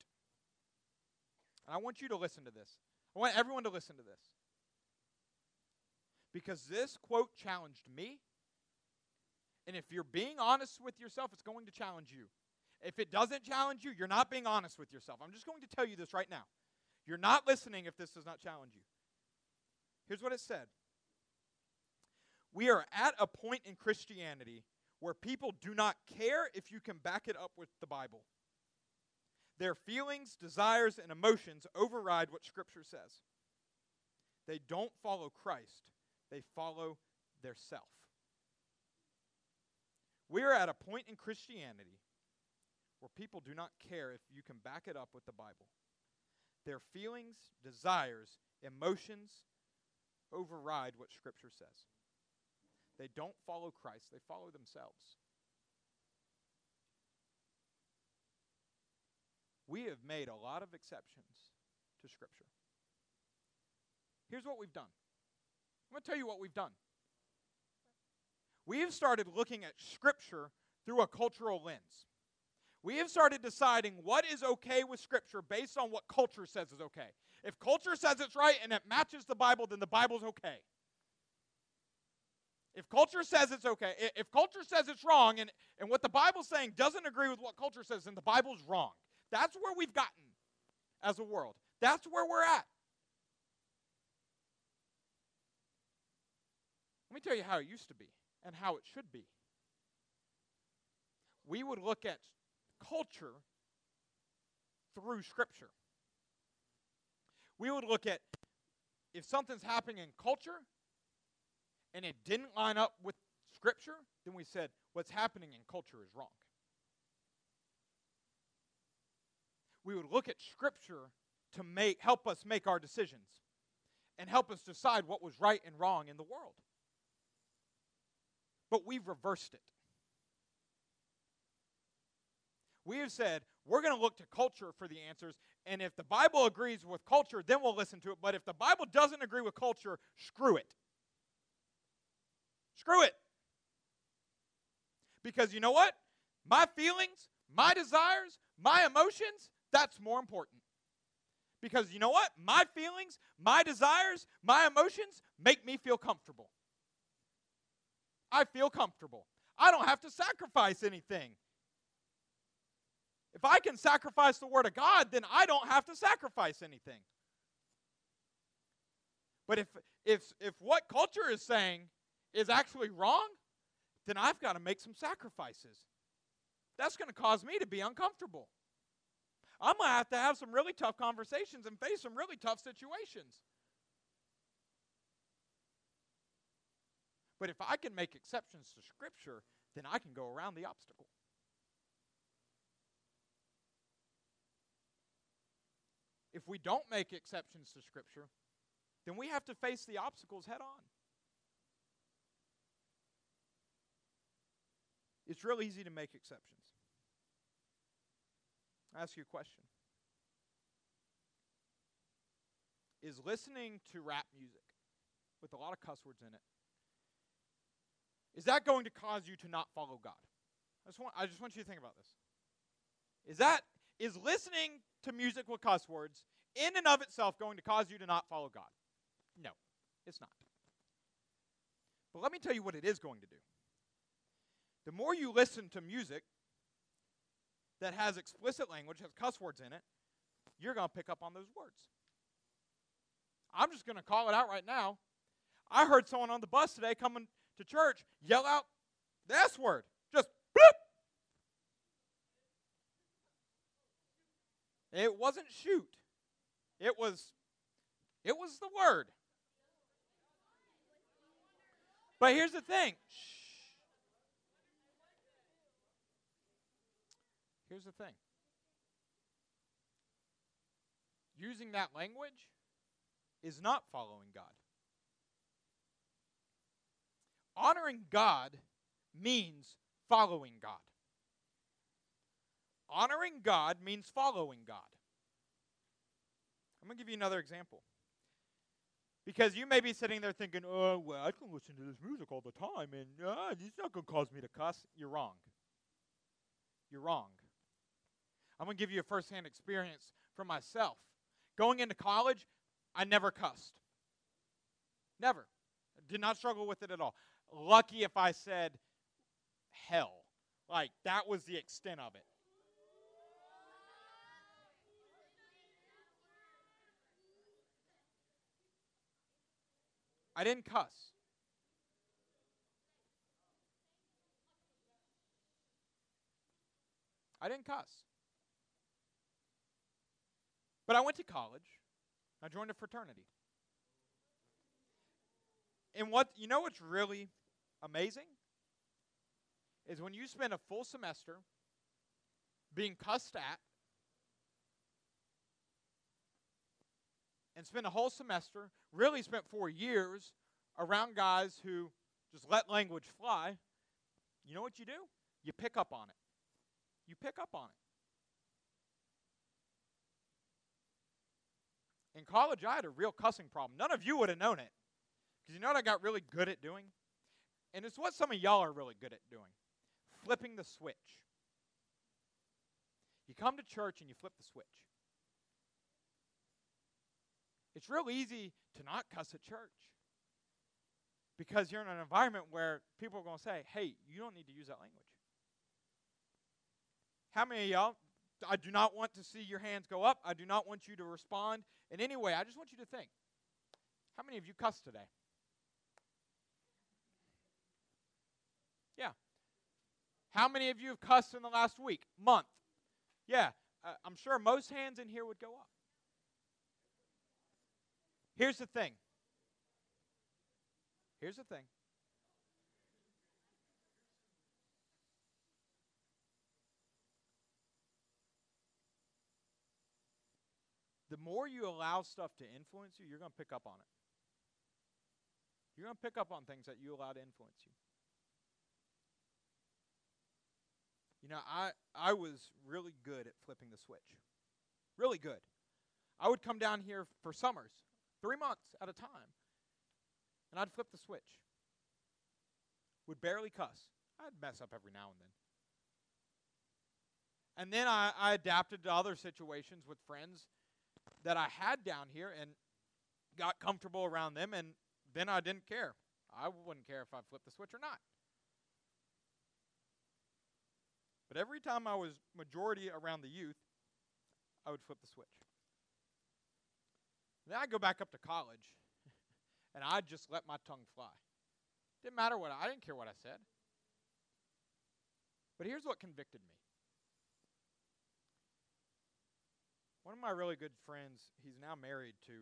and 1.67 1.75
I 1.75 1.79
want 1.79 2.01
you 2.01 2.09
to 2.09 2.17
listen 2.17 2.45
to 2.45 2.51
this. 2.51 2.77
I 3.17 3.19
want 3.21 3.37
everyone 3.37 3.65
to 3.65 3.71
listen 3.71 3.97
to 3.97 4.03
this 4.03 4.31
because 6.33 6.63
this 6.65 6.97
quote 6.97 7.31
challenged 7.37 7.83
me. 7.97 8.19
And 9.67 9.77
if 9.77 9.85
you're 9.91 10.05
being 10.05 10.37
honest 10.39 10.79
with 10.83 11.01
yourself, 11.01 11.31
it's 11.33 11.43
going 11.43 11.65
to 11.67 11.73
challenge 11.73 12.09
you. 12.11 12.25
If 12.83 12.99
it 12.99 13.11
doesn't 13.11 13.45
challenge 13.45 13.83
you, 13.83 13.93
you're 13.97 14.09
not 14.09 14.31
being 14.31 14.47
honest 14.47 14.79
with 14.79 14.93
yourself. 14.93 15.21
I'm 15.23 15.33
just 15.33 15.47
going 15.47 15.63
to 15.63 15.69
tell 15.75 15.87
you 15.87 15.97
this 15.97 16.13
right 16.13 16.29
now. 16.31 16.45
You're 17.07 17.19
not 17.19 17.47
listening 17.47 17.87
if 17.87 17.97
this 17.97 18.11
does 18.11 18.27
not 18.27 18.41
challenge 18.41 18.73
you. 18.75 18.83
Here's 20.07 20.21
what 20.21 20.33
it 20.33 20.41
said 20.41 20.67
We 22.53 22.69
are 22.69 22.85
at 22.93 23.15
a 23.19 23.27
point 23.27 23.63
in 23.65 23.75
Christianity 23.75 24.65
where 25.01 25.15
people 25.15 25.55
do 25.61 25.75
not 25.75 25.97
care 26.19 26.49
if 26.55 26.71
you 26.71 26.81
can 26.81 26.97
back 26.99 27.23
it 27.27 27.37
up 27.37 27.53
with 27.57 27.69
the 27.81 27.87
Bible. 27.87 28.23
Their 29.59 29.75
feelings, 29.75 30.37
desires, 30.41 30.99
and 30.99 31.13
emotions 31.13 31.67
override 31.75 32.31
what 32.31 32.45
Scripture 32.45 32.83
says. 32.83 33.23
They 34.47 34.61
don't 34.69 34.93
follow 35.03 35.31
Christ, 35.31 35.85
they 36.31 36.43
follow 36.55 36.99
their 37.43 37.55
self. 37.69 37.89
We 40.29 40.43
are 40.43 40.53
at 40.53 40.69
a 40.69 40.75
point 40.75 41.05
in 41.09 41.17
Christianity 41.17 42.01
where 43.01 43.11
people 43.17 43.43
do 43.45 43.55
not 43.55 43.71
care 43.89 44.13
if 44.13 44.21
you 44.35 44.43
can 44.43 44.57
back 44.65 44.85
it 44.87 44.97
up 44.97 45.11
with 45.15 45.27
the 45.27 45.33
Bible. 45.33 45.69
Their 46.65 46.81
feelings, 46.93 47.37
desires, 47.63 48.41
emotions 48.63 49.45
override 50.33 50.95
what 50.97 51.13
Scripture 51.13 51.51
says. 51.53 51.93
They 52.99 53.09
don't 53.15 53.37
follow 53.47 53.71
Christ, 53.71 54.09
they 54.13 54.21
follow 54.27 54.51
themselves. 54.51 55.21
We 59.67 59.85
have 59.85 59.99
made 60.07 60.29
a 60.29 60.35
lot 60.35 60.63
of 60.63 60.75
exceptions 60.75 61.25
to 62.03 62.09
Scripture. 62.09 62.45
Here's 64.31 64.45
what 64.45 64.59
we've 64.59 64.73
done 64.73 64.85
I'm 64.85 65.95
going 65.95 66.03
to 66.03 66.07
tell 66.07 66.19
you 66.19 66.27
what 66.27 66.41
we've 66.41 66.55
done. 66.55 66.73
We 68.67 68.81
have 68.81 68.93
started 68.93 69.27
looking 69.35 69.65
at 69.65 69.73
Scripture 69.77 70.51
through 70.85 71.03
a 71.03 71.07
cultural 71.07 71.63
lens. 71.63 72.09
We 72.83 72.97
have 72.99 73.09
started 73.09 73.43
deciding 73.43 73.95
what 74.03 74.25
is 74.31 74.43
okay 74.43 74.85
with 74.85 75.01
Scripture 75.01 75.41
based 75.41 75.79
on 75.79 75.91
what 75.91 76.03
culture 76.09 76.47
says 76.47 76.73
is 76.73 76.81
okay. 76.81 77.09
If 77.43 77.59
culture 77.59 77.97
says 77.97 78.21
it's 78.21 78.37
right 78.37 78.57
and 78.63 78.73
it 78.73 78.83
matches 78.89 79.25
the 79.25 79.35
Bible, 79.35 79.67
then 79.67 79.81
the 79.81 79.87
Bible's 79.87 80.23
okay. 80.23 80.57
If 82.75 82.89
culture 82.89 83.23
says 83.23 83.53
it's 83.53 83.65
okay, 83.65 83.93
if 84.17 84.31
culture 84.31 84.63
says 84.67 84.89
it's 84.89 85.05
wrong 85.05 85.39
and, 85.39 85.51
and 85.79 85.89
what 85.89 86.03
the 86.03 86.09
Bible's 86.09 86.49
saying 86.49 86.73
doesn't 86.77 87.07
agree 87.07 87.29
with 87.29 87.39
what 87.41 87.57
culture 87.57 87.85
says, 87.85 88.05
then 88.05 88.15
the 88.15 88.23
Bible's 88.23 88.63
wrong. 88.67 88.91
That's 89.35 89.57
where 89.57 89.73
we've 89.77 89.93
gotten 89.93 90.31
as 91.03 91.19
a 91.19 91.25
world. 91.25 91.57
That's 91.81 92.07
where 92.07 92.25
we're 92.25 92.45
at. 92.45 92.65
Let 97.11 97.17
me 97.17 97.21
tell 97.21 97.37
you 97.37 97.43
how 97.43 97.59
it 97.59 97.67
used 97.69 97.89
to 97.89 97.95
be 97.95 98.07
and 98.45 98.55
how 98.55 98.77
it 98.77 98.85
should 98.95 99.11
be. 99.13 99.25
We 101.45 101.65
would 101.65 101.81
look 101.81 102.05
at 102.05 102.19
culture 102.89 103.35
through 104.95 105.23
Scripture. 105.23 105.71
We 107.59 107.73
would 107.73 107.85
look 107.85 108.07
at 108.07 108.21
if 109.15 109.25
something's 109.25 109.65
happening 109.65 109.99
in 109.99 110.11
culture 110.17 110.63
and 111.93 112.05
it 112.05 112.15
didn't 112.25 112.51
line 112.57 112.79
up 112.79 112.93
with 113.03 113.17
Scripture, 113.53 113.97
then 114.25 114.35
we 114.35 114.45
said 114.45 114.71
what's 114.93 115.11
happening 115.11 115.51
in 115.53 115.61
culture 115.69 115.99
is 116.05 116.11
wrong. 116.15 116.29
We 119.85 119.95
would 119.95 120.11
look 120.11 120.29
at 120.29 120.37
Scripture 120.41 121.11
to 121.55 121.63
make, 121.63 122.01
help 122.01 122.27
us 122.27 122.45
make 122.45 122.67
our 122.67 122.79
decisions 122.79 123.29
and 124.19 124.29
help 124.29 124.51
us 124.51 124.61
decide 124.61 125.05
what 125.07 125.23
was 125.23 125.41
right 125.41 125.61
and 125.67 125.79
wrong 125.79 126.09
in 126.09 126.17
the 126.17 126.23
world. 126.23 126.55
But 128.71 128.87
we've 128.87 129.07
reversed 129.07 129.55
it. 129.55 129.61
We 132.85 132.99
have 132.99 133.13
said 133.13 133.43
we're 133.67 133.83
going 133.83 133.95
to 133.95 134.01
look 134.01 134.17
to 134.19 134.25
culture 134.35 134.73
for 134.77 134.87
the 134.87 134.97
answers, 135.09 135.35
and 135.65 135.81
if 135.81 135.97
the 135.97 136.03
Bible 136.03 136.45
agrees 136.45 136.85
with 136.85 137.05
culture, 137.07 137.43
then 137.47 137.63
we'll 137.63 137.75
listen 137.75 138.01
to 138.01 138.11
it. 138.11 138.19
But 138.21 138.35
if 138.35 138.45
the 138.45 138.53
Bible 138.53 138.85
doesn't 138.93 139.23
agree 139.23 139.41
with 139.41 139.55
culture, 139.55 139.99
screw 140.17 140.57
it. 140.57 140.75
Screw 142.77 143.03
it. 143.03 143.15
Because 145.23 145.55
you 145.55 145.61
know 145.61 145.71
what? 145.71 145.95
My 146.47 146.67
feelings, 146.77 147.31
my 147.57 147.73
desires, 147.73 148.39
my 148.63 148.85
emotions, 148.85 149.51
that's 149.75 150.01
more 150.01 150.21
important. 150.21 150.61
Because 151.61 151.91
you 151.93 151.99
know 151.99 152.11
what? 152.11 152.31
My 152.43 152.65
feelings, 152.75 153.19
my 153.43 153.63
desires, 153.63 154.27
my 154.45 154.67
emotions 154.67 155.23
make 155.43 155.67
me 155.67 155.77
feel 155.77 155.99
comfortable. 155.99 156.51
I 158.31 158.45
feel 158.45 158.71
comfortable. 158.71 159.27
I 159.59 159.71
don't 159.71 159.87
have 159.87 160.01
to 160.03 160.11
sacrifice 160.11 160.83
anything. 160.83 161.31
If 163.35 163.45
I 163.45 163.59
can 163.61 163.77
sacrifice 163.77 164.39
the 164.39 164.47
Word 164.47 164.67
of 164.67 164.75
God, 164.75 165.09
then 165.11 165.23
I 165.33 165.47
don't 165.47 165.69
have 165.69 165.85
to 165.87 165.97
sacrifice 165.97 166.63
anything. 166.63 167.01
But 169.49 169.59
if, 169.59 169.69
if, 170.05 170.23
if 170.41 170.55
what 170.61 170.83
culture 170.89 171.31
is 171.31 171.43
saying 171.43 171.83
is 172.33 172.49
actually 172.49 172.91
wrong, 172.91 173.27
then 174.07 174.17
I've 174.17 174.41
got 174.41 174.53
to 174.53 174.61
make 174.61 174.81
some 174.81 174.95
sacrifices. 174.95 175.79
That's 176.79 176.97
going 176.97 177.09
to 177.09 177.15
cause 177.15 177.45
me 177.45 177.59
to 177.59 177.67
be 177.67 177.81
uncomfortable. 177.81 178.49
I'm 179.61 179.77
going 179.79 179.89
to 179.89 179.95
have 179.95 180.09
to 180.11 180.17
have 180.17 180.37
some 180.37 180.53
really 180.53 180.73
tough 180.73 180.97
conversations 180.97 181.67
and 181.67 181.79
face 181.79 182.03
some 182.03 182.15
really 182.17 182.37
tough 182.37 182.61
situations. 182.61 183.43
But 187.41 187.51
if 187.51 187.57
I 187.61 187.77
can 187.77 187.95
make 187.95 188.15
exceptions 188.15 188.73
to 188.75 188.83
Scripture, 188.83 189.43
then 189.75 189.85
I 189.91 189.99
can 189.99 190.13
go 190.15 190.33
around 190.33 190.55
the 190.55 190.65
obstacle. 190.65 191.07
If 196.33 196.49
we 196.49 196.59
don't 196.59 196.85
make 196.91 197.13
exceptions 197.13 197.73
to 197.75 197.81
Scripture, 197.81 198.29
then 199.07 199.17
we 199.17 199.29
have 199.29 199.45
to 199.45 199.55
face 199.55 199.85
the 199.85 199.99
obstacles 199.99 200.47
head 200.47 200.61
on. 200.61 200.83
It's 205.27 205.45
real 205.45 205.63
easy 205.63 205.85
to 205.85 205.91
make 205.91 206.15
exceptions. 206.15 206.74
I 208.97 209.03
ask 209.03 209.17
you 209.17 209.23
a 209.23 209.31
question. 209.31 209.63
Is 213.03 213.21
listening 213.25 213.81
to 213.93 214.01
rap 214.01 214.25
music 214.39 214.63
with 215.43 215.53
a 215.53 215.57
lot 215.57 215.73
of 215.73 215.81
cuss 215.81 215.99
words 216.07 216.21
in 216.23 216.29
it, 216.29 216.41
is 218.35 218.45
that 218.45 218.65
going 218.65 218.85
to 218.85 218.91
cause 218.91 219.23
you 219.27 219.37
to 219.37 219.49
not 219.49 219.69
follow 219.75 220.01
God? 220.03 220.13
I 220.87 220.91
just 220.91 221.01
want, 221.01 221.15
I 221.19 221.27
just 221.27 221.41
want 221.41 221.55
you 221.57 221.63
to 221.63 221.69
think 221.69 221.81
about 221.81 221.97
this. 221.99 222.09
Is 223.27 223.39
that 223.39 223.61
is 223.99 224.17
listening 224.17 224.81
to 225.05 225.13
music 225.13 225.45
with 225.49 225.61
cuss 225.61 225.89
words 225.89 226.23
in 226.55 226.77
and 226.77 226.87
of 226.87 227.03
itself 227.03 227.39
going 227.39 227.57
to 227.57 227.63
cause 227.63 227.87
you 227.91 227.99
to 227.99 228.07
not 228.07 228.25
follow 228.29 228.51
God? 228.53 228.65
No, 229.43 229.51
it's 230.07 230.21
not. 230.21 230.31
But 232.13 232.23
let 232.23 232.33
me 232.33 232.39
tell 232.39 232.55
you 232.55 232.63
what 232.63 232.75
it 232.75 232.85
is 232.85 232.99
going 232.99 233.21
to 233.21 233.27
do. 233.27 233.37
The 234.87 234.93
more 234.93 235.15
you 235.15 235.33
listen 235.33 235.69
to 235.71 235.81
music 235.81 236.23
that 237.81 237.95
has 237.95 238.17
explicit 238.17 238.71
language, 238.71 238.99
has 239.01 239.13
cuss 239.13 239.41
words 239.41 239.61
in 239.61 239.73
it, 239.73 239.83
you're 240.59 240.75
going 240.75 240.89
to 240.89 240.95
pick 240.95 241.09
up 241.09 241.19
on 241.23 241.35
those 241.35 241.49
words. 241.57 241.91
I'm 243.55 243.71
just 243.71 243.87
going 243.87 243.97
to 243.97 244.03
call 244.03 244.29
it 244.29 244.35
out 244.35 244.49
right 244.49 244.67
now. 244.67 244.99
I 245.71 245.87
heard 245.87 246.09
someone 246.09 246.31
on 246.31 246.41
the 246.41 246.47
bus 246.47 246.75
today 246.75 246.95
coming 246.95 247.27
to 247.59 247.65
church 247.65 248.05
yell 248.23 248.47
out 248.47 248.65
the 249.27 249.35
S 249.35 249.59
word. 249.59 249.85
Just 250.15 250.29
bloop. 250.57 250.75
It 254.93 255.19
wasn't 255.19 255.47
shoot. 255.51 255.89
It 256.81 256.99
was 256.99 257.33
it 258.25 258.37
was 258.37 258.59
the 258.59 258.69
word. 258.77 259.09
But 262.21 262.33
here's 262.33 262.53
the 262.53 262.61
thing. 262.61 262.95
Here's 267.75 267.83
the 267.83 268.05
thing. 268.05 268.15
Using 271.37 271.73
that 271.73 271.89
language 271.93 272.47
is 273.43 273.61
not 273.61 273.83
following 273.91 274.29
God. 274.33 274.45
Honoring 277.57 278.03
God 278.13 278.53
means 279.21 279.75
following 280.09 280.53
God. 280.63 280.79
Honoring 282.89 283.41
God 283.43 283.79
means 283.85 284.09
following 284.15 284.61
God. 284.65 284.79
I'm 286.81 286.87
going 286.87 286.97
to 286.97 287.03
give 287.03 287.09
you 287.09 287.17
another 287.17 287.41
example. 287.41 287.83
Because 289.27 289.57
you 289.57 289.67
may 289.67 289.81
be 289.81 289.93
sitting 289.93 290.21
there 290.21 290.31
thinking, 290.31 290.61
oh, 290.65 291.03
well, 291.05 291.25
I 291.25 291.33
can 291.33 291.53
listen 291.53 291.75
to 291.75 291.83
this 291.83 291.97
music 292.07 292.31
all 292.31 292.41
the 292.41 292.53
time, 292.53 292.91
and 292.93 293.27
uh, 293.27 293.51
it's 293.51 293.77
not 293.77 293.91
going 293.91 294.07
to 294.07 294.13
cause 294.13 294.29
me 294.33 294.41
to 294.43 294.49
cuss. 294.57 294.85
You're 294.97 295.09
wrong. 295.09 295.33
You're 296.93 297.01
wrong. 297.01 297.31
I'm 298.65 298.67
going 298.67 298.79
to 298.79 298.83
give 298.83 298.91
you 298.91 299.01
a 299.01 299.03
firsthand 299.03 299.45
experience 299.45 300.15
for 300.37 300.43
myself. 300.43 300.97
Going 301.59 301.81
into 301.81 301.95
college, 301.95 302.47
I 302.97 303.05
never 303.05 303.31
cussed. 303.31 303.75
Never. 305.21 305.45
Did 306.09 306.23
not 306.23 306.39
struggle 306.39 306.67
with 306.67 306.83
it 306.83 306.91
at 306.91 306.99
all. 306.99 307.15
Lucky 307.55 308.05
if 308.05 308.17
I 308.17 308.33
said 308.33 308.73
hell. 309.87 310.13
Like, 310.71 310.93
that 311.05 311.29
was 311.29 311.45
the 311.45 311.59
extent 311.59 312.01
of 312.01 312.15
it. 312.15 312.25
I 320.35 320.43
didn't 320.43 320.65
cuss. 320.65 321.13
I 327.43 327.51
didn't 327.51 327.67
cuss. 327.67 328.05
But 330.87 330.97
I 330.97 331.01
went 331.01 331.17
to 331.17 331.25
college. 331.25 331.81
I 332.43 332.49
joined 332.49 332.71
a 332.71 332.75
fraternity. 332.75 333.25
And 335.95 336.11
what 336.11 336.29
you 336.37 336.47
know 336.49 336.61
what's 336.61 336.81
really 336.81 337.31
amazing 337.83 338.27
is 339.87 340.01
when 340.01 340.15
you 340.15 340.27
spend 340.27 340.53
a 340.53 340.59
full 340.59 340.85
semester 340.85 341.39
being 342.75 342.97
cussed 343.03 343.37
at 343.37 343.59
and 347.57 347.65
spend 347.65 347.87
a 347.87 347.91
whole 347.91 348.11
semester, 348.11 348.71
really 348.93 349.23
spent 349.23 349.45
four 349.51 349.69
years 349.69 350.33
around 350.79 351.15
guys 351.15 351.61
who 351.65 351.91
just 352.33 352.51
let 352.51 352.69
language 352.69 353.05
fly, 353.21 353.57
you 354.45 354.55
know 354.55 354.63
what 354.63 354.79
you 354.79 354.85
do? 354.85 354.93
You 355.45 355.53
pick 355.53 355.77
up 355.77 355.93
on 355.93 356.09
it. 356.09 356.17
You 357.07 357.15
pick 357.23 357.39
up 357.39 357.51
on 357.55 357.67
it. 357.67 357.84
In 362.15 362.25
college, 362.25 362.65
I 362.65 362.75
had 362.77 362.85
a 362.85 362.91
real 362.91 363.13
cussing 363.13 363.47
problem. 363.53 363.77
None 363.79 363.91
of 363.91 364.05
you 364.05 364.17
would 364.19 364.29
have 364.29 364.39
known 364.39 364.59
it. 364.59 364.71
Because 365.43 365.57
you 365.57 365.61
know 365.61 365.69
what 365.69 365.77
I 365.77 365.83
got 365.83 366.03
really 366.03 366.23
good 366.31 366.49
at 366.49 366.63
doing? 366.63 366.85
And 367.73 367.85
it's 367.85 367.99
what 367.99 368.15
some 368.15 368.31
of 368.31 368.39
y'all 368.39 368.61
are 368.61 368.73
really 368.73 368.95
good 369.01 369.13
at 369.13 369.21
doing 369.31 369.51
flipping 370.25 370.57
the 370.57 370.65
switch. 370.65 370.95
You 373.29 373.35
come 373.35 373.57
to 373.57 373.63
church 373.63 374.01
and 374.01 374.09
you 374.09 374.15
flip 374.21 374.33
the 374.39 374.45
switch. 374.45 374.65
It's 377.75 377.91
real 377.91 378.09
easy 378.11 378.53
to 378.77 378.83
not 378.85 379.05
cuss 379.15 379.35
at 379.35 379.43
church 379.43 379.73
because 381.37 381.73
you're 381.73 381.83
in 381.83 381.89
an 381.89 382.01
environment 382.01 382.47
where 382.51 382.81
people 383.01 383.19
are 383.19 383.23
going 383.23 383.39
to 383.39 383.43
say, 383.43 383.65
hey, 383.75 383.95
you 384.09 384.21
don't 384.21 384.35
need 384.35 384.47
to 384.47 384.53
use 384.53 384.69
that 384.69 384.79
language. 384.81 385.03
How 387.33 387.45
many 387.45 387.65
of 387.65 387.71
y'all? 387.71 387.97
I 388.49 388.57
do 388.57 388.71
not 388.71 388.97
want 388.97 389.15
to 389.15 389.25
see 389.25 389.43
your 389.43 389.59
hands 389.59 389.87
go 389.89 390.03
up. 390.03 390.19
I 390.25 390.35
do 390.35 390.45
not 390.45 390.67
want 390.69 390.87
you 390.87 390.97
to 390.97 391.05
respond 391.05 391.63
in 391.91 392.01
any 392.01 392.17
way. 392.17 392.35
I 392.35 392.45
just 392.45 392.57
want 392.57 392.71
you 392.73 392.79
to 392.79 392.85
think. 392.85 393.09
How 394.17 394.23
many 394.25 394.39
of 394.39 394.47
you 394.47 394.53
cussed 394.55 394.85
today? 394.85 395.07
Yeah. 398.97 399.11
How 400.31 400.49
many 400.49 400.71
of 400.71 400.81
you 400.81 400.89
have 400.89 401.01
cussed 401.01 401.35
in 401.35 401.43
the 401.43 401.49
last 401.49 401.79
week, 401.79 402.03
month? 402.23 402.47
Yeah. 403.27 403.51
Uh, 403.85 403.93
I'm 404.05 404.17
sure 404.17 404.39
most 404.39 404.71
hands 404.71 404.99
in 404.99 405.09
here 405.09 405.25
would 405.25 405.41
go 405.41 405.49
up. 405.49 405.69
Here's 408.37 408.59
the 408.59 408.67
thing. 408.67 408.93
Here's 411.21 411.37
the 411.37 411.45
thing. 411.45 411.65
The 421.15 421.23
more 421.23 421.47
you 421.47 421.69
allow 421.69 422.03
stuff 422.03 422.33
to 422.39 422.45
influence 422.59 422.97
you, 422.99 423.07
you're 423.09 423.21
going 423.21 423.31
to 423.31 423.39
pick 423.39 423.53
up 423.53 423.63
on 423.67 423.79
it. 423.79 423.87
You're 425.77 425.87
going 425.87 425.95
to 425.95 426.03
pick 426.03 426.19
up 426.19 426.33
on 426.33 426.43
things 426.43 426.67
that 426.67 426.75
you 426.83 426.93
allow 426.93 427.13
to 427.13 427.21
influence 427.23 427.55
you. 427.63 427.71
You 431.23 431.29
know, 431.29 431.39
I, 431.49 431.71
I 431.95 432.15
was 432.15 432.51
really 432.67 432.95
good 433.05 433.29
at 433.29 433.35
flipping 433.47 433.69
the 433.71 433.79
switch. 433.79 434.19
Really 434.99 435.19
good. 435.19 435.39
I 436.19 436.29
would 436.29 436.43
come 436.43 436.59
down 436.59 436.81
here 436.81 437.07
for 437.23 437.33
summers 437.33 437.71
three 438.21 438.37
months 438.37 438.75
at 438.83 438.89
a 438.89 438.93
time. 438.93 439.31
And 440.51 440.59
I'd 440.59 440.73
flip 440.73 440.89
the 440.91 440.99
switch. 440.99 441.39
would 443.07 443.21
barely 443.21 443.51
cuss. 443.51 443.87
I'd 444.19 444.35
mess 444.43 444.61
up 444.61 444.71
every 444.75 444.91
now 444.93 445.11
and 445.15 445.19
then. 445.21 445.31
And 447.57 447.73
then 447.73 447.87
I, 447.87 448.11
I 448.19 448.35
adapted 448.35 448.83
to 448.83 448.93
other 448.93 449.15
situations 449.15 449.85
with 449.87 449.99
friends 450.09 450.49
that 451.25 451.37
I 451.37 451.49
had 451.59 451.85
down 451.85 452.07
here 452.13 452.33
and 452.41 452.51
got 453.39 453.59
comfortable 453.59 454.05
around 454.05 454.35
them, 454.35 454.55
and 454.55 454.69
then 455.15 455.29
I 455.29 455.41
didn't 455.41 455.67
care. 455.67 455.95
I 456.37 456.49
wouldn't 456.67 456.87
care 456.87 457.03
if 457.03 457.13
I 457.13 457.19
flipped 457.29 457.45
the 457.45 457.51
switch 457.51 457.75
or 457.75 457.81
not. 457.81 457.99
But 461.29 461.39
every 461.39 461.61
time 461.61 461.87
I 461.87 461.95
was 461.95 462.13
majority 462.37 462.91
around 462.91 463.23
the 463.23 463.29
youth, 463.29 463.57
I 464.67 464.71
would 464.71 464.81
flip 464.87 464.99
the 465.01 465.09
switch. 465.09 465.27
Then 467.49 467.59
I'd 467.61 467.71
go 467.71 467.79
back 467.79 468.01
up 468.01 468.11
to 468.13 468.19
college, 468.19 468.73
and 469.75 469.85
I'd 469.85 470.07
just 470.07 470.31
let 470.31 470.43
my 470.47 470.57
tongue 470.67 470.87
fly. 470.95 471.13
Didn't 472.03 472.17
matter 472.17 472.39
what 472.39 472.51
I, 472.51 472.67
I 472.67 472.69
didn't 472.69 472.85
care 472.85 472.95
what 472.95 473.09
I 473.09 473.17
said. 473.23 473.39
But 475.59 475.67
here's 475.67 475.85
what 475.85 476.01
convicted 476.01 476.41
me. 476.41 476.64
One 480.05 480.13
of 480.13 480.21
my 480.21 480.31
really 480.31 480.57
good 480.57 480.77
friends, 480.85 481.33
he's 481.43 481.57
now 481.57 481.73
married 481.75 482.13
to 482.29 482.37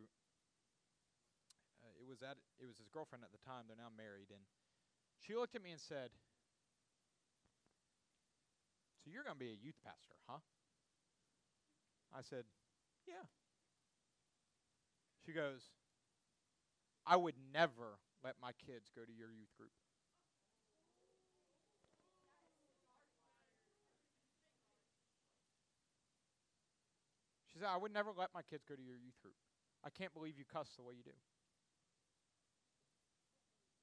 uh, 1.79 1.95
it 1.95 2.07
was 2.11 2.23
at 2.23 2.37
it 2.59 2.67
was 2.67 2.77
his 2.77 2.91
girlfriend 2.91 3.23
at 3.23 3.31
the 3.31 3.39
time. 3.47 3.71
They're 3.71 3.79
now 3.79 3.95
married 3.95 4.31
and 4.35 4.43
she 5.23 5.39
looked 5.39 5.55
at 5.55 5.63
me 5.63 5.71
and 5.71 5.81
said, 5.81 6.11
"So 8.99 9.11
you're 9.11 9.23
going 9.23 9.39
to 9.39 9.45
be 9.45 9.55
a 9.55 9.63
youth 9.63 9.79
pastor, 9.87 10.19
huh?" 10.27 10.43
I 12.13 12.23
said, 12.23 12.45
"Yeah." 13.07 13.31
She 15.25 15.33
goes, 15.33 15.71
"I 17.07 17.15
would 17.15 17.39
never 17.55 18.03
let 18.25 18.35
my 18.43 18.51
kids 18.59 18.91
go 18.91 19.05
to 19.05 19.13
your 19.13 19.31
youth 19.31 19.55
group." 19.57 19.71
I 27.67 27.77
would 27.77 27.93
never 27.93 28.11
let 28.17 28.31
my 28.35 28.43
kids 28.43 28.65
go 28.67 28.75
to 28.75 28.83
your 28.83 28.97
youth 28.97 29.19
group. 29.23 29.37
I 29.85 29.91
can't 29.91 30.15
believe 30.15 30.39
you 30.39 30.45
cuss 30.47 30.69
the 30.77 30.83
way 30.83 30.95
you 30.95 31.03
do. 31.03 31.17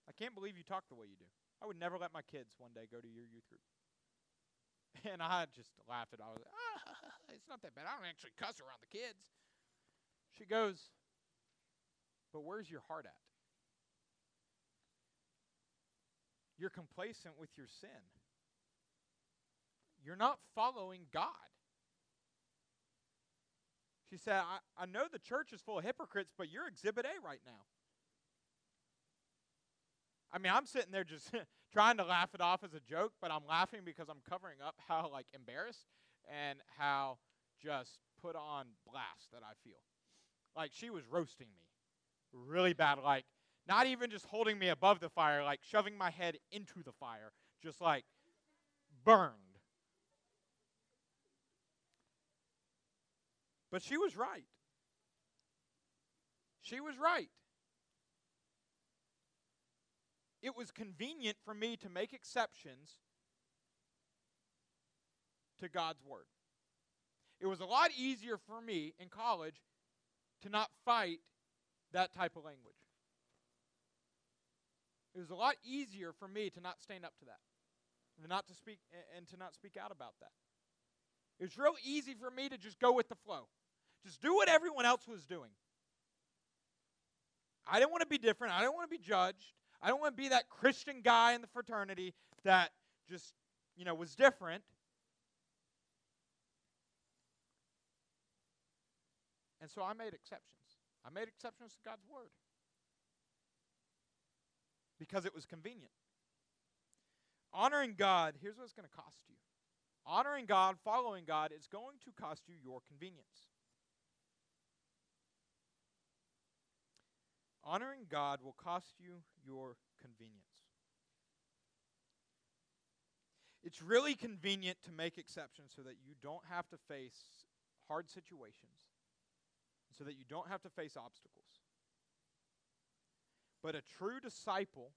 I 0.07 0.11
can't 0.15 0.33
believe 0.33 0.57
you 0.57 0.63
talk 0.63 0.87
the 0.89 0.95
way 0.95 1.05
you 1.05 1.19
do. 1.19 1.29
I 1.61 1.67
would 1.67 1.79
never 1.79 1.97
let 1.99 2.13
my 2.13 2.23
kids 2.23 2.55
one 2.57 2.71
day 2.73 2.87
go 2.89 2.97
to 2.99 3.07
your 3.07 3.23
youth 3.23 3.47
group. 3.47 3.63
And 5.05 5.21
I 5.21 5.45
just 5.55 5.69
laughed 5.87 6.17
at 6.17 6.19
it. 6.19 6.25
I 6.25 6.33
was 6.33 6.41
like, 6.41 6.49
ah, 6.49 7.13
it's 7.29 7.47
not 7.47 7.61
that 7.61 7.75
bad. 7.75 7.85
I 7.85 7.93
don't 7.95 8.09
actually 8.09 8.33
cuss 8.41 8.57
around 8.59 8.81
the 8.81 8.89
kids. 8.89 9.21
She 10.35 10.43
goes, 10.43 10.89
but 12.33 12.41
where's 12.41 12.69
your 12.69 12.81
heart 12.87 13.05
at? 13.05 13.21
You're 16.57 16.73
complacent 16.73 17.35
with 17.39 17.49
your 17.55 17.67
sin. 17.79 18.03
You're 20.03 20.17
not 20.17 20.39
following 20.55 21.01
God. 21.13 21.53
She 24.09 24.17
said, 24.17 24.35
I, 24.35 24.83
I 24.83 24.85
know 24.85 25.03
the 25.11 25.19
church 25.19 25.53
is 25.53 25.61
full 25.61 25.79
of 25.79 25.85
hypocrites, 25.85 26.31
but 26.37 26.49
you're 26.49 26.67
exhibit 26.67 27.05
A 27.05 27.25
right 27.25 27.41
now. 27.45 27.61
I 30.31 30.37
mean, 30.37 30.51
I'm 30.53 30.65
sitting 30.65 30.91
there 30.91 31.03
just 31.03 31.31
trying 31.73 31.97
to 31.97 32.03
laugh 32.03 32.29
it 32.33 32.41
off 32.41 32.63
as 32.63 32.73
a 32.73 32.79
joke, 32.79 33.13
but 33.21 33.31
I'm 33.31 33.45
laughing 33.47 33.81
because 33.85 34.09
I'm 34.09 34.21
covering 34.27 34.57
up 34.65 34.75
how 34.87 35.09
like 35.11 35.27
embarrassed 35.33 35.85
and 36.27 36.59
how 36.77 37.17
just 37.61 37.99
put 38.21 38.35
on 38.35 38.67
blast 38.89 39.31
that 39.31 39.41
I 39.43 39.53
feel. 39.63 39.79
Like 40.55 40.71
she 40.73 40.89
was 40.89 41.03
roasting 41.07 41.47
me 41.47 41.69
really 42.33 42.73
bad, 42.73 42.99
like 43.03 43.25
not 43.67 43.87
even 43.87 44.09
just 44.09 44.25
holding 44.25 44.57
me 44.57 44.69
above 44.69 44.99
the 44.99 45.09
fire, 45.09 45.43
like 45.43 45.59
shoving 45.63 45.97
my 45.97 46.09
head 46.09 46.37
into 46.51 46.83
the 46.83 46.91
fire, 46.91 47.31
just 47.61 47.81
like 47.81 48.05
burned. 49.03 49.33
But 53.71 53.83
she 53.83 53.97
was 53.97 54.17
right. 54.17 54.45
She 56.61 56.79
was 56.79 56.95
right. 56.97 57.29
It 60.41 60.55
was 60.55 60.71
convenient 60.71 61.37
for 61.43 61.53
me 61.53 61.75
to 61.77 61.89
make 61.89 62.13
exceptions 62.13 62.91
to 65.59 65.67
God's 65.67 66.03
word. 66.03 66.25
It 67.39 67.47
was 67.47 67.59
a 67.59 67.65
lot 67.65 67.91
easier 67.97 68.37
for 68.37 68.61
me 68.61 68.93
in 68.99 69.09
college 69.09 69.61
to 70.41 70.49
not 70.49 70.69
fight 70.85 71.19
that 71.91 72.13
type 72.13 72.35
of 72.35 72.45
language. 72.45 72.75
It 75.15 75.19
was 75.19 75.29
a 75.29 75.35
lot 75.35 75.55
easier 75.63 76.13
for 76.13 76.27
me 76.27 76.49
to 76.51 76.61
not 76.61 76.81
stand 76.81 77.03
up 77.03 77.17
to 77.19 77.25
that, 77.25 77.39
and 78.17 78.29
not 78.29 78.47
to 78.47 78.53
speak 78.53 78.79
and 79.17 79.27
to 79.29 79.37
not 79.37 79.53
speak 79.53 79.75
out 79.75 79.91
about 79.91 80.13
that. 80.21 80.31
It 81.39 81.43
was 81.43 81.57
real 81.57 81.75
easy 81.83 82.13
for 82.13 82.29
me 82.29 82.49
to 82.49 82.57
just 82.57 82.79
go 82.79 82.91
with 82.91 83.07
the 83.07 83.15
flow. 83.15 83.47
Just 84.05 84.21
do 84.21 84.33
what 84.35 84.49
everyone 84.49 84.85
else 84.85 85.07
was 85.07 85.25
doing. 85.25 85.49
I 87.67 87.79
didn't 87.79 87.91
want 87.91 88.01
to 88.01 88.07
be 88.07 88.17
different. 88.17 88.53
I 88.53 88.61
didn't 88.61 88.73
want 88.73 88.89
to 88.89 88.97
be 88.97 89.01
judged. 89.01 89.53
I 89.81 89.89
don't 89.89 90.01
want 90.01 90.17
to 90.17 90.21
be 90.21 90.29
that 90.29 90.49
Christian 90.49 91.01
guy 91.03 91.33
in 91.33 91.41
the 91.41 91.47
fraternity 91.47 92.13
that 92.43 92.71
just, 93.09 93.33
you 93.77 93.85
know, 93.85 93.95
was 93.95 94.15
different. 94.15 94.63
And 99.61 99.69
so 99.69 99.81
I 99.81 99.93
made 99.93 100.13
exceptions. 100.13 100.43
I 101.05 101.09
made 101.09 101.27
exceptions 101.27 101.73
to 101.73 101.77
God's 101.85 102.03
word 102.11 102.31
because 104.99 105.25
it 105.25 105.33
was 105.33 105.45
convenient. 105.45 105.91
Honoring 107.53 107.95
God, 107.97 108.35
here's 108.41 108.57
what 108.57 108.65
it's 108.65 108.73
going 108.73 108.87
to 108.87 108.95
cost 108.95 109.23
you. 109.27 109.35
Honoring 110.11 110.47
God, 110.47 110.75
following 110.83 111.23
God, 111.23 111.51
is 111.55 111.67
going 111.67 111.97
to 112.03 112.11
cost 112.19 112.41
you 112.47 112.55
your 112.63 112.79
convenience. 112.87 113.45
Honoring 117.63 118.07
God 118.09 118.39
will 118.43 118.55
cost 118.57 118.95
you 118.99 119.21
your 119.45 119.75
convenience. 120.01 120.41
It's 123.63 123.83
really 123.83 124.15
convenient 124.15 124.79
to 124.85 124.91
make 124.91 125.19
exceptions 125.19 125.73
so 125.75 125.83
that 125.83 125.97
you 126.03 126.15
don't 126.23 126.41
have 126.49 126.67
to 126.69 126.77
face 126.87 127.45
hard 127.87 128.09
situations, 128.09 128.89
so 129.95 130.03
that 130.05 130.17
you 130.17 130.23
don't 130.27 130.47
have 130.47 130.63
to 130.63 130.69
face 130.69 130.97
obstacles. 130.97 131.45
But 133.61 133.75
a 133.75 133.81
true 133.99 134.19
disciple, 134.19 134.89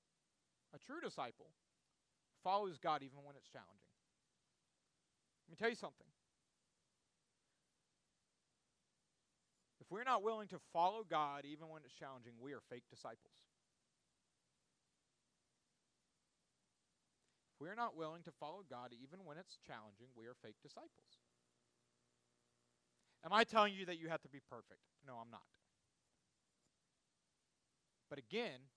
a 0.74 0.78
true 0.78 1.02
disciple, 1.02 1.50
follows 2.42 2.78
God 2.78 3.02
even 3.02 3.18
when 3.24 3.36
it's 3.36 3.48
challenging. 3.50 3.91
Let 5.52 5.60
me 5.60 5.64
tell 5.68 5.68
you 5.68 5.76
something. 5.76 6.08
If 9.82 9.92
we're 9.92 10.08
not 10.08 10.22
willing 10.22 10.48
to 10.48 10.56
follow 10.72 11.04
God 11.04 11.44
even 11.44 11.68
when 11.68 11.82
it's 11.84 11.92
challenging, 11.92 12.32
we 12.40 12.54
are 12.54 12.64
fake 12.70 12.88
disciples. 12.88 13.36
If 17.52 17.60
we're 17.60 17.74
not 17.74 17.94
willing 17.94 18.22
to 18.22 18.32
follow 18.40 18.64
God 18.64 18.96
even 18.96 19.26
when 19.26 19.36
it's 19.36 19.58
challenging, 19.66 20.08
we 20.16 20.24
are 20.24 20.32
fake 20.42 20.56
disciples. 20.62 21.20
Am 23.22 23.34
I 23.34 23.44
telling 23.44 23.74
you 23.74 23.84
that 23.84 24.00
you 24.00 24.08
have 24.08 24.22
to 24.22 24.30
be 24.30 24.40
perfect? 24.48 24.80
No, 25.06 25.20
I'm 25.20 25.30
not. 25.30 25.44
But 28.08 28.18
again, 28.18 28.72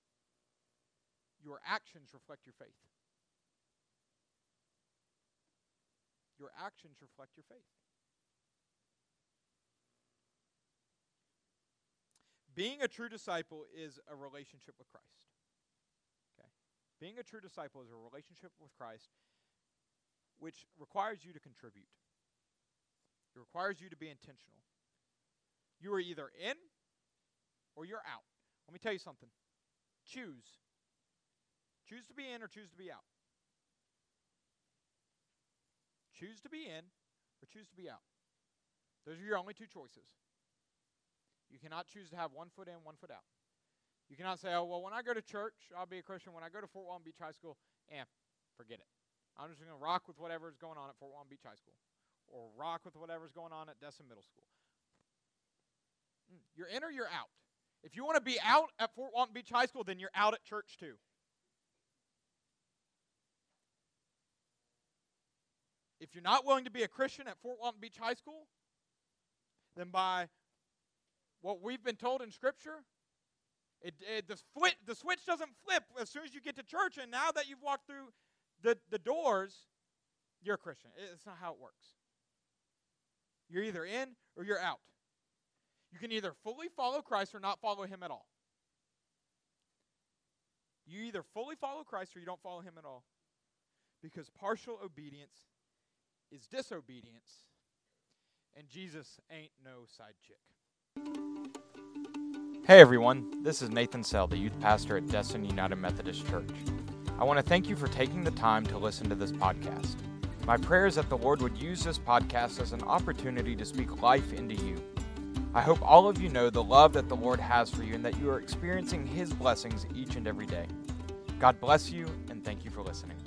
your 1.42 1.62
actions 1.66 2.10
reflect 2.12 2.46
your 2.46 2.56
faith. 2.60 2.76
Your 6.40 6.52
actions 6.60 6.98
reflect 7.02 7.38
your 7.38 7.46
faith. 7.48 7.68
Being 12.56 12.82
a 12.82 12.88
true 12.88 13.10
disciple 13.10 13.66
is 13.76 14.00
a 14.08 14.16
relationship 14.16 14.76
with 14.80 14.88
Christ. 14.88 15.28
Okay? 16.40 16.48
Being 17.00 17.20
a 17.20 17.24
true 17.24 17.42
disciple 17.42 17.82
is 17.84 17.92
a 17.92 18.00
relationship 18.00 18.52
with 18.60 18.72
Christ 18.78 19.12
which 20.40 20.66
requires 20.80 21.24
you 21.24 21.34
to 21.34 21.40
contribute. 21.40 21.88
It 23.36 23.40
requires 23.40 23.80
you 23.82 23.90
to 23.90 23.96
be 23.96 24.10
intentional. 24.10 24.64
You 25.80 25.94
are 25.94 26.00
either 26.00 26.32
in 26.40 26.56
or 27.76 27.86
you're 27.86 28.04
out. 28.08 28.24
Let 28.68 28.74
me 28.74 28.80
tell 28.80 28.94
you 28.94 29.00
something. 29.00 29.30
Choose. 30.06 30.64
Choose 31.88 32.08
to 32.08 32.14
be 32.14 32.24
in 32.32 32.42
or 32.42 32.48
choose 32.48 32.70
to 32.70 32.78
be 32.78 32.92
out. 32.92 33.04
Choose 36.18 36.40
to 36.42 36.50
be 36.50 36.66
in 36.66 36.88
or 37.44 37.46
choose 37.52 37.68
to 37.68 37.76
be 37.76 37.90
out. 37.90 38.04
Those 39.06 39.20
are 39.20 39.28
your 39.28 39.38
only 39.38 39.54
two 39.54 39.68
choices. 39.68 40.08
You 41.52 41.60
cannot 41.60 41.86
choose 41.88 42.10
to 42.10 42.16
have 42.16 42.32
one 42.34 42.50
foot 42.56 42.68
in, 42.68 42.82
one 42.84 42.96
foot 42.96 43.12
out. 43.12 43.28
You 44.10 44.18
cannot 44.18 44.40
say, 44.40 44.54
oh, 44.54 44.66
well, 44.66 44.82
when 44.82 44.94
I 44.94 45.02
go 45.02 45.14
to 45.14 45.22
church, 45.22 45.74
I'll 45.78 45.86
be 45.86 46.00
a 46.00 46.06
Christian. 46.06 46.34
When 46.34 46.44
I 46.44 46.50
go 46.50 46.62
to 46.62 46.68
Fort 46.68 46.86
Walton 46.86 47.04
Beach 47.06 47.22
High 47.22 47.34
School, 47.34 47.58
eh, 47.92 48.06
forget 48.58 48.80
it. 48.80 48.90
I'm 49.38 49.50
just 49.50 49.60
going 49.60 49.72
to 49.72 49.82
rock 49.82 50.08
with 50.08 50.18
whatever's 50.20 50.58
going 50.58 50.78
on 50.78 50.90
at 50.90 50.96
Fort 50.98 51.12
Walton 51.12 51.30
Beach 51.30 51.44
High 51.46 51.58
School 51.58 51.76
or 52.28 52.50
rock 52.58 52.82
with 52.86 52.96
whatever's 52.96 53.32
going 53.32 53.52
on 53.52 53.70
at 53.70 53.80
Destin 53.80 54.08
Middle 54.08 54.24
School. 54.24 54.48
Mm, 56.32 56.42
you're 56.56 56.68
in 56.68 56.84
or 56.84 56.92
you're 56.92 57.12
out. 57.12 57.30
If 57.84 57.96
you 57.96 58.06
want 58.06 58.16
to 58.16 58.24
be 58.24 58.38
out 58.44 58.70
at 58.80 58.94
Fort 58.96 59.12
Walton 59.14 59.34
Beach 59.34 59.50
High 59.52 59.66
School, 59.66 59.84
then 59.84 60.00
you're 60.00 60.14
out 60.16 60.34
at 60.34 60.44
church 60.44 60.78
too. 60.80 60.96
If 66.00 66.14
you're 66.14 66.24
not 66.24 66.46
willing 66.46 66.66
to 66.66 66.72
be 66.72 66.84
a 66.84 66.88
Christian 66.88 67.28
at 67.28 67.38
Fort 67.42 67.58
Walton 67.60 67.80
Beach 67.82 67.98
High 68.00 68.14
School, 68.14 68.48
then 69.76 69.90
by 69.90 70.28
what 71.42 71.62
we've 71.62 71.84
been 71.84 71.96
told 71.96 72.22
in 72.22 72.32
Scripture, 72.32 72.84
it, 73.82 73.94
it, 74.18 74.28
the, 74.28 74.38
the 74.86 74.96
switch 74.96 75.26
doesn't 75.26 75.52
flip 75.64 75.84
as 76.00 76.10
soon 76.10 76.24
as 76.24 76.34
you 76.34 76.42
get 76.42 76.56
to 76.56 76.64
church, 76.64 76.98
and 77.02 77.12
now 77.12 77.32
that 77.32 77.48
you've 77.48 77.62
walked 77.62 77.88
through 77.88 78.08
the, 78.62 78.78
the 78.90 78.98
doors, 78.98 79.68
you're 80.42 80.56
a 80.56 80.58
Christian. 80.60 80.92
It's 81.14 81.26
not 81.26 81.36
how 81.40 81.52
it 81.52 81.60
works. 81.62 81.88
You're 83.50 83.64
either 83.64 83.86
in 83.86 84.10
or 84.36 84.44
you're 84.44 84.60
out. 84.60 84.80
You 85.92 86.00
can 86.00 86.12
either 86.12 86.34
fully 86.44 86.68
follow 86.76 87.02
Christ 87.02 87.36
or 87.36 87.40
not 87.40 87.62
follow 87.62 87.84
him 87.84 88.04
at 88.04 88.12
all. 88.12 88.28
You 90.88 91.04
either 91.04 91.24
fully 91.34 91.56
follow 91.56 91.84
Christ 91.84 92.16
or 92.16 92.20
you 92.20 92.26
don't 92.26 92.42
follow 92.42 92.62
him 92.62 92.74
at 92.78 92.86
all. 92.86 93.04
Because 94.02 94.30
partial 94.30 94.80
obedience 94.84 95.48
is 96.32 96.48
disobedience, 96.48 97.48
and 98.56 98.68
Jesus 98.68 99.20
ain't 99.32 99.52
no 99.64 99.86
side 99.86 100.14
chick. 100.26 100.38
Hey 102.66 102.80
everyone, 102.80 103.44
this 103.44 103.62
is 103.62 103.70
Nathan 103.70 104.04
Sell, 104.04 104.28
the 104.28 104.38
youth 104.38 104.60
pastor 104.60 104.98
at 104.98 105.08
Destin 105.08 105.46
United 105.46 105.76
Methodist 105.76 106.28
Church. 106.28 106.50
I 107.20 107.24
want 107.24 107.38
to 107.38 107.44
thank 107.44 107.70
you 107.70 107.76
for 107.76 107.88
taking 107.88 108.24
the 108.24 108.32
time 108.32 108.66
to 108.68 108.78
listen 108.78 109.08
to 109.10 109.16
this 109.16 109.32
podcast. 109.32 109.96
My 110.46 110.58
prayer 110.58 110.86
is 110.86 110.96
that 110.96 111.10
the 111.10 111.18
Lord 111.18 111.42
would 111.42 111.58
use 111.58 111.84
this 111.84 112.00
podcast 112.00 112.60
as 112.62 112.72
an 112.72 112.82
opportunity 112.84 113.56
to 113.56 113.66
speak 113.66 114.02
life 114.02 114.34
into 114.34 114.56
you. 114.56 114.82
I 115.54 115.62
hope 115.62 115.82
all 115.82 116.08
of 116.08 116.20
you 116.20 116.30
know 116.30 116.50
the 116.50 116.64
love 116.64 116.94
that 116.94 117.08
the 117.08 117.16
Lord 117.16 117.40
has 117.40 117.70
for 117.70 117.84
you 117.84 117.94
and 117.94 118.04
that 118.04 118.20
you 118.20 118.30
are 118.30 118.40
experiencing 118.40 119.06
His 119.06 119.32
blessings 119.34 119.86
each 119.96 120.16
and 120.16 120.28
every 120.28 120.46
day. 120.46 120.66
God 121.40 121.60
bless 121.60 121.92
you, 121.92 122.08
and 122.30 122.44
thank 122.44 122.66
you 122.66 122.72
for 122.72 122.82
listening. 122.82 123.18